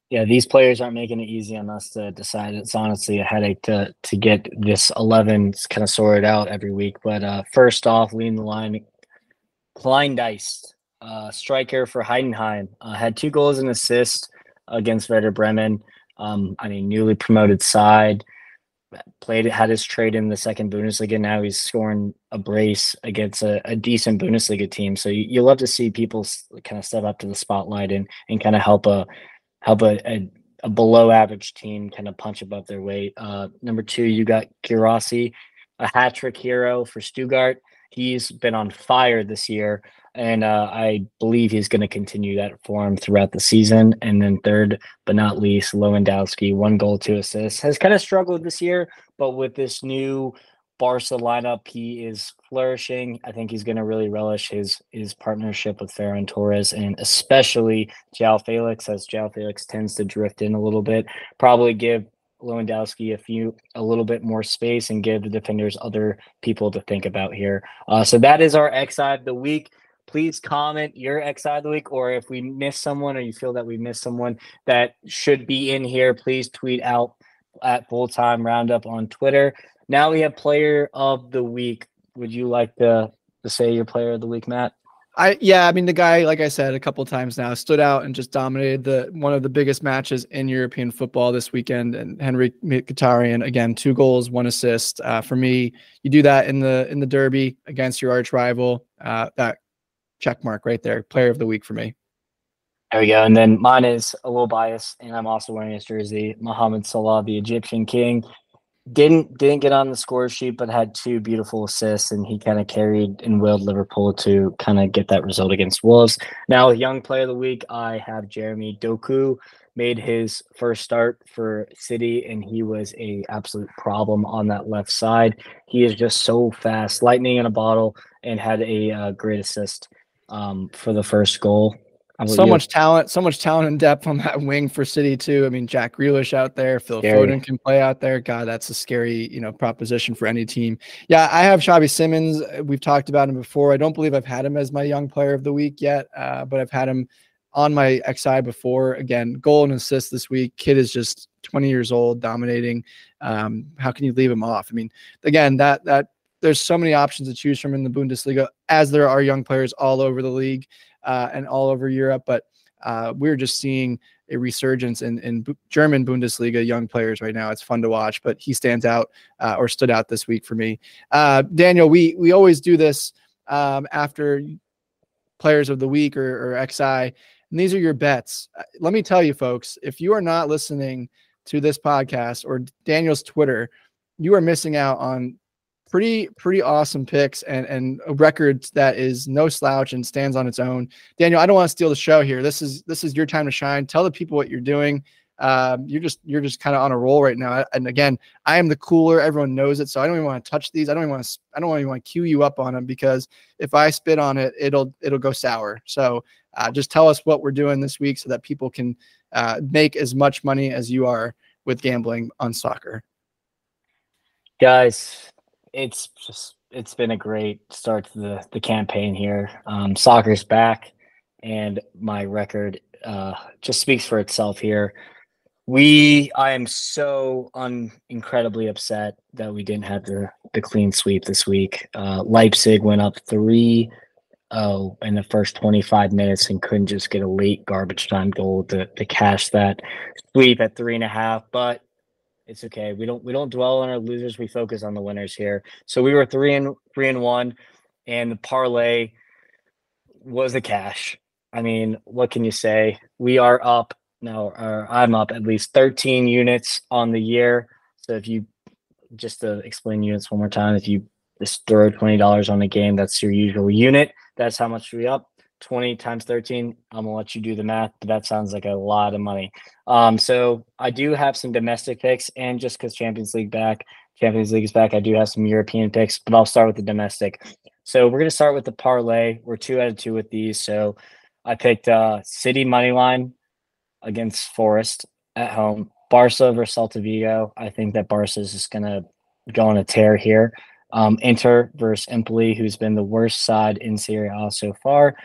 Yeah, 0.10 0.24
these 0.24 0.46
players 0.46 0.80
aren't 0.80 0.94
making 0.94 1.20
it 1.20 1.28
easy 1.28 1.58
on 1.58 1.70
us 1.70 1.90
to 1.90 2.12
decide. 2.12 2.54
It's 2.54 2.76
honestly 2.76 3.20
a 3.20 3.26
headache 3.26 3.62
to 3.64 3.94
to 4.04 4.16
get 4.16 4.48
this 4.58 4.90
eleven 4.96 5.54
kind 5.70 5.84
of 5.84 5.90
sorted 5.90 6.24
out 6.24 6.48
every 6.48 6.72
week. 6.72 6.96
But 7.04 7.24
uh, 7.24 7.44
first 7.52 7.86
off, 7.86 8.14
leading 8.14 8.36
the 8.36 8.44
line, 8.44 8.86
Kleindienst, 9.78 10.74
uh, 11.02 11.32
striker 11.32 11.86
for 11.86 12.04
Heidenheim, 12.04 12.70
uh, 12.80 12.94
had 12.94 13.18
two 13.18 13.30
goals 13.30 13.60
and 13.60 13.70
assist 13.70 14.30
against 14.70 15.10
Werder 15.10 15.32
Bremen. 15.32 15.84
Um, 16.18 16.56
I 16.58 16.70
mean, 16.70 16.88
newly 16.88 17.16
promoted 17.16 17.62
side, 17.62 18.24
played 19.22 19.46
had 19.46 19.70
his 19.70 19.84
trade 19.84 20.16
in 20.16 20.30
the 20.30 20.38
second 20.38 20.72
Bundesliga. 20.72 21.20
Now 21.20 21.42
he's 21.42 21.60
scoring 21.62 22.14
a 22.32 22.38
brace 22.38 22.96
against 23.04 23.42
a, 23.42 23.62
a 23.70 23.76
decent 23.76 24.22
Bundesliga 24.22 24.70
team. 24.70 24.96
So 24.96 25.10
you, 25.10 25.26
you 25.28 25.42
love 25.42 25.58
to 25.60 25.68
see 25.68 25.90
people 25.90 26.26
kind 26.64 26.80
of 26.80 26.86
step 26.86 27.04
up 27.04 27.20
to 27.20 27.28
the 27.28 27.36
spotlight 27.36 27.92
and 27.92 28.08
and 28.30 28.42
kind 28.42 28.56
of 28.56 28.62
help 28.62 28.86
a 28.86 29.06
help 29.62 29.82
a, 29.82 30.00
a, 30.10 30.30
a 30.64 30.70
below 30.70 31.12
average 31.12 31.54
team 31.54 31.90
kind 31.90 32.08
of 32.08 32.18
punch 32.18 32.42
above 32.42 32.68
their 32.68 32.82
weight. 32.82 33.14
Uh, 33.18 33.50
number 33.62 33.84
two, 33.84 34.04
you 34.04 34.24
got 34.24 34.48
Guirassy, 34.64 35.34
a 35.80 35.88
hat 35.94 36.16
trick 36.16 36.38
hero 36.38 36.86
for 36.86 37.02
Stuttgart. 37.02 37.62
He's 37.90 38.32
been 38.32 38.56
on 38.56 38.70
fire 38.70 39.24
this 39.24 39.50
year 39.50 39.82
and 40.18 40.44
uh, 40.44 40.70
I 40.72 41.06
believe 41.20 41.52
he's 41.52 41.68
going 41.68 41.82
to 41.82 41.88
continue 41.88 42.36
that 42.38 42.64
form 42.66 42.98
throughout 42.98 43.32
the 43.32 43.40
season. 43.40 43.96
And 44.02 44.22
then 44.22 44.40
third, 44.44 44.82
but 45.06 45.16
not 45.16 45.40
least, 45.40 45.74
Lewandowski, 45.74 46.56
one 46.56 46.78
goal, 46.78 46.98
two 46.98 47.18
assists, 47.18 47.60
has 47.62 47.78
kind 47.78 47.94
of 47.94 48.02
struggled 48.02 48.44
this 48.44 48.62
year, 48.62 48.90
but 49.18 49.32
with 49.32 49.56
this 49.56 49.84
new 49.84 50.34
Barca 50.80 51.16
lineup, 51.16 51.68
he 51.68 52.06
is 52.06 52.34
flourishing. 52.50 53.20
I 53.24 53.32
think 53.32 53.52
he's 53.52 53.64
going 53.64 53.78
to 53.78 53.84
really 53.84 54.10
relish 54.10 54.50
his 54.50 54.82
his 54.92 55.14
partnership 55.14 55.82
with 55.82 55.94
Ferran 55.94 56.28
Torres 56.28 56.74
and 56.74 57.00
especially 57.00 57.92
João 58.16 58.44
Felix, 58.44 58.88
as 58.88 59.08
João 59.08 59.34
Felix 59.34 59.66
tends 59.66 59.96
to 59.96 60.06
drift 60.06 60.42
in 60.42 60.54
a 60.54 60.62
little 60.62 60.84
bit. 60.84 61.08
Probably 61.40 61.74
give 61.74 62.06
Lewandowski 62.42 63.14
a 63.14 63.18
few 63.18 63.56
a 63.74 63.82
little 63.82 64.06
bit 64.06 64.24
more 64.24 64.44
space 64.44 64.92
and 64.92 65.04
give 65.04 65.24
the 65.24 65.30
defenders 65.30 65.78
other 65.82 66.20
people 66.42 66.70
to 66.72 66.82
think 66.82 67.06
about 67.06 67.34
here. 67.34 67.64
Uh, 67.88 68.04
so 68.04 68.20
that 68.20 68.42
is 68.42 68.54
our 68.54 68.72
XI 68.72 69.02
of 69.02 69.26
the 69.26 69.34
week 69.34 69.72
please 70.08 70.40
comment 70.40 70.98
your 70.98 71.22
XI 71.22 71.50
of 71.50 71.64
the 71.64 71.70
week, 71.70 71.92
or 71.92 72.12
if 72.12 72.30
we 72.30 72.42
miss 72.42 72.80
someone 72.80 73.16
or 73.16 73.20
you 73.20 73.34
feel 73.34 73.54
that 73.54 73.66
we 73.66 73.78
missed 73.78 74.02
someone 74.02 74.40
that 74.66 74.96
should 75.06 75.46
be 75.46 75.72
in 75.72 75.84
here, 75.84 76.14
please 76.14 76.50
tweet 76.50 76.82
out 76.82 77.14
at 77.62 77.88
full 77.90 78.08
time 78.08 78.46
roundup 78.46 78.86
on 78.86 79.08
Twitter. 79.08 79.54
Now 79.88 80.12
we 80.12 80.22
have 80.22 80.36
player 80.36 80.90
of 80.94 81.32
the 81.32 81.44
week. 81.44 81.88
Would 82.16 82.34
you 82.34 82.48
like 82.48 82.76
to, 82.78 83.12
to 83.44 83.50
say 83.50 83.72
your 83.72 83.86
player 83.86 84.14
of 84.14 84.22
the 84.22 84.28
week, 84.28 84.48
Matt? 84.48 84.74
I 85.18 85.36
yeah, 85.42 85.68
I 85.68 85.72
mean 85.72 85.86
the 85.86 85.94
guy, 85.94 86.24
like 86.26 86.42
I 86.42 86.48
said 86.48 86.76
a 86.76 86.80
couple 86.80 87.04
times 87.04 87.40
now, 87.40 87.52
stood 87.56 87.80
out 87.80 88.06
and 88.06 88.14
just 88.14 88.32
dominated 88.32 88.84
the 88.84 89.10
one 89.14 89.34
of 89.34 89.42
the 89.42 89.50
biggest 89.50 89.82
matches 89.82 90.26
in 90.26 90.48
European 90.48 90.92
football 90.92 91.32
this 91.32 91.52
weekend. 91.52 91.96
And 91.96 92.22
Henry 92.22 92.54
Mkhitaryan 92.64 93.44
again, 93.44 93.74
two 93.74 93.96
goals, 93.96 94.30
one 94.30 94.46
assist. 94.46 95.02
Uh, 95.02 95.22
for 95.22 95.36
me, 95.36 95.74
you 96.04 96.12
do 96.12 96.22
that 96.22 96.48
in 96.48 96.60
the 96.60 96.88
in 96.92 97.00
the 97.00 97.08
derby 97.08 97.58
against 97.66 98.00
your 98.00 98.12
arch 98.12 98.32
rival. 98.32 98.86
Uh, 99.02 99.32
that 99.38 99.58
check 100.20 100.44
mark 100.44 100.66
right 100.66 100.82
there. 100.82 101.04
Player 101.04 101.30
of 101.30 101.40
the 101.40 101.46
week 101.46 101.66
for 101.66 101.74
me. 101.74 101.96
There 102.92 103.02
we 103.02 103.08
go. 103.08 103.24
And 103.24 103.36
then 103.36 103.62
mine 103.62 103.84
is 103.84 104.16
a 104.24 104.30
little 104.30 104.48
biased, 104.48 104.96
and 105.02 105.14
I'm 105.14 105.28
also 105.28 105.52
wearing 105.52 105.74
his 105.74 105.84
jersey. 105.84 106.36
Mohamed 106.40 106.86
Salah, 106.86 107.22
the 107.24 107.38
Egyptian 107.38 107.86
king, 107.86 108.24
didn't 108.94 109.38
didn't 109.38 109.60
get 109.60 109.74
on 109.74 109.90
the 109.90 109.98
score 109.98 110.30
sheet, 110.30 110.52
but 110.52 110.70
had 110.70 110.96
two 110.96 111.20
beautiful 111.20 111.66
assists, 111.66 112.12
and 112.12 112.26
he 112.26 112.40
kind 112.40 112.62
of 112.62 112.68
carried 112.68 113.22
and 113.22 113.42
willed 113.42 113.62
Liverpool 113.62 114.14
to 114.14 114.56
kind 114.58 114.80
of 114.80 114.94
get 114.94 115.10
that 115.10 115.26
result 115.26 115.52
against 115.52 115.84
Wolves. 115.84 116.18
Now, 116.48 116.70
young 116.70 117.02
player 117.02 117.24
of 117.24 117.28
the 117.28 117.36
week, 117.36 117.66
I 117.70 117.98
have 117.98 118.30
Jeremy 118.30 118.78
Doku. 118.82 119.36
Made 119.76 120.00
his 120.00 120.42
first 120.56 120.84
start 120.84 121.22
for 121.28 121.68
City, 121.76 122.26
and 122.26 122.44
he 122.44 122.64
was 122.64 122.96
a 122.98 123.24
absolute 123.30 123.70
problem 123.78 124.26
on 124.26 124.48
that 124.48 124.68
left 124.68 124.92
side. 124.92 125.44
He 125.68 125.84
is 125.84 125.94
just 125.94 126.22
so 126.22 126.50
fast, 126.52 127.04
lightning 127.04 127.38
in 127.38 127.46
a 127.46 127.52
bottle, 127.52 127.96
and 128.24 128.40
had 128.40 128.62
a 128.62 128.92
uh, 128.92 129.12
great 129.12 129.40
assist 129.40 129.88
um, 130.30 130.70
for 130.70 130.94
the 130.94 131.04
first 131.04 131.40
goal. 131.40 131.76
So 132.26 132.46
you? 132.46 132.50
much 132.50 132.68
talent, 132.68 133.12
so 133.12 133.22
much 133.22 133.40
talent 133.40 133.68
and 133.68 133.80
depth 133.80 134.08
on 134.08 134.18
that 134.18 134.42
wing 134.42 134.70
for 134.70 134.84
City 134.84 135.16
too. 135.16 135.46
I 135.46 135.50
mean, 135.50 135.68
Jack 135.68 135.98
Grealish 135.98 136.34
out 136.34 136.56
there, 136.56 136.80
Phil 136.80 137.00
scary. 137.00 137.28
Foden 137.28 137.44
can 137.44 137.60
play 137.60 137.80
out 137.80 138.00
there. 138.00 138.20
God, 138.20 138.48
that's 138.48 138.72
a 138.72 138.74
scary, 138.74 139.32
you 139.32 139.40
know, 139.40 139.52
proposition 139.52 140.16
for 140.16 140.26
any 140.26 140.44
team. 140.44 140.80
Yeah, 141.10 141.30
I 141.32 141.44
have 141.44 141.60
Xavi 141.60 141.88
Simons. 141.88 142.42
We've 142.64 142.82
talked 142.82 143.10
about 143.10 143.30
him 143.30 143.36
before. 143.36 143.72
I 143.72 143.78
don't 143.78 143.94
believe 143.94 144.16
I've 144.16 144.26
had 144.26 144.46
him 144.46 144.58
as 144.58 144.72
my 144.72 144.82
young 144.82 145.08
player 145.08 145.36
of 145.36 145.44
the 145.44 145.54
week 145.54 145.80
yet, 145.80 146.08
uh, 146.18 146.44
but 146.46 146.60
I've 146.60 146.72
had 146.72 146.90
him 146.90 147.08
on 147.54 147.72
my 147.76 148.02
XI 148.12 148.42
before. 148.42 148.96
Again, 148.96 149.34
goal 149.34 149.66
and 149.66 149.74
assist 149.74 150.10
this 150.10 150.28
week. 150.28 150.58
Kid 150.58 150.80
is 150.80 150.92
just 150.92 151.30
20 151.44 151.70
years 151.70 151.92
old, 151.92 152.20
dominating. 152.20 152.84
Um, 153.22 153.68
how 153.78 153.92
can 153.92 154.06
you 154.06 154.14
leave 154.14 154.32
him 154.32 154.44
off? 154.44 154.70
I 154.72 154.74
mean, 154.74 154.92
again, 155.24 155.58
that 155.58 155.86
that 155.86 156.08
there's 156.48 156.62
so 156.62 156.78
many 156.78 156.94
options 156.94 157.28
to 157.28 157.36
choose 157.36 157.60
from 157.60 157.74
in 157.74 157.84
the 157.84 157.90
Bundesliga, 157.90 158.48
as 158.70 158.90
there 158.90 159.10
are 159.10 159.22
young 159.22 159.44
players 159.44 159.74
all 159.74 160.00
over 160.00 160.22
the 160.22 160.30
league 160.30 160.66
uh, 161.04 161.28
and 161.34 161.46
all 161.46 161.70
over 161.70 161.90
Europe. 161.90 162.24
But 162.26 162.46
uh, 162.84 163.14
we're 163.18 163.36
just 163.36 163.60
seeing 163.60 164.00
a 164.30 164.38
resurgence 164.38 165.02
in, 165.02 165.20
in 165.20 165.46
German 165.70 166.06
Bundesliga 166.06 166.66
young 166.66 166.88
players 166.88 167.20
right 167.20 167.36
now. 167.36 167.50
It's 167.50 167.62
fun 167.62 167.82
to 167.82 167.90
watch, 167.90 168.24
but 168.24 168.40
he 168.40 168.54
stands 168.54 168.86
out 168.86 169.10
uh, 169.42 169.56
or 169.60 169.68
stood 169.68 169.90
out 169.90 170.08
this 170.08 170.26
week 170.26 170.46
for 170.46 170.56
me. 170.56 170.80
Uh, 171.12 171.42
Daniel, 171.42 171.90
we 171.90 172.16
we 172.18 172.32
always 172.32 172.62
do 172.62 172.78
this 172.78 173.12
um, 173.48 173.86
after 173.92 174.42
players 175.38 175.68
of 175.68 175.80
the 175.80 175.88
week 175.88 176.16
or, 176.16 176.56
or 176.56 176.66
XI, 176.66 176.84
and 176.84 177.60
these 177.60 177.74
are 177.74 177.80
your 177.80 177.94
bets. 177.94 178.48
Uh, 178.58 178.64
let 178.80 178.94
me 178.94 179.04
tell 179.04 179.22
you, 179.22 179.34
folks, 179.34 179.78
if 179.84 180.00
you 180.00 180.14
are 180.14 180.22
not 180.22 180.48
listening 180.48 181.10
to 181.48 181.60
this 181.60 181.78
podcast 181.78 182.46
or 182.46 182.64
Daniel's 182.86 183.22
Twitter, 183.22 183.70
you 184.18 184.34
are 184.34 184.40
missing 184.42 184.78
out 184.78 184.98
on 185.00 185.38
pretty 185.90 186.28
pretty 186.38 186.62
awesome 186.62 187.06
picks 187.06 187.44
and 187.44 187.66
and 187.66 188.02
a 188.08 188.14
record 188.14 188.66
that 188.74 188.98
is 188.98 189.28
no 189.28 189.50
slouch 189.50 189.94
and 189.94 190.06
stands 190.06 190.36
on 190.36 190.48
its 190.48 190.60
own. 190.60 190.90
Daniel, 191.18 191.40
I 191.40 191.46
don't 191.46 191.56
want 191.56 191.66
to 191.66 191.72
steal 191.72 191.90
the 191.90 191.96
show 191.96 192.22
here. 192.22 192.44
This 192.44 192.62
is 192.62 192.84
this 192.84 193.04
is 193.04 193.16
your 193.16 193.26
time 193.26 193.46
to 193.46 193.52
shine. 193.52 193.86
Tell 193.86 194.04
the 194.04 194.12
people 194.12 194.38
what 194.38 194.50
you're 194.50 194.60
doing. 194.60 195.04
Um, 195.40 195.86
you're 195.88 196.02
just 196.02 196.20
you're 196.24 196.42
just 196.42 196.60
kind 196.60 196.76
of 196.76 196.82
on 196.82 196.92
a 196.92 196.98
roll 196.98 197.22
right 197.22 197.38
now. 197.38 197.64
And 197.74 197.88
again, 197.88 198.18
I 198.46 198.58
am 198.58 198.68
the 198.68 198.76
cooler. 198.76 199.22
Everyone 199.22 199.54
knows 199.54 199.80
it, 199.80 199.88
so 199.88 200.02
I 200.02 200.08
don't 200.08 200.16
even 200.16 200.26
want 200.26 200.44
to 200.44 200.50
touch 200.50 200.72
these. 200.72 200.90
I 200.90 200.94
don't 200.94 201.04
even 201.04 201.12
want 201.12 201.24
to. 201.24 201.40
I 201.56 201.60
don't 201.60 201.78
even 201.78 201.90
want 201.90 202.04
to 202.04 202.12
cue 202.12 202.24
you 202.24 202.44
up 202.44 202.60
on 202.60 202.74
them 202.74 202.86
because 202.86 203.28
if 203.60 203.74
I 203.74 203.90
spit 203.92 204.20
on 204.20 204.38
it, 204.38 204.54
it'll 204.60 204.94
it'll 205.02 205.20
go 205.20 205.32
sour. 205.32 205.80
So 205.86 206.24
uh, 206.56 206.72
just 206.72 206.90
tell 206.90 207.08
us 207.08 207.22
what 207.26 207.42
we're 207.42 207.52
doing 207.52 207.80
this 207.80 208.00
week 208.00 208.18
so 208.18 208.30
that 208.30 208.42
people 208.42 208.70
can 208.70 208.96
uh, 209.32 209.62
make 209.70 209.96
as 209.96 210.16
much 210.16 210.44
money 210.44 210.72
as 210.72 210.90
you 210.90 211.06
are 211.06 211.36
with 211.66 211.82
gambling 211.82 212.32
on 212.40 212.54
soccer. 212.54 213.04
Guys, 214.60 215.30
it's 215.74 216.10
just 216.26 216.56
it's 216.72 216.94
been 216.94 217.12
a 217.12 217.18
great 217.18 217.62
start 217.72 218.12
to 218.14 218.20
the 218.20 218.46
the 218.52 218.60
campaign 218.60 219.16
here. 219.16 219.50
Um, 219.66 219.96
soccer's 219.96 220.44
back, 220.44 220.92
and 221.44 221.80
my 222.00 222.26
record 222.26 222.80
uh, 223.06 223.34
just 223.62 223.82
speaks 223.82 224.06
for 224.06 224.20
itself 224.20 224.60
here. 224.60 224.94
We, 225.66 226.32
I 226.36 226.52
am 226.52 226.66
so 226.66 227.50
un 227.54 227.92
incredibly 228.10 228.68
upset 228.68 229.16
that 229.34 229.54
we 229.54 229.64
didn't 229.64 229.86
have 229.86 230.06
the 230.06 230.32
the 230.54 230.62
clean 230.62 230.92
sweep 230.92 231.26
this 231.26 231.46
week. 231.46 231.88
Uh, 231.94 232.24
Leipzig 232.24 232.82
went 232.84 233.02
up 233.02 233.20
three 233.28 233.92
oh 234.52 234.98
in 235.02 235.14
the 235.14 235.24
first 235.24 235.58
25 235.58 236.14
minutes 236.14 236.50
and 236.50 236.62
couldn't 236.62 236.88
just 236.88 237.10
get 237.10 237.22
a 237.22 237.28
late 237.28 237.66
garbage 237.66 238.08
time 238.08 238.30
goal 238.30 238.64
to, 238.64 238.86
to 238.86 239.06
cash 239.06 239.50
that 239.50 239.82
sweep 240.32 240.62
at 240.62 240.76
three 240.76 240.96
and 240.96 241.04
a 241.04 241.08
half. 241.08 241.44
But 241.52 241.82
It's 242.48 242.64
okay. 242.64 242.94
We 242.94 243.06
don't 243.06 243.24
we 243.24 243.34
don't 243.34 243.50
dwell 243.52 243.80
on 243.80 243.90
our 243.90 244.00
losers. 244.00 244.38
We 244.38 244.48
focus 244.48 244.82
on 244.82 244.94
the 244.94 245.02
winners 245.02 245.36
here. 245.36 245.64
So 245.86 246.02
we 246.02 246.14
were 246.14 246.26
three 246.26 246.56
and 246.56 246.76
three 246.94 247.10
and 247.10 247.22
one, 247.22 247.56
and 248.08 248.32
the 248.32 248.38
parlay 248.38 249.12
was 250.22 250.56
a 250.56 250.62
cash. 250.62 251.18
I 251.52 251.62
mean, 251.62 251.98
what 252.06 252.32
can 252.32 252.46
you 252.46 252.52
say? 252.52 253.00
We 253.18 253.38
are 253.38 253.60
up 253.64 253.94
now. 254.22 254.48
Or 254.58 254.88
I'm 254.90 255.14
up 255.14 255.32
at 255.32 255.44
least 255.44 255.74
13 255.74 256.28
units 256.28 256.82
on 256.90 257.12
the 257.12 257.22
year. 257.22 257.68
So 257.98 258.14
if 258.14 258.28
you 258.28 258.46
just 259.16 259.42
to 259.42 259.60
explain 259.60 260.04
units 260.04 260.32
one 260.32 260.40
more 260.40 260.50
time, 260.50 260.76
if 260.76 260.88
you 260.88 261.06
just 261.40 261.66
throw 261.68 261.90
twenty 261.90 262.18
dollars 262.18 262.50
on 262.50 262.62
a 262.62 262.68
game, 262.68 262.96
that's 262.96 263.22
your 263.22 263.32
usual 263.32 263.70
unit. 263.70 264.14
That's 264.38 264.58
how 264.58 264.68
much 264.68 264.92
we 264.94 265.06
up. 265.08 265.30
20 265.62 265.96
times 265.96 266.24
13 266.24 266.76
i'm 266.92 267.06
gonna 267.06 267.16
let 267.16 267.34
you 267.34 267.42
do 267.42 267.56
the 267.56 267.64
math 267.64 267.92
but 268.00 268.08
that 268.08 268.26
sounds 268.26 268.54
like 268.54 268.66
a 268.66 268.72
lot 268.72 269.14
of 269.14 269.22
money. 269.22 269.52
Um 269.88 270.18
so 270.18 270.66
i 270.78 270.90
do 270.92 271.14
have 271.14 271.38
some 271.38 271.52
domestic 271.52 272.00
picks 272.00 272.30
and 272.36 272.60
just 272.60 272.78
because 272.78 272.94
champions 272.94 273.34
league 273.34 273.52
back 273.52 273.86
champions 274.20 274.52
league 274.52 274.64
is 274.64 274.72
back 274.72 274.94
i 274.94 275.00
do 275.00 275.14
have 275.16 275.30
some 275.30 275.46
european 275.46 275.90
picks 275.90 276.20
but 276.20 276.34
i'll 276.34 276.46
start 276.46 276.68
with 276.68 276.76
the 276.76 276.82
domestic. 276.82 277.42
So 277.84 278.08
we're 278.08 278.20
gonna 278.20 278.32
start 278.32 278.54
with 278.54 278.66
the 278.66 278.74
parlay. 278.74 279.40
We're 279.44 279.58
two 279.58 279.80
out 279.80 279.88
of 279.88 279.98
two 279.98 280.14
with 280.14 280.30
these. 280.30 280.60
So 280.60 280.98
i 281.46 281.56
picked 281.56 281.88
uh 281.88 282.22
city 282.24 282.66
money 282.66 282.92
line 282.92 283.34
against 284.02 284.54
forest 284.56 285.06
at 285.36 285.52
home. 285.52 285.92
Barca 286.10 286.54
versus 286.54 286.76
celta 286.76 287.02
vigo. 287.02 287.54
I 287.58 287.70
think 287.70 287.94
that 287.94 288.08
barca 288.08 288.40
is 288.40 288.52
just 288.52 288.72
gonna 288.72 289.04
go 289.52 289.68
on 289.68 289.78
a 289.78 289.84
tear 289.84 290.18
here. 290.18 290.54
Um, 290.94 291.20
Inter 291.22 291.70
versus 291.76 292.08
Empoli, 292.10 292.56
who's 292.56 292.78
been 292.78 292.96
the 292.96 293.04
worst 293.04 293.44
side 293.46 293.78
in 293.78 293.98
Serie 293.98 294.30
A 294.30 294.50
so 294.52 294.74
far. 294.82 295.18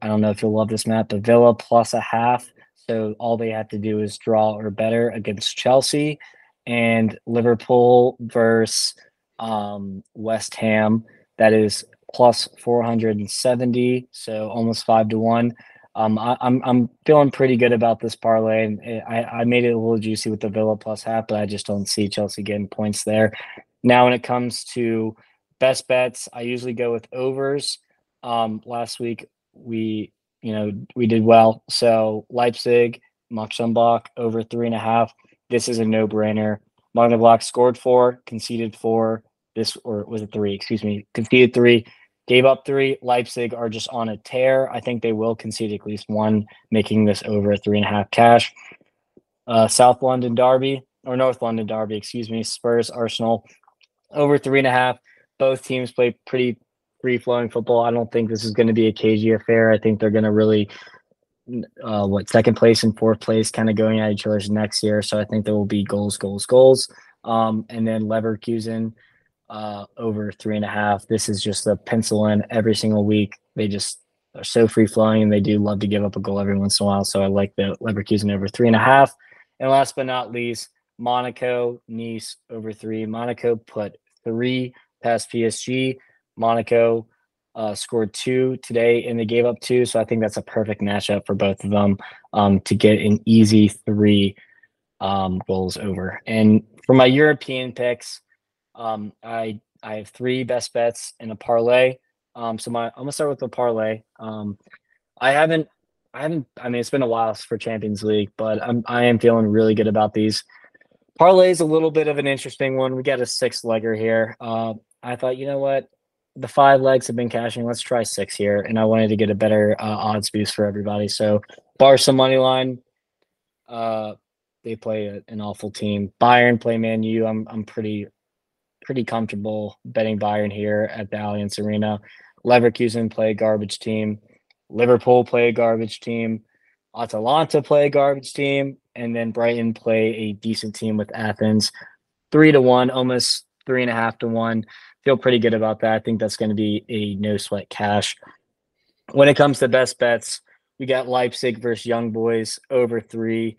I 0.00 0.08
don't 0.08 0.20
know 0.20 0.30
if 0.30 0.42
you'll 0.42 0.56
love 0.56 0.68
this 0.68 0.86
map, 0.86 1.08
but 1.08 1.20
Villa 1.20 1.54
plus 1.54 1.94
a 1.94 2.00
half. 2.00 2.50
So 2.88 3.14
all 3.18 3.36
they 3.36 3.50
have 3.50 3.68
to 3.68 3.78
do 3.78 4.00
is 4.00 4.18
draw 4.18 4.52
or 4.52 4.70
better 4.70 5.10
against 5.10 5.56
Chelsea 5.56 6.18
and 6.66 7.18
Liverpool 7.26 8.16
versus 8.20 8.94
um, 9.38 10.02
West 10.14 10.54
Ham. 10.56 11.04
That 11.38 11.52
is 11.52 11.84
plus 12.14 12.48
470. 12.58 14.08
So 14.12 14.48
almost 14.48 14.84
five 14.84 15.08
to 15.08 15.18
one. 15.18 15.54
Um, 15.96 16.18
I, 16.18 16.32
am 16.32 16.38
I'm, 16.40 16.62
I'm 16.64 16.90
feeling 17.06 17.30
pretty 17.30 17.56
good 17.56 17.72
about 17.72 18.00
this 18.00 18.16
parlay, 18.16 18.64
and 18.64 18.80
I, 19.08 19.22
I 19.22 19.44
made 19.44 19.64
it 19.64 19.70
a 19.70 19.78
little 19.78 19.98
juicy 19.98 20.28
with 20.28 20.40
the 20.40 20.48
Villa 20.48 20.76
plus 20.76 21.04
half, 21.04 21.28
but 21.28 21.38
I 21.38 21.46
just 21.46 21.66
don't 21.66 21.88
see 21.88 22.08
Chelsea 22.08 22.42
getting 22.42 22.66
points 22.68 23.04
there. 23.04 23.32
Now, 23.84 24.04
when 24.04 24.12
it 24.12 24.24
comes 24.24 24.64
to 24.74 25.14
best 25.60 25.86
bets, 25.86 26.28
I 26.32 26.40
usually 26.40 26.72
go 26.72 26.92
with 26.92 27.06
overs. 27.12 27.78
Um, 28.24 28.60
last 28.64 28.98
week, 28.98 29.26
we 29.54 30.12
you 30.42 30.52
know 30.52 30.72
we 30.94 31.06
did 31.06 31.22
well. 31.22 31.62
So 31.70 32.26
Leipzig, 32.30 33.00
Mönchengladbach 33.32 34.06
over 34.16 34.42
three 34.42 34.66
and 34.66 34.74
a 34.74 34.78
half. 34.78 35.12
This 35.50 35.68
is 35.68 35.78
a 35.78 35.84
no 35.84 36.06
brainer. 36.06 36.58
Mönchengladbach 36.96 37.42
scored 37.42 37.78
four, 37.78 38.20
conceded 38.26 38.76
four. 38.76 39.22
This 39.54 39.76
or 39.84 40.04
was 40.04 40.22
it 40.22 40.32
three? 40.32 40.54
Excuse 40.54 40.82
me, 40.82 41.06
conceded 41.14 41.54
three, 41.54 41.86
gave 42.26 42.44
up 42.44 42.64
three. 42.66 42.98
Leipzig 43.02 43.54
are 43.54 43.68
just 43.68 43.88
on 43.90 44.08
a 44.08 44.16
tear. 44.16 44.70
I 44.70 44.80
think 44.80 45.02
they 45.02 45.12
will 45.12 45.36
concede 45.36 45.72
at 45.72 45.86
least 45.86 46.06
one, 46.08 46.46
making 46.70 47.04
this 47.04 47.22
over 47.24 47.56
three 47.56 47.78
and 47.78 47.86
a 47.86 47.90
half 47.90 48.10
cash. 48.10 48.52
Uh, 49.46 49.68
South 49.68 50.02
London 50.02 50.34
Derby 50.34 50.82
or 51.04 51.16
North 51.16 51.42
London 51.42 51.66
Derby, 51.66 51.96
excuse 51.96 52.30
me. 52.30 52.42
Spurs 52.42 52.90
Arsenal 52.90 53.44
over 54.10 54.38
three 54.38 54.58
and 54.58 54.66
a 54.66 54.70
half. 54.72 54.98
Both 55.38 55.64
teams 55.64 55.92
play 55.92 56.16
pretty 56.26 56.58
free 57.04 57.18
flowing 57.18 57.50
football. 57.50 57.84
I 57.84 57.90
don't 57.90 58.10
think 58.10 58.30
this 58.30 58.44
is 58.44 58.52
going 58.52 58.68
to 58.68 58.72
be 58.72 58.86
a 58.86 58.92
cagey 58.92 59.32
affair. 59.32 59.70
I 59.70 59.76
think 59.76 60.00
they're 60.00 60.08
going 60.08 60.24
to 60.24 60.32
really, 60.32 60.70
uh, 61.82 62.06
what 62.06 62.30
second 62.30 62.54
place 62.54 62.82
and 62.82 62.98
fourth 62.98 63.20
place, 63.20 63.50
kind 63.50 63.68
of 63.68 63.76
going 63.76 64.00
at 64.00 64.10
each 64.10 64.26
other's 64.26 64.48
next 64.48 64.82
year. 64.82 65.02
So 65.02 65.20
I 65.20 65.26
think 65.26 65.44
there 65.44 65.52
will 65.52 65.66
be 65.66 65.84
goals, 65.84 66.16
goals, 66.16 66.46
goals. 66.46 66.90
Um, 67.22 67.66
and 67.68 67.86
then 67.86 68.04
Leverkusen 68.04 68.94
uh, 69.50 69.84
over 69.98 70.32
three 70.32 70.56
and 70.56 70.64
a 70.64 70.68
half. 70.68 71.06
This 71.06 71.28
is 71.28 71.42
just 71.42 71.66
a 71.66 71.76
pencil 71.76 72.26
in 72.28 72.42
every 72.48 72.74
single 72.74 73.04
week. 73.04 73.34
They 73.54 73.68
just 73.68 74.00
are 74.34 74.42
so 74.42 74.66
free 74.66 74.86
flowing 74.86 75.24
and 75.24 75.30
they 75.30 75.40
do 75.40 75.58
love 75.58 75.80
to 75.80 75.86
give 75.86 76.04
up 76.04 76.16
a 76.16 76.20
goal 76.20 76.40
every 76.40 76.58
once 76.58 76.80
in 76.80 76.84
a 76.84 76.86
while. 76.86 77.04
So 77.04 77.22
I 77.22 77.26
like 77.26 77.54
the 77.56 77.76
Leverkusen 77.82 78.34
over 78.34 78.48
three 78.48 78.66
and 78.66 78.76
a 78.76 78.78
half. 78.78 79.14
And 79.60 79.70
last 79.70 79.94
but 79.94 80.06
not 80.06 80.32
least, 80.32 80.70
Monaco, 80.96 81.82
Nice 81.86 82.38
over 82.48 82.72
three. 82.72 83.04
Monaco 83.04 83.56
put 83.56 83.98
three 84.24 84.72
past 85.02 85.30
PSG. 85.30 85.98
Monaco 86.36 87.06
uh, 87.54 87.74
scored 87.74 88.12
two 88.12 88.56
today 88.58 89.04
and 89.04 89.18
they 89.18 89.24
gave 89.24 89.46
up 89.46 89.60
two. 89.60 89.84
So 89.84 90.00
I 90.00 90.04
think 90.04 90.20
that's 90.20 90.36
a 90.36 90.42
perfect 90.42 90.80
matchup 90.80 91.26
for 91.26 91.34
both 91.34 91.62
of 91.64 91.70
them 91.70 91.98
um, 92.32 92.60
to 92.62 92.74
get 92.74 93.00
an 93.00 93.20
easy 93.24 93.68
three 93.68 94.36
um, 95.00 95.40
goals 95.46 95.76
over. 95.76 96.20
And 96.26 96.64
for 96.86 96.94
my 96.94 97.06
European 97.06 97.72
picks, 97.72 98.20
um, 98.74 99.12
I 99.22 99.60
I 99.82 99.96
have 99.96 100.08
three 100.08 100.44
best 100.44 100.72
bets 100.72 101.12
in 101.20 101.30
a 101.30 101.36
parlay. 101.36 101.98
Um, 102.34 102.58
so 102.58 102.70
my 102.70 102.86
I'm 102.86 102.92
gonna 102.96 103.12
start 103.12 103.30
with 103.30 103.38
the 103.38 103.48
parlay. 103.48 104.02
Um, 104.18 104.58
I 105.20 105.32
haven't 105.32 105.68
I 106.12 106.22
haven't 106.22 106.46
I 106.60 106.68
mean 106.68 106.80
it's 106.80 106.90
been 106.90 107.02
a 107.02 107.06
while 107.06 107.34
for 107.34 107.56
Champions 107.56 108.02
League, 108.02 108.30
but 108.36 108.62
I'm 108.62 108.82
I 108.86 109.04
am 109.04 109.18
feeling 109.18 109.46
really 109.46 109.74
good 109.74 109.88
about 109.88 110.14
these. 110.14 110.42
Parlay 111.18 111.50
is 111.50 111.60
a 111.60 111.64
little 111.64 111.92
bit 111.92 112.08
of 112.08 112.18
an 112.18 112.26
interesting 112.26 112.76
one. 112.76 112.96
We 112.96 113.04
got 113.04 113.20
a 113.20 113.26
six 113.26 113.62
legger 113.62 113.96
here. 113.96 114.36
Uh, 114.40 114.74
I 115.00 115.14
thought, 115.14 115.36
you 115.36 115.46
know 115.46 115.58
what? 115.58 115.88
The 116.36 116.48
five 116.48 116.80
legs 116.80 117.06
have 117.06 117.16
been 117.16 117.28
cashing. 117.28 117.64
Let's 117.64 117.80
try 117.80 118.02
six 118.02 118.34
here. 118.34 118.60
And 118.60 118.78
I 118.78 118.84
wanted 118.84 119.08
to 119.08 119.16
get 119.16 119.30
a 119.30 119.34
better 119.34 119.76
uh, 119.78 119.84
odds 119.84 120.30
boost 120.30 120.54
for 120.54 120.64
everybody. 120.64 121.08
So 121.08 121.42
Barca 121.78 122.12
money 122.12 122.36
line. 122.36 122.78
Uh, 123.68 124.14
they 124.64 124.76
play 124.76 125.06
a, 125.06 125.22
an 125.28 125.40
awful 125.40 125.70
team. 125.70 126.12
Bayern 126.20 126.60
play 126.60 126.78
Man 126.78 127.02
U. 127.02 127.26
I'm 127.26 127.46
I'm 127.48 127.64
pretty 127.64 128.06
pretty 128.84 129.04
comfortable 129.04 129.78
betting 129.84 130.18
Bayern 130.18 130.52
here 130.52 130.90
at 130.92 131.10
the 131.10 131.16
Allianz 131.16 131.64
Arena. 131.64 132.00
Leverkusen 132.44 133.10
play 133.10 133.30
a 133.30 133.34
garbage 133.34 133.78
team. 133.78 134.18
Liverpool 134.68 135.24
play 135.24 135.48
a 135.48 135.52
garbage 135.52 136.00
team. 136.00 136.42
Atalanta 136.96 137.62
play 137.62 137.86
a 137.86 137.90
garbage 137.90 138.32
team, 138.34 138.76
and 138.94 139.14
then 139.16 139.32
Brighton 139.32 139.74
play 139.74 140.14
a 140.14 140.32
decent 140.32 140.74
team 140.74 140.96
with 140.96 141.14
Athens. 141.14 141.72
Three 142.30 142.52
to 142.52 142.60
one, 142.60 142.90
almost 142.90 143.46
three 143.66 143.82
and 143.82 143.90
a 143.90 143.94
half 143.94 144.18
to 144.18 144.28
one 144.28 144.64
feel 145.04 145.16
pretty 145.16 145.38
good 145.38 145.54
about 145.54 145.80
that. 145.80 145.92
I 145.92 145.98
think 145.98 146.20
that's 146.20 146.36
going 146.36 146.48
to 146.48 146.54
be 146.54 146.84
a 146.88 147.14
no 147.16 147.36
sweat 147.36 147.68
cash. 147.68 148.16
When 149.12 149.28
it 149.28 149.36
comes 149.36 149.58
to 149.58 149.68
best 149.68 149.98
bets, 149.98 150.40
we 150.78 150.86
got 150.86 151.08
Leipzig 151.08 151.58
versus 151.58 151.86
Young 151.86 152.10
Boys 152.10 152.58
over 152.70 153.00
three. 153.00 153.56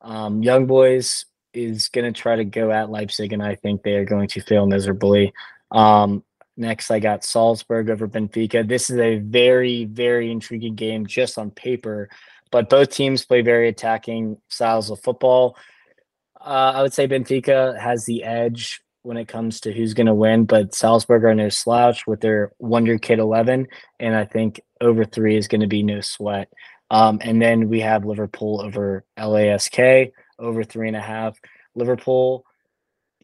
Um, 0.00 0.42
Young 0.42 0.66
Boys 0.66 1.26
is 1.52 1.88
going 1.88 2.12
to 2.12 2.18
try 2.18 2.36
to 2.36 2.44
go 2.44 2.70
at 2.70 2.90
Leipzig, 2.90 3.32
and 3.32 3.42
I 3.42 3.54
think 3.54 3.82
they 3.82 3.94
are 3.94 4.04
going 4.04 4.28
to 4.28 4.40
fail 4.40 4.66
miserably. 4.66 5.32
Um, 5.70 6.24
next, 6.56 6.90
I 6.90 6.98
got 6.98 7.24
Salzburg 7.24 7.90
over 7.90 8.08
Benfica. 8.08 8.66
This 8.66 8.90
is 8.90 8.98
a 8.98 9.18
very, 9.18 9.84
very 9.84 10.30
intriguing 10.30 10.74
game 10.74 11.06
just 11.06 11.38
on 11.38 11.50
paper, 11.50 12.08
but 12.50 12.70
both 12.70 12.90
teams 12.90 13.24
play 13.24 13.42
very 13.42 13.68
attacking 13.68 14.38
styles 14.48 14.90
of 14.90 15.00
football. 15.00 15.56
Uh, 16.40 16.72
I 16.76 16.82
would 16.82 16.92
say 16.92 17.08
Benfica 17.08 17.78
has 17.78 18.04
the 18.04 18.24
edge 18.24 18.80
when 19.06 19.16
it 19.16 19.28
comes 19.28 19.60
to 19.60 19.72
who's 19.72 19.94
going 19.94 20.08
to 20.08 20.14
win, 20.14 20.44
but 20.46 20.74
Salzburg 20.74 21.22
are 21.22 21.34
no 21.34 21.48
slouch 21.48 22.08
with 22.08 22.20
their 22.20 22.50
Wonder 22.58 22.98
Kid 22.98 23.20
11. 23.20 23.68
And 24.00 24.16
I 24.16 24.24
think 24.24 24.60
over 24.80 25.04
three 25.04 25.36
is 25.36 25.46
going 25.46 25.60
to 25.60 25.68
be 25.68 25.84
no 25.84 26.00
sweat. 26.00 26.52
Um, 26.90 27.20
and 27.22 27.40
then 27.40 27.68
we 27.68 27.80
have 27.80 28.04
Liverpool 28.04 28.60
over 28.60 29.04
LASK 29.16 30.12
over 30.40 30.64
three 30.64 30.88
and 30.88 30.96
a 30.96 31.00
half. 31.00 31.38
Liverpool, 31.76 32.44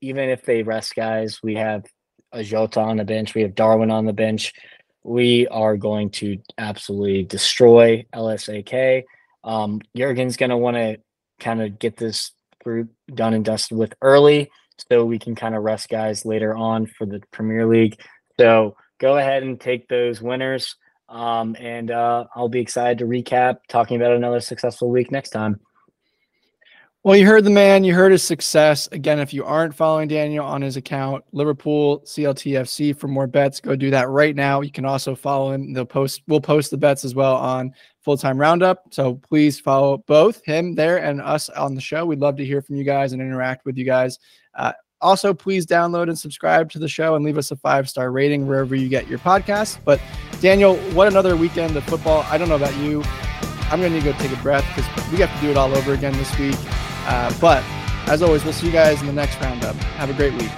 even 0.00 0.28
if 0.28 0.44
they 0.44 0.62
rest 0.62 0.94
guys, 0.94 1.42
we 1.42 1.56
have 1.56 1.84
a 2.30 2.44
Jota 2.44 2.78
on 2.78 2.96
the 2.96 3.04
bench, 3.04 3.34
we 3.34 3.42
have 3.42 3.56
Darwin 3.56 3.90
on 3.90 4.06
the 4.06 4.12
bench. 4.12 4.52
We 5.02 5.48
are 5.48 5.76
going 5.76 6.10
to 6.10 6.38
absolutely 6.58 7.24
destroy 7.24 8.06
LASK. 8.14 9.04
Um, 9.42 9.80
Jurgen's 9.96 10.36
going 10.36 10.50
to 10.50 10.56
want 10.56 10.76
to 10.76 10.98
kind 11.40 11.60
of 11.60 11.80
get 11.80 11.96
this 11.96 12.30
group 12.62 12.90
done 13.12 13.34
and 13.34 13.44
dusted 13.44 13.76
with 13.76 13.94
early 14.00 14.48
so 14.90 15.04
we 15.04 15.18
can 15.18 15.34
kind 15.34 15.54
of 15.54 15.62
rest 15.62 15.88
guys 15.88 16.24
later 16.24 16.54
on 16.56 16.86
for 16.86 17.06
the 17.06 17.20
Premier 17.30 17.66
League. 17.66 18.00
So 18.38 18.76
go 19.00 19.16
ahead 19.16 19.42
and 19.42 19.60
take 19.60 19.88
those 19.88 20.22
winners. 20.22 20.76
Um, 21.08 21.56
and 21.58 21.90
uh, 21.90 22.24
I'll 22.34 22.48
be 22.48 22.60
excited 22.60 22.98
to 22.98 23.04
recap 23.04 23.58
talking 23.68 23.96
about 23.96 24.12
another 24.12 24.40
successful 24.40 24.90
week 24.90 25.10
next 25.10 25.30
time. 25.30 25.60
Well, 27.04 27.16
you 27.16 27.26
heard 27.26 27.42
the 27.42 27.50
man, 27.50 27.82
you 27.82 27.94
heard 27.94 28.12
his 28.12 28.22
success. 28.22 28.88
Again, 28.92 29.18
if 29.18 29.34
you 29.34 29.44
aren't 29.44 29.74
following 29.74 30.06
Daniel 30.06 30.46
on 30.46 30.62
his 30.62 30.76
account, 30.76 31.24
Liverpool 31.32 31.98
CLTFC 32.02 32.96
for 32.96 33.08
more 33.08 33.26
bets, 33.26 33.58
go 33.58 33.74
do 33.74 33.90
that 33.90 34.08
right 34.08 34.36
now. 34.36 34.60
You 34.60 34.70
can 34.70 34.84
also 34.84 35.16
follow 35.16 35.50
him. 35.50 35.72
They'll 35.72 35.84
post, 35.84 36.22
we'll 36.28 36.40
post 36.40 36.70
the 36.70 36.76
bets 36.76 37.04
as 37.04 37.12
well 37.12 37.34
on 37.34 37.72
full 38.02 38.16
time 38.16 38.38
roundup. 38.38 38.84
So 38.94 39.16
please 39.16 39.58
follow 39.58 39.98
both 40.06 40.44
him 40.44 40.76
there 40.76 40.98
and 40.98 41.20
us 41.20 41.48
on 41.48 41.74
the 41.74 41.80
show. 41.80 42.06
We'd 42.06 42.20
love 42.20 42.36
to 42.36 42.44
hear 42.44 42.62
from 42.62 42.76
you 42.76 42.84
guys 42.84 43.12
and 43.12 43.20
interact 43.20 43.64
with 43.64 43.76
you 43.76 43.84
guys. 43.84 44.20
Uh, 44.54 44.72
also, 45.00 45.34
please 45.34 45.66
download 45.66 46.04
and 46.04 46.16
subscribe 46.16 46.70
to 46.70 46.78
the 46.78 46.86
show 46.86 47.16
and 47.16 47.24
leave 47.24 47.36
us 47.36 47.50
a 47.50 47.56
five 47.56 47.88
star 47.88 48.12
rating 48.12 48.46
wherever 48.46 48.76
you 48.76 48.88
get 48.88 49.08
your 49.08 49.18
podcast. 49.18 49.78
But 49.84 50.00
Daniel, 50.40 50.76
what 50.92 51.08
another 51.08 51.34
weekend 51.34 51.76
of 51.76 51.82
football. 51.82 52.24
I 52.30 52.38
don't 52.38 52.48
know 52.48 52.54
about 52.54 52.76
you. 52.76 53.02
I'm 53.72 53.80
going 53.80 53.90
to 53.90 53.98
need 53.98 54.04
to 54.04 54.12
go 54.12 54.18
take 54.18 54.38
a 54.38 54.40
breath 54.40 54.64
because 54.76 55.10
we 55.10 55.18
have 55.18 55.34
to 55.34 55.40
do 55.40 55.50
it 55.50 55.56
all 55.56 55.74
over 55.74 55.94
again 55.94 56.12
this 56.12 56.38
week. 56.38 56.54
Uh, 57.06 57.32
but 57.40 57.62
as 58.08 58.22
always, 58.22 58.44
we'll 58.44 58.52
see 58.52 58.66
you 58.66 58.72
guys 58.72 59.00
in 59.00 59.06
the 59.06 59.12
next 59.12 59.40
roundup. 59.40 59.76
Have 59.96 60.10
a 60.10 60.14
great 60.14 60.32
week. 60.34 60.50